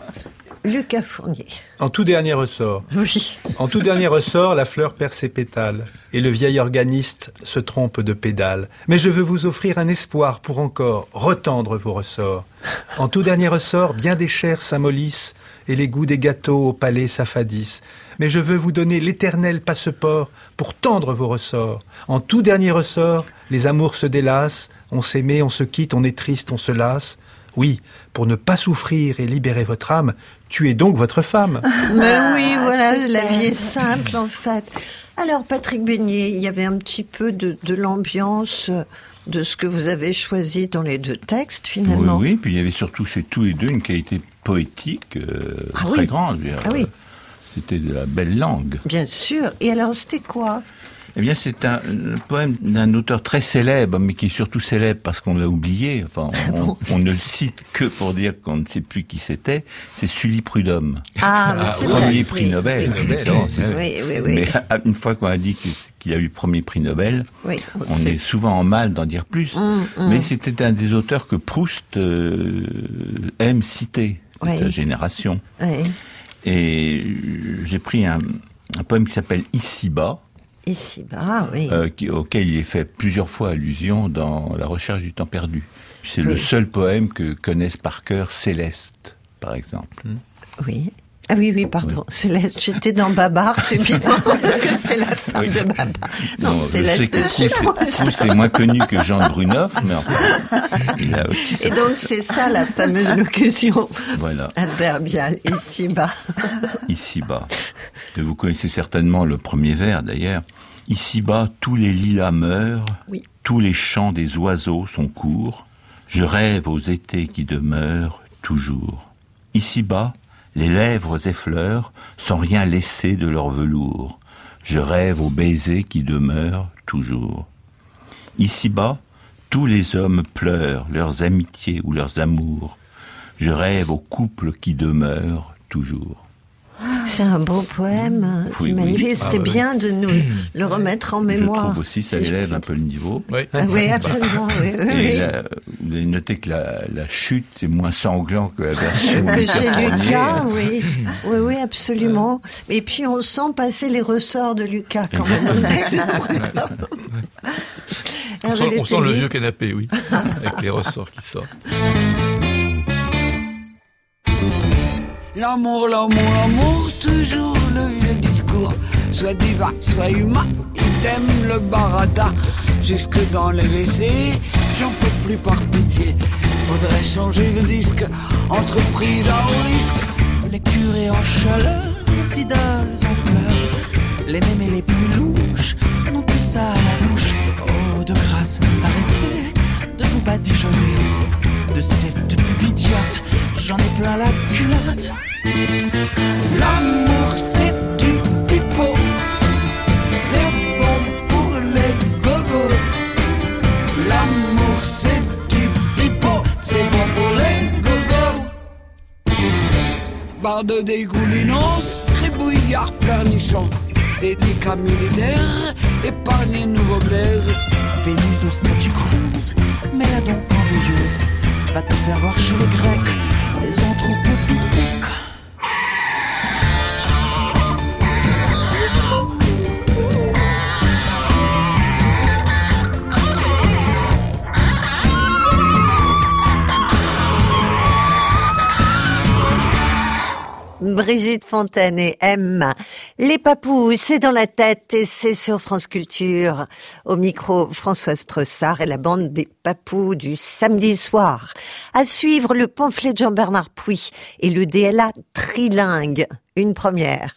Lucas 0.64 1.02
Fournier. 1.02 1.48
En 1.80 1.90
tout 1.90 2.04
dernier 2.04 2.34
ressort. 2.34 2.84
Oui. 2.96 3.40
En 3.58 3.68
tout 3.68 3.82
dernier 3.82 4.06
ressort, 4.06 4.54
la 4.54 4.66
fleur 4.66 4.94
perd 4.94 5.14
ses 5.14 5.30
pétales, 5.30 5.88
et 6.14 6.22
le 6.22 6.30
vieil 6.30 6.60
organiste 6.60 7.34
se 7.42 7.60
trompe 7.60 8.00
de 8.00 8.14
pédale. 8.14 8.70
Mais 8.88 9.00
je 9.00 9.10
veux 9.10 9.24
vous 9.24 9.48
offrir 9.48 9.80
un 9.80 9.88
espoir 9.88 10.40
pour 10.40 10.60
encore 10.60 11.08
retendre 11.14 11.78
vos 11.78 11.94
ressorts. 11.94 12.46
En 13.00 13.08
tout 13.08 13.24
dernier 13.24 13.48
ressort, 13.48 13.96
bien 13.96 14.16
des 14.16 14.28
chairs 14.28 14.62
s'amollissent, 14.62 15.34
et 15.68 15.76
les 15.76 15.88
goûts 15.88 16.06
des 16.06 16.20
gâteaux 16.20 16.68
au 16.68 16.74
palais 16.74 17.08
s'affadissent. 17.08 17.82
Mais 18.20 18.30
je 18.30 18.40
veux 18.40 18.58
vous 18.58 18.72
donner 18.72 19.00
l'éternel 19.00 19.62
passeport 19.62 20.30
pour 20.58 20.76
tendre 20.76 21.14
vos 21.14 21.28
ressorts. 21.28 21.80
En 22.08 22.20
tout 22.20 22.44
dernier 22.44 22.70
ressort, 22.70 23.26
les 23.50 23.66
amours 23.66 23.96
se 23.96 24.06
délassent, 24.06 24.70
on 24.92 25.02
s'aimait, 25.02 25.42
on 25.42 25.50
se 25.50 25.64
quitte, 25.64 25.96
on 25.96 26.04
est 26.04 26.18
triste, 26.18 26.52
on 26.52 26.58
se 26.58 26.72
lasse. 26.72 27.18
Oui, 27.58 27.82
pour 28.14 28.26
ne 28.26 28.36
pas 28.36 28.58
souffrir 28.58 29.20
et 29.20 29.26
libérer 29.26 29.64
votre 29.64 29.92
âme, 29.92 30.14
tuez 30.50 30.74
donc 30.74 30.96
votre 30.96 31.22
femme. 31.22 31.62
Mais 31.94 32.18
oui, 32.34 32.54
ah, 32.56 32.62
voilà, 32.64 33.08
la 33.08 33.26
vie 33.26 33.48
est 33.48 33.54
simple 33.54 34.16
en 34.16 34.28
fait. 34.28 34.64
Alors 35.18 35.44
Patrick 35.44 35.84
Beignet, 35.84 36.32
il 36.32 36.40
y 36.40 36.48
avait 36.48 36.66
un 36.66 36.78
petit 36.78 37.04
peu 37.04 37.32
de, 37.32 37.58
l'ambiance 37.74 38.70
euh, 38.70 38.84
de 39.28 39.44
ce 39.44 39.56
que 39.56 39.68
vous 39.68 39.88
avez 39.88 40.14
choisi 40.14 40.68
dans 40.68 40.82
les 40.82 40.98
deux 40.98 41.18
textes 41.18 41.68
finalement. 41.68 42.18
Oui, 42.18 42.32
oui, 42.32 42.36
puis 42.38 42.54
il 42.54 42.58
y 42.58 42.60
avait 42.60 42.72
surtout 42.72 43.06
chez 43.06 43.24
tous 43.24 43.44
les 43.44 43.54
deux 43.54 43.68
une 43.68 43.82
qualité 43.82 44.22
poétique 44.44 45.18
euh, 45.18 45.56
ah 45.76 45.86
très 45.90 46.06
grande. 46.06 46.40
Ah 46.66 46.70
oui. 46.72 46.88
C'était 47.54 47.80
de 47.80 47.94
la 47.94 48.06
belle 48.06 48.38
langue. 48.38 48.80
Bien 48.86 49.06
sûr. 49.06 49.52
Et 49.60 49.72
alors 49.72 49.94
c'était 49.94 50.20
quoi? 50.20 50.64
Eh 51.16 51.22
bien, 51.22 51.34
c'est 51.34 51.66
un, 51.66 51.80
poème 52.28 52.56
d'un 52.62 52.94
auteur 52.94 53.22
très 53.22 53.42
célèbre, 53.42 54.00
mais 54.00 54.14
qui 54.14 54.28
est 54.28 54.30
surtout 54.30 54.60
célèbre 54.60 55.02
parce 55.04 55.22
qu'on 55.22 55.36
l'a 55.36 55.48
oublié. 55.48 56.04
Enfin, 56.06 56.30
on, 56.54 56.78
ah 56.90 56.98
ne 56.98 57.12
le 57.12 57.18
cite 57.18 57.64
que 57.74 57.86
pour 57.86 58.14
dire 58.14 58.34
qu'on 58.42 58.58
ne 58.58 58.66
sait 58.66 58.82
plus 58.82 59.04
qui 59.04 59.18
c'était. 59.18 59.64
C'est 59.96 60.08
Sully 60.08 60.42
Prudhomme. 60.42 61.02
Ah, 61.22 61.76
premier 61.84 62.24
prix 62.24 62.50
Nobel. 62.50 62.94
Oui, 63.78 64.02
oui, 64.06 64.16
oui. 64.24 64.36
Mais 64.36 64.48
une 64.86 64.94
fois 64.94 65.16
qu'on 65.16 65.28
a 65.28 65.38
dit 65.38 65.58
qui 66.02 66.14
a 66.14 66.18
eu 66.18 66.30
premier 66.30 66.64
prix 66.64 66.80
Nobel. 66.80 67.24
Oui, 67.46 67.58
on, 67.80 67.96
est... 68.06 68.18
souvent 68.18 68.58
en 68.58 68.64
mal 68.64 68.92
d'en 68.94 69.06
dire 69.06 69.24
plus. 69.24 69.56
Hum, 69.56 69.86
hum. 69.98 70.10
Mais 70.10 70.20
c'était 70.20 70.64
un 70.64 70.72
des 70.72 70.94
auteurs 70.94 71.28
que 71.28 71.36
Proust 71.36 71.96
euh, 71.98 72.66
aime 73.38 73.62
citer, 73.62 74.20
de 74.42 74.48
sa 74.48 74.70
génération. 74.70 75.40
Et 76.44 77.04
j'ai 77.66 77.80
pris 77.80 78.06
un, 78.06 78.20
poème 78.88 79.08
qui 79.08 79.14
s'appelle 79.14 79.44
Ici-bas. 79.54 80.20
Ici-bas, 80.68 81.50
oui. 81.52 81.70
Euh, 81.72 81.90
auquel 82.10 82.48
il 82.48 82.58
est 82.58 82.64
fait 82.64 82.86
plusieurs 82.86 83.30
fois 83.30 83.50
allusion 83.50 84.10
dans 84.10 84.56
La 84.58 84.68
recherche 84.68 85.02
du 85.02 85.14
temps 85.14 85.26
perdu. 85.26 85.64
C'est 86.04 86.22
le 86.22 86.38
seul 86.38 86.68
poème 86.68 87.10
que 87.10 87.34
connaissent 87.34 87.78
par 87.78 88.04
cœur 88.04 88.32
Céleste, 88.32 89.18
par 89.40 89.54
exemple. 89.54 90.04
Oui. 90.66 90.92
Ah 91.32 91.36
oui, 91.38 91.54
oui, 91.56 91.66
pardon. 91.66 92.04
Céleste, 92.10 92.60
j'étais 92.60 92.92
dans 92.92 93.10
Babar 93.10 93.60
subitement, 93.66 94.20
parce 94.20 94.60
que 94.60 94.76
c'est 94.76 94.98
la 94.98 95.06
femme 95.06 95.48
de 95.48 95.64
Babar. 95.64 96.10
Non, 96.40 96.62
Céleste 96.62 97.14
de 97.14 97.26
chez 97.26 97.48
C'est 97.86 98.36
moins 98.36 98.50
connu 98.50 98.80
que 98.80 99.02
Jean 99.02 99.30
Brunoff, 99.30 99.72
mais 99.86 99.96
enfin, 99.96 100.14
il 101.00 101.16
a 101.16 101.30
aussi 101.30 101.56
Et 101.64 101.70
donc, 101.70 101.92
c'est 101.96 102.22
ça 102.22 102.50
la 102.50 102.66
fameuse 102.66 103.16
locution 103.16 103.88
voilà. 104.18 104.52
adverbiale, 104.58 105.38
ici-bas. 105.50 106.12
Ici-bas. 106.90 107.48
Et 108.18 108.22
vous 108.22 108.36
connaissez 108.36 108.68
certainement 108.68 109.24
le 109.24 109.38
premier 109.38 109.74
vers, 109.74 110.04
d'ailleurs. 110.04 110.42
Ici-bas, 110.90 111.48
tous 111.62 111.78
les 111.78 111.94
lilas 111.94 112.32
meurent, 112.32 112.84
oui. 113.08 113.24
tous 113.44 113.62
les 113.62 113.72
chants 113.72 114.12
des 114.12 114.38
oiseaux 114.38 114.86
sont 114.86 115.08
courts, 115.08 115.66
je 116.08 116.26
rêve 116.26 116.68
aux 116.68 116.80
étés 116.80 117.28
qui 117.28 117.46
demeurent 117.46 118.22
toujours. 118.42 119.08
Ici-bas, 119.54 120.14
les 120.56 120.70
lèvres 120.70 121.28
effleurent 121.28 121.94
sans 122.18 122.38
rien 122.38 122.66
laisser 122.66 123.16
de 123.16 123.28
leur 123.28 123.50
velours. 123.50 124.20
Je 124.64 124.80
rêve 124.80 125.22
aux 125.22 125.30
baisers 125.30 125.84
qui 125.84 126.04
demeurent 126.04 126.70
toujours. 126.86 127.48
Ici-bas, 128.38 129.00
tous 129.50 129.66
les 129.66 129.96
hommes 129.96 130.24
pleurent 130.34 130.88
leurs 130.92 131.24
amitiés 131.24 131.82
ou 131.84 131.92
leurs 131.92 132.20
amours. 132.20 132.78
Je 133.38 133.52
rêve 133.52 133.92
aux 133.92 133.98
couples 133.98 134.54
qui 134.54 134.74
demeurent 134.74 135.54
toujours. 135.70 136.26
C'est 137.06 137.24
un 137.24 137.40
beau 137.40 137.62
poème, 137.62 138.46
c'est 138.60 138.72
magnifique. 138.74 139.16
C'était 139.16 139.38
ah, 139.40 139.44
bien 139.44 139.76
de 139.76 139.92
nous 139.92 140.10
le 140.54 140.66
remettre 140.66 141.14
en 141.14 141.22
mémoire. 141.22 141.68
Je 141.68 141.72
trouve 141.72 141.80
aussi, 141.80 142.04
ça 142.04 142.20
élève 142.20 142.54
un 142.54 142.60
peu 142.60 142.74
le 142.74 142.80
niveau. 142.80 143.24
Oui, 143.32 143.42
ah 143.54 143.60
absolument. 143.94 144.48
Oui, 144.62 144.72
vous 145.80 145.94
avez 145.94 146.06
noté 146.06 146.38
que 146.38 146.50
la, 146.50 147.08
chute, 147.08 147.46
c'est 147.56 147.68
moins 147.68 147.92
sanglant 147.92 148.50
que 148.50 148.64
la 148.64 148.74
version 148.74 149.26
que 149.26 149.46
chez 149.46 149.70
Lucas, 149.70 150.46
oui. 150.48 150.84
Oui, 151.26 151.38
oui, 151.40 151.56
absolument. 151.58 152.42
Et 152.70 152.82
puis 152.82 153.06
on 153.08 153.22
sent 153.22 153.54
passer 153.56 153.90
les 153.90 154.02
ressorts 154.02 154.56
de 154.56 154.64
Lucas 154.64 155.06
quand 155.16 155.28
même 155.28 155.46
dans 155.46 155.54
le 155.54 155.62
texte. 155.62 155.98
on 158.44 158.56
sent, 158.56 158.80
on 158.80 158.84
sent 158.84 159.02
le 159.02 159.12
vieux 159.12 159.28
canapé, 159.28 159.74
oui, 159.74 159.88
avec 160.12 160.62
les 160.62 160.70
ressorts 160.70 161.12
qui 161.12 161.28
sortent. 161.28 161.58
L'amour, 165.36 165.88
l'amour, 165.88 166.32
l'amour, 166.34 166.91
toujours 167.12 167.58
le 167.76 167.88
vieux 168.00 168.16
discours. 168.16 168.74
Soit 169.12 169.34
divin, 169.34 169.74
soit 169.82 170.10
humain, 170.10 170.48
il 170.76 171.06
aime 171.06 171.28
le 171.48 171.60
barata. 171.60 172.32
Jusque 172.82 173.20
dans 173.32 173.52
les 173.52 173.64
WC, 173.64 174.34
j'en 174.80 174.92
peux 175.00 175.16
plus 175.26 175.38
par 175.38 175.60
pitié. 175.68 176.16
Faudrait 176.68 177.04
changer 177.04 177.52
de 177.52 177.62
disque, 177.62 178.06
entreprise 178.50 179.28
à 179.28 179.46
haut 179.46 179.64
risque. 179.72 180.02
Les 180.52 180.60
curés 180.60 181.10
en 181.10 181.24
chaleur, 181.24 181.84
les 182.18 182.42
idoles 182.42 182.98
en 183.10 183.16
pleurs. 183.26 183.72
Les 184.28 184.40
mêmes 184.40 184.62
et 184.68 184.72
les 184.76 184.82
plus 184.82 185.08
louches 185.18 185.76
n'ont 186.12 186.24
plus 186.24 186.44
ça 186.44 186.72
à 186.72 186.76
la 186.76 187.08
bouche. 187.08 187.34
Oh, 187.68 188.04
de 188.04 188.14
grâce, 188.14 188.60
arrêtez 188.84 189.54
de 189.98 190.04
vous 190.06 190.22
badigeonner 190.22 190.96
cette 191.82 192.36
pub 192.36 192.62
idiote. 192.62 193.22
J'en 193.58 193.78
ai 193.78 193.90
plein 194.00 194.18
la 194.18 194.28
culotte. 194.54 195.12
L'amour 196.60 197.30
c'est 197.30 197.74
du 197.98 198.20
pipeau, 198.48 198.94
c'est 200.12 200.52
bon 200.80 200.98
pour 201.28 201.54
les 201.76 201.94
gogos. 202.22 202.76
L'amour 204.08 204.78
c'est 204.82 205.24
du 205.50 205.70
pipeau, 205.96 206.44
c'est 206.58 206.90
bon 206.92 207.08
pour 207.16 207.32
les 207.42 207.82
gogos. 207.82 208.46
Barre 210.42 210.64
de 210.64 210.82
dégoulinance, 210.82 211.98
crébouillard 212.14 212.92
pleurnichon, 212.94 213.70
délicat 214.20 214.76
militaire, 214.76 215.74
épargnez 216.04 216.66
nouveau 216.66 217.00
glaise. 217.00 217.50
Vénus 218.04 218.46
au 218.48 218.50
statut 218.50 218.90
cruise, 218.90 219.54
mais 219.94 220.06
la 220.06 220.22
donc 220.22 220.42
enveilleuse 220.52 221.18
va 221.74 221.82
te 221.82 221.94
faire 221.94 222.20
voir 222.20 222.38
chez 222.38 222.56
les 222.58 222.68
Grecs 222.68 223.18
les 223.62 223.80
anthropopithèques. 223.84 224.31
Brigitte 240.96 241.46
Fontaine 241.46 242.00
et 242.00 242.18
M. 242.20 242.74
Les 243.18 243.38
papous, 243.38 243.96
c'est 243.98 244.20
dans 244.20 244.32
la 244.32 244.48
tête 244.48 244.94
et 244.94 245.06
c'est 245.06 245.34
sur 245.34 245.62
France 245.62 245.88
Culture. 245.88 246.66
Au 247.06 247.16
micro, 247.16 247.72
Françoise 247.72 248.26
Tressard 248.26 248.82
et 248.82 248.86
la 248.86 248.98
bande 248.98 249.34
des 249.34 249.48
papous 249.64 250.16
du 250.16 250.36
samedi 250.36 250.98
soir. 250.98 251.54
À 251.94 252.06
suivre 252.06 252.54
le 252.54 252.68
pamphlet 252.68 253.14
de 253.14 253.18
Jean-Bernard 253.18 253.70
Puy 253.70 254.12
et 254.40 254.50
le 254.50 254.66
DLA 254.66 255.12
trilingue. 255.34 256.28
Une 256.56 256.74
première. 256.74 257.36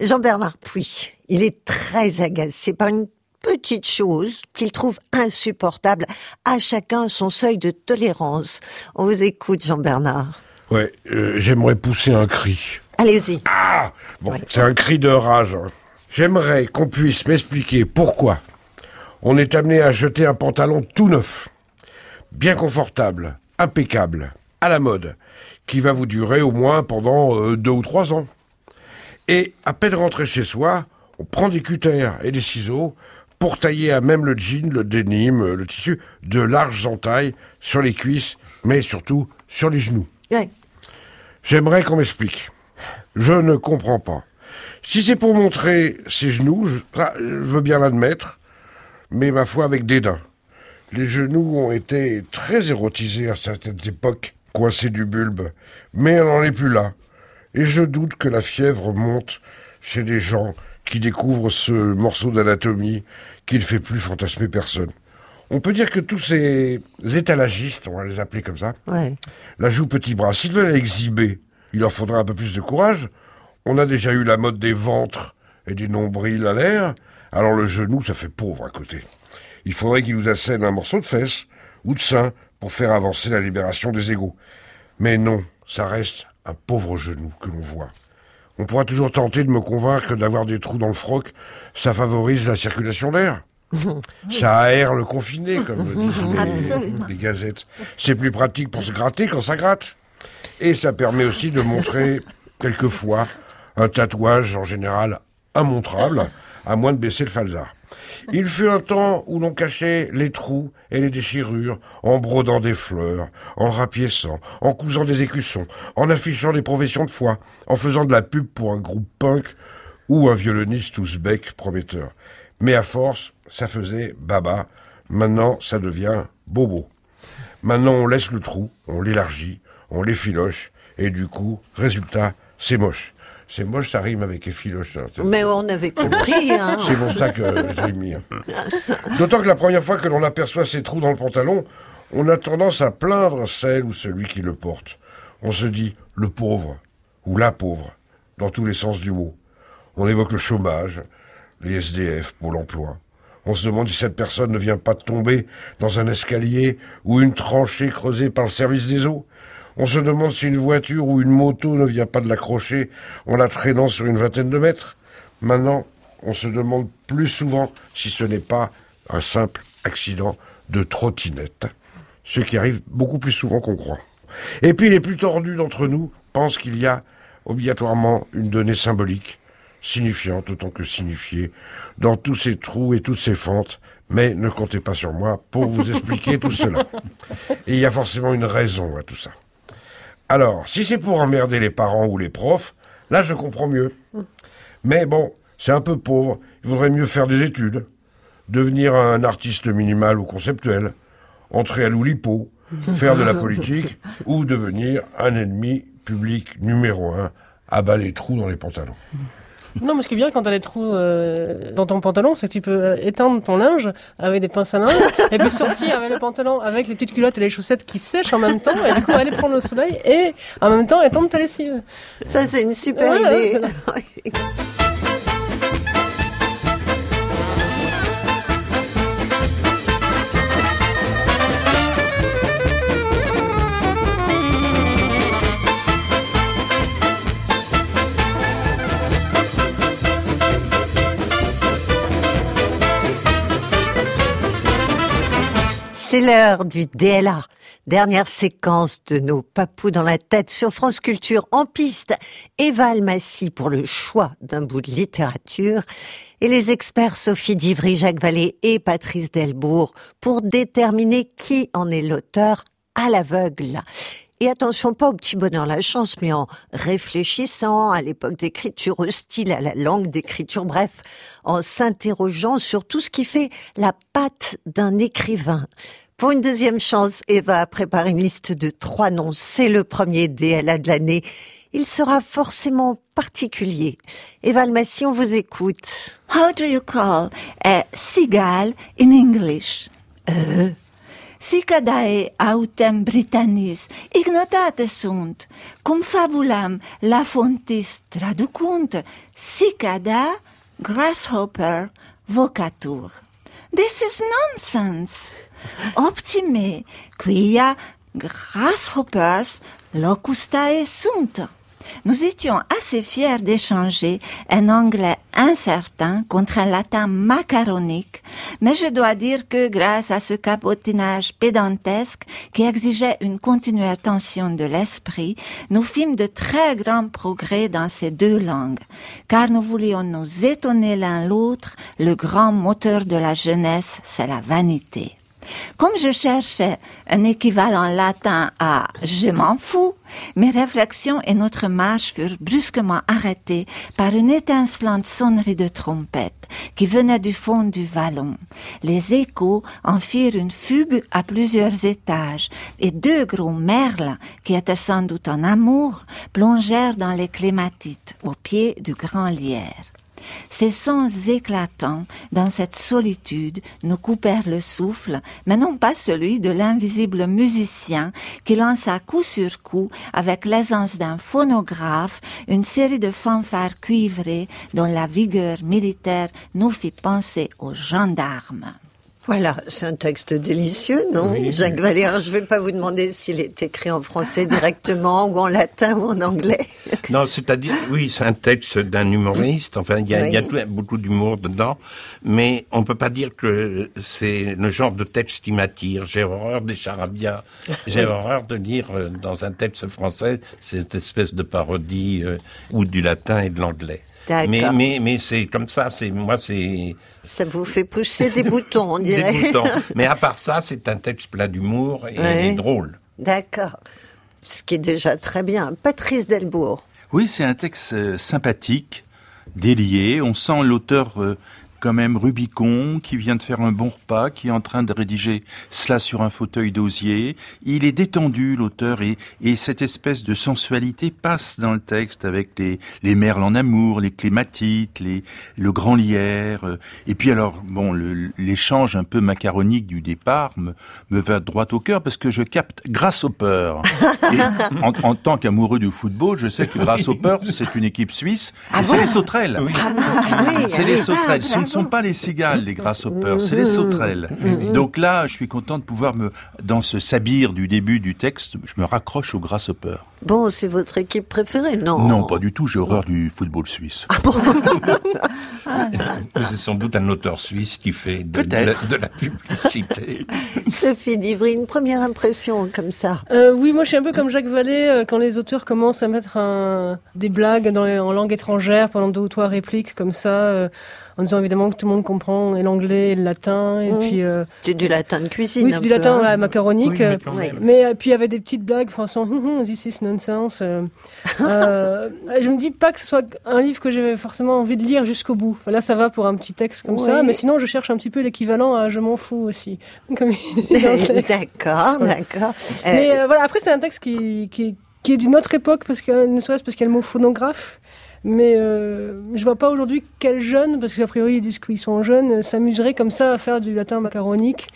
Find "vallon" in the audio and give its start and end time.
347.84-348.36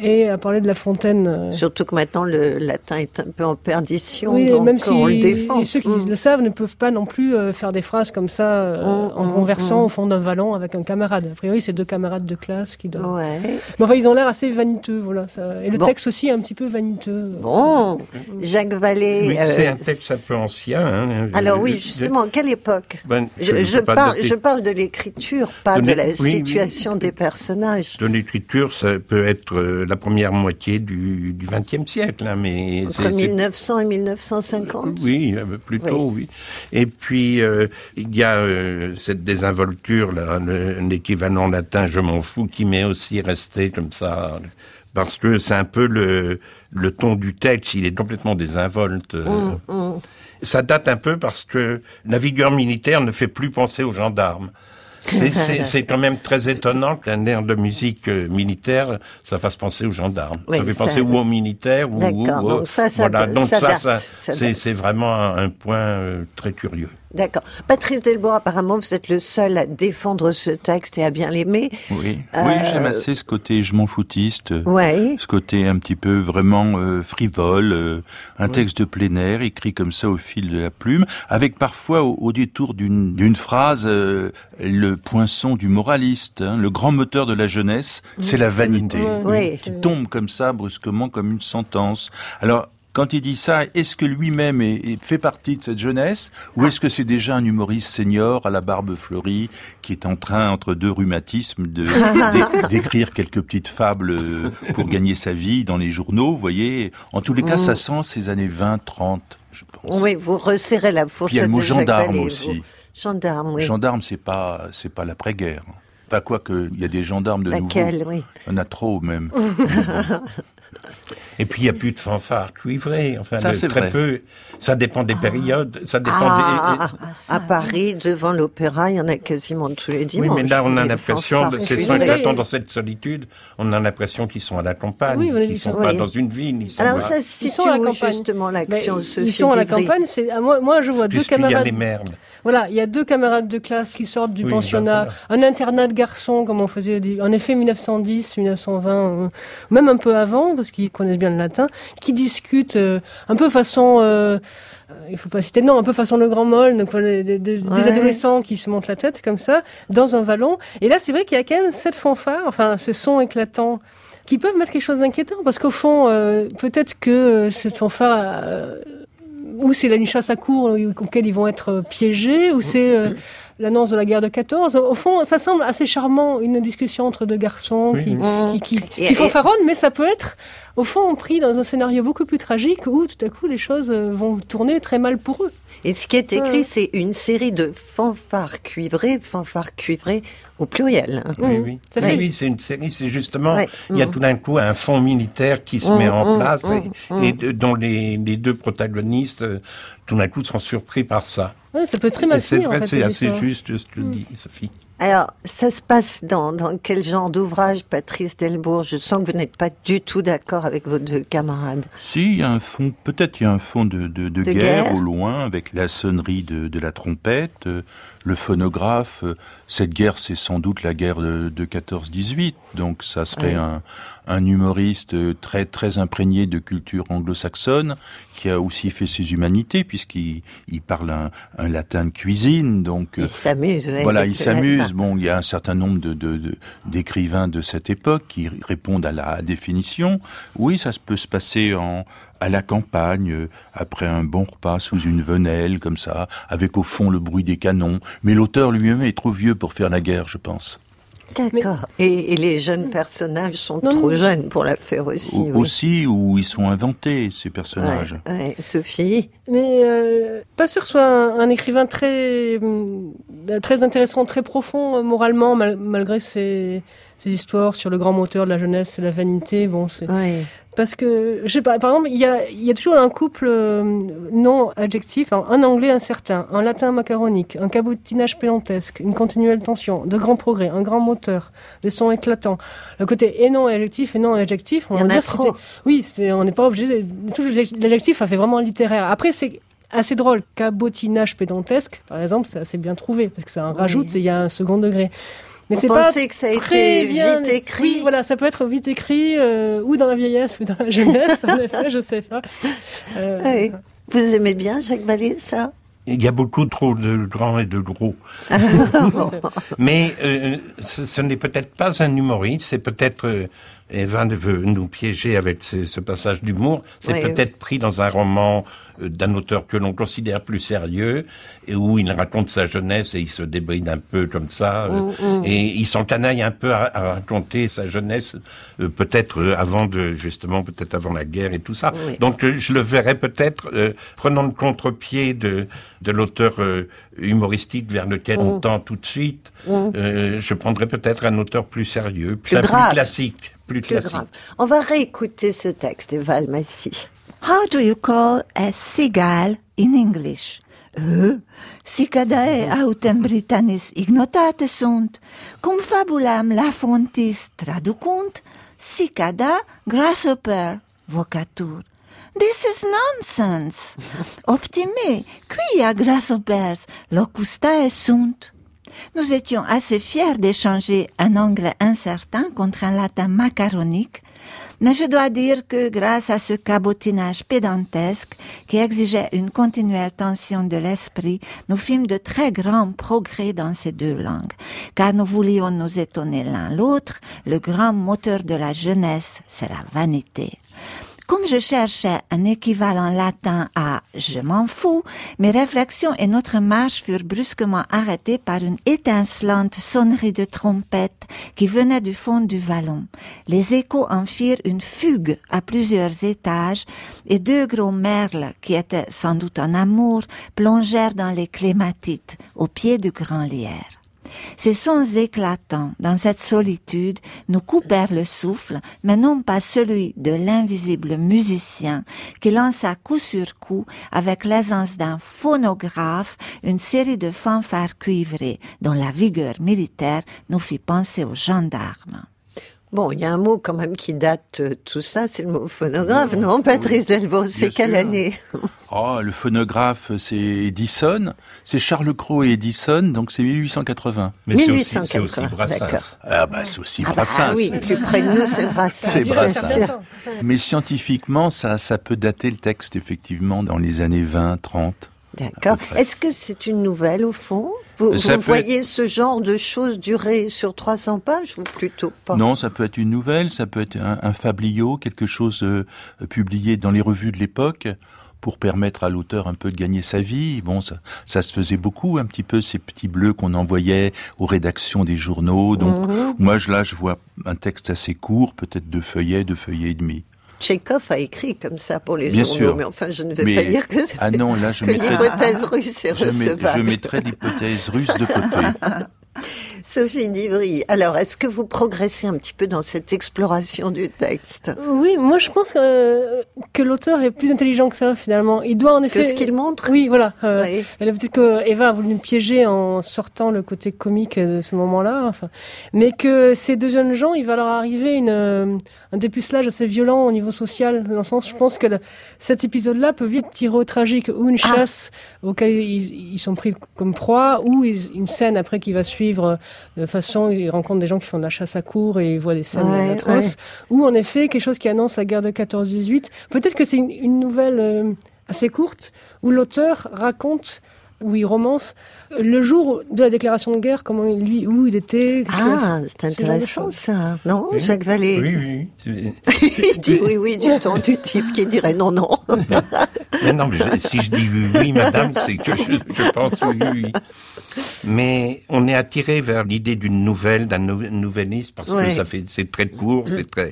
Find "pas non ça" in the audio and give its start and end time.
462.24-462.70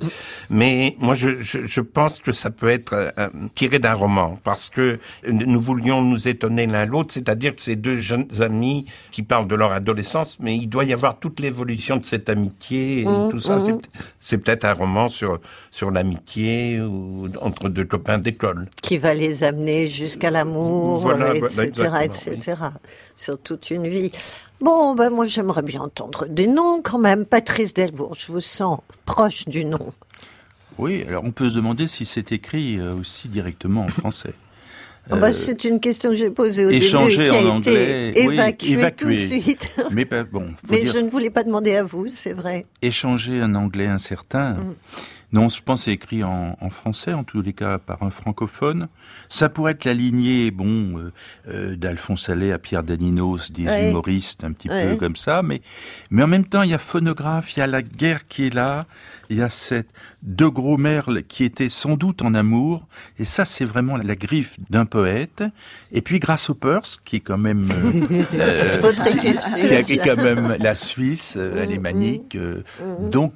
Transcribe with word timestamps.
Mais 0.49 0.97
moi, 0.99 1.15
je, 1.15 1.41
je, 1.41 1.67
je 1.67 1.81
pense 1.81 2.19
que 2.19 2.33
ça 2.33 2.51
peut 2.51 2.69
être 2.69 3.13
euh, 3.19 3.29
tiré 3.55 3.79
d'un 3.79 3.95
roman, 3.95 4.39
parce 4.43 4.71
que 4.71 4.99
nous 5.31 5.61
voulions 5.61 6.01
nous 6.03 6.27
étonner 6.29 6.67
l'un 6.67 6.87
l'autre, 6.87 7.13
c'est-à-dire 7.13 7.40
que 7.41 7.61
ces 7.63 7.77
deux 7.77 7.99
jeunes 7.99 8.29
amis 8.41 8.87
qui 9.11 9.23
parlent 9.23 9.47
de 9.49 9.55
leur 9.55 9.73
adolescence, 9.73 10.37
mais 10.41 10.57
il 10.57 10.69
doit 10.69 10.85
y 10.85 10.93
avoir 10.93 11.19
toute 11.19 11.41
l'évolution 11.41 11.97
de 11.97 12.05
cette 12.05 12.29
amitié 12.29 13.01
et 13.01 13.07
Mmh, 13.07 13.29
tout 13.31 13.39
ça. 13.41 13.57
mmh. 13.57 13.65
C'est- 13.65 14.01
C'est 14.21 14.39
peut-être 14.39 14.65
un 14.67 14.75
roman 14.75 15.09
sur 15.09 15.41
sur 15.71 15.91
l'amitié 15.91 16.81
ou 16.81 17.29
entre 17.41 17.69
deux 17.69 17.85
copains 17.87 18.19
d'école. 18.19 18.69
qui 18.83 18.99
va 18.99 19.15
les 19.15 19.43
amener 19.43 19.89
jusqu'à 19.89 20.31
l'amour, 20.31 21.01
Voilà, 21.01 21.35
etc., 21.35 21.73
etc., 22.05 22.57
sur 23.17 23.39
toute 23.39 23.71
une 23.71 23.89
vie. 23.89 24.13
Bon, 24.61 24.95
ben 24.95 25.09
moi 25.11 25.27
j'aimerais 25.27 25.63
bien 25.63 25.81
entendre 25.81 26.27
des 26.29 26.47
noms 26.47 26.83
quand 26.83 26.99
même. 26.99 27.25
Patrice 27.25 27.73
Delbourg, 27.73 28.15
je 28.15 28.31
vous 28.31 28.41
sens 28.43 28.81
proche 29.07 29.47
du 29.49 29.65
nom. 29.65 29.93
Oui, 30.79 31.03
alors 31.09 31.25
on 31.25 31.31
peut 31.31 31.49
se 31.49 31.57
demander 31.57 31.87
si 31.87 32.05
c'est 32.05 32.33
écrit 32.33 32.79
euh, 32.79 32.95
aussi 32.95 33.29
directement 33.29 33.85
en 33.85 33.89
français. 33.89 34.35
Ah 35.13 35.17
bah, 35.17 35.29
Euh, 35.29 35.33
c'est 35.33 35.65
une 35.65 35.81
question 35.81 36.11
que 36.11 36.17
j'ai 36.17 36.31
posée 36.31 36.67
au 36.67 36.71
échanger 36.71 37.17
début 37.25 37.31
qui 37.31 37.37
a 37.37 37.41
en 37.53 37.59
été 37.61 37.71
anglais, 37.71 38.13
oui, 38.17 38.35
évacuée 38.35 38.71
évacuée. 38.73 39.05
tout 39.07 39.11
de 39.37 39.41
suite. 39.43 39.69
Mais 39.91 40.05
pas- 40.05 40.25
bon, 40.25 40.47
faut 40.65 40.73
Mais 40.73 40.83
dire- 40.83 40.93
je 40.93 40.99
ne 40.99 41.09
voulais 41.11 41.31
pas 41.31 41.43
demander 41.45 41.75
à 41.77 41.83
vous, 41.85 42.07
c'est 42.13 42.33
vrai. 42.33 42.67
échanger 42.83 43.41
un 43.41 43.55
anglais 43.55 43.87
incertain. 43.87 44.55
Mm. 44.55 44.75
Non, 45.33 45.49
je 45.49 45.63
pense 45.63 45.85
c'est 45.85 45.93
écrit 45.93 46.25
en, 46.25 46.57
en 46.61 46.71
français, 46.71 47.13
en 47.13 47.23
tous 47.25 47.41
les 47.41 47.53
cas 47.53 47.79
par 47.79 48.03
un 48.03 48.11
francophone. 48.11 48.89
Ça 49.29 49.49
pourrait 49.49 49.73
être 49.73 49.85
la 49.85 49.95
lignée, 49.95 50.51
bon, 50.51 50.99
euh, 50.99 51.13
euh, 51.49 51.77
d'Alphonse 51.77 52.29
Allais 52.29 52.51
à 52.53 52.59
Pierre 52.59 52.83
Daninos, 52.83 53.53
des 53.53 53.67
Ouais. 53.67 53.89
humoristes 53.91 54.43
un 54.45 54.53
petit 54.53 54.69
Ouais. 54.69 54.91
peu 54.91 54.97
comme 54.97 55.17
ça, 55.17 55.43
mais 55.43 55.63
mais 56.11 56.23
en 56.23 56.27
même 56.27 56.45
temps, 56.45 56.63
il 56.63 56.71
y 56.71 56.75
a 56.75 56.79
phonographe, 56.79 57.57
il 57.57 57.61
y 57.61 57.63
a 57.63 57.67
la 57.69 57.83
guerre 57.83 58.27
qui 58.27 58.47
est 58.47 58.55
là, 58.55 58.87
il 59.29 59.37
y 59.39 59.43
a 59.43 59.51
cette 59.51 59.89
deux 60.23 60.51
gros 60.51 60.77
merles 60.77 61.23
qui 61.23 61.45
étaient 61.45 61.69
sans 61.69 61.97
doute 61.97 62.23
en 62.23 62.35
amour, 62.35 62.87
et 63.19 63.25
ça, 63.25 63.45
c'est 63.45 63.65
vraiment 63.65 63.97
la 63.97 64.17
griffe 64.17 64.57
d'un 64.69 64.85
poète. 64.85 65.45
Et 65.93 66.03
puis 66.03 66.19
Grasshoppers, 66.19 67.03
qui 67.05 67.17
est 67.17 67.21
quand 67.21 67.39
même 67.39 67.69
euh, 67.71 68.25
euh, 68.35 69.83
qui 69.85 69.93
est- 69.95 70.05
quand 70.05 70.21
même 70.23 70.57
la 70.59 70.75
Suisse, 70.75 71.37
alémanique. 71.37 72.35
euh, 72.35 72.63
Donc, 73.11 73.33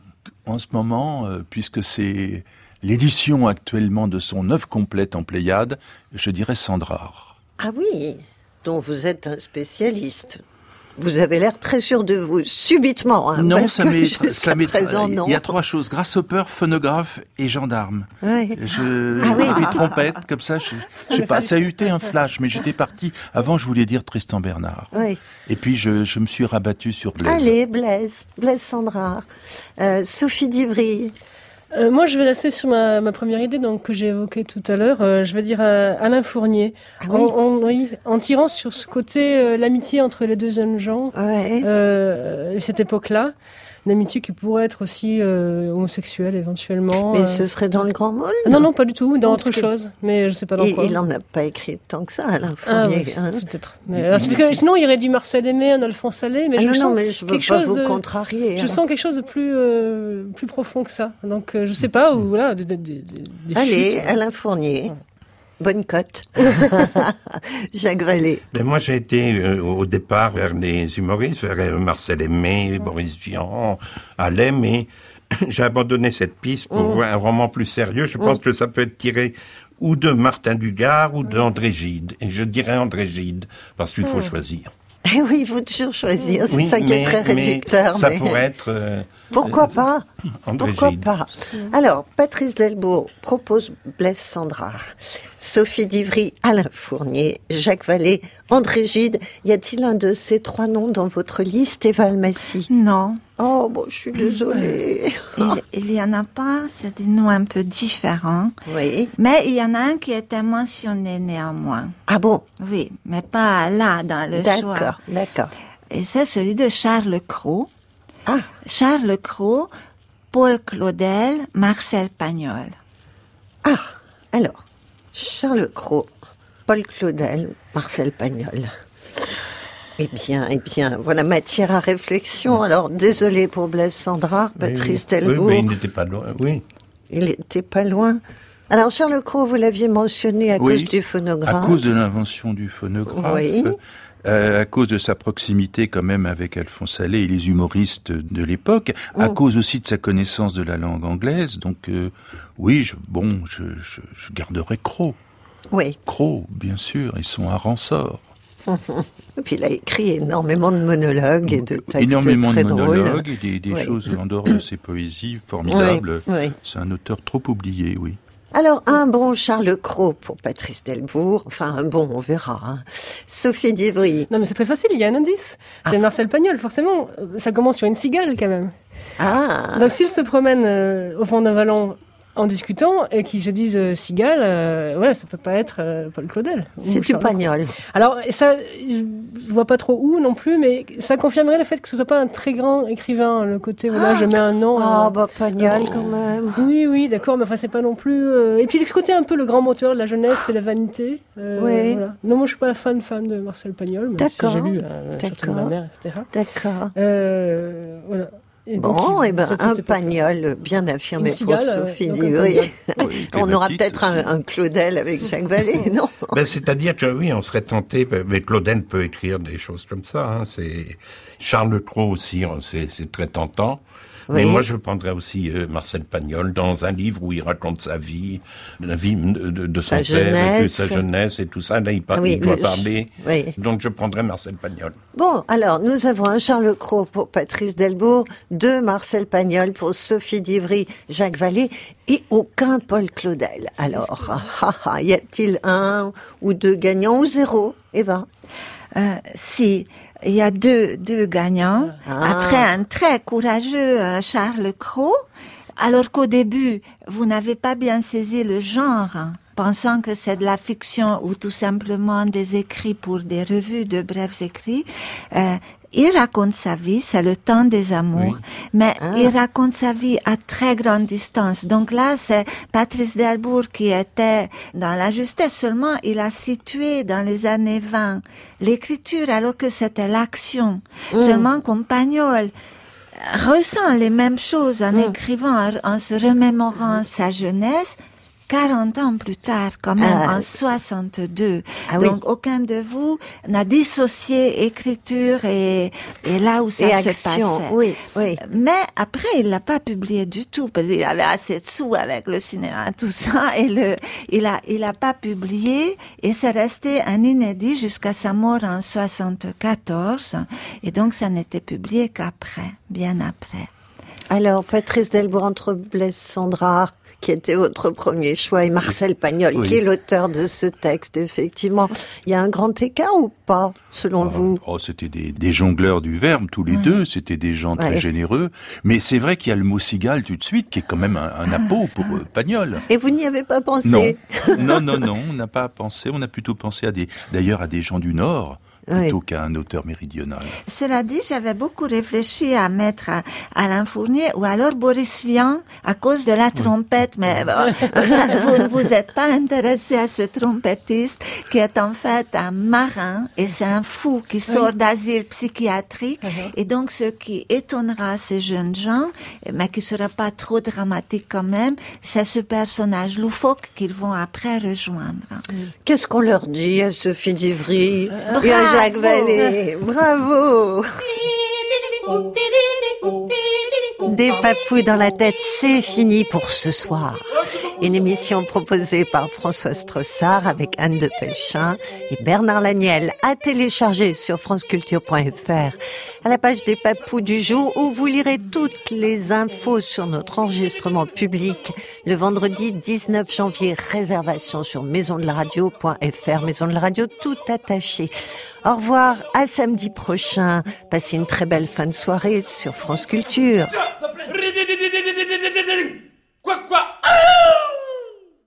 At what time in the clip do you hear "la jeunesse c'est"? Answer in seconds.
199.99-200.53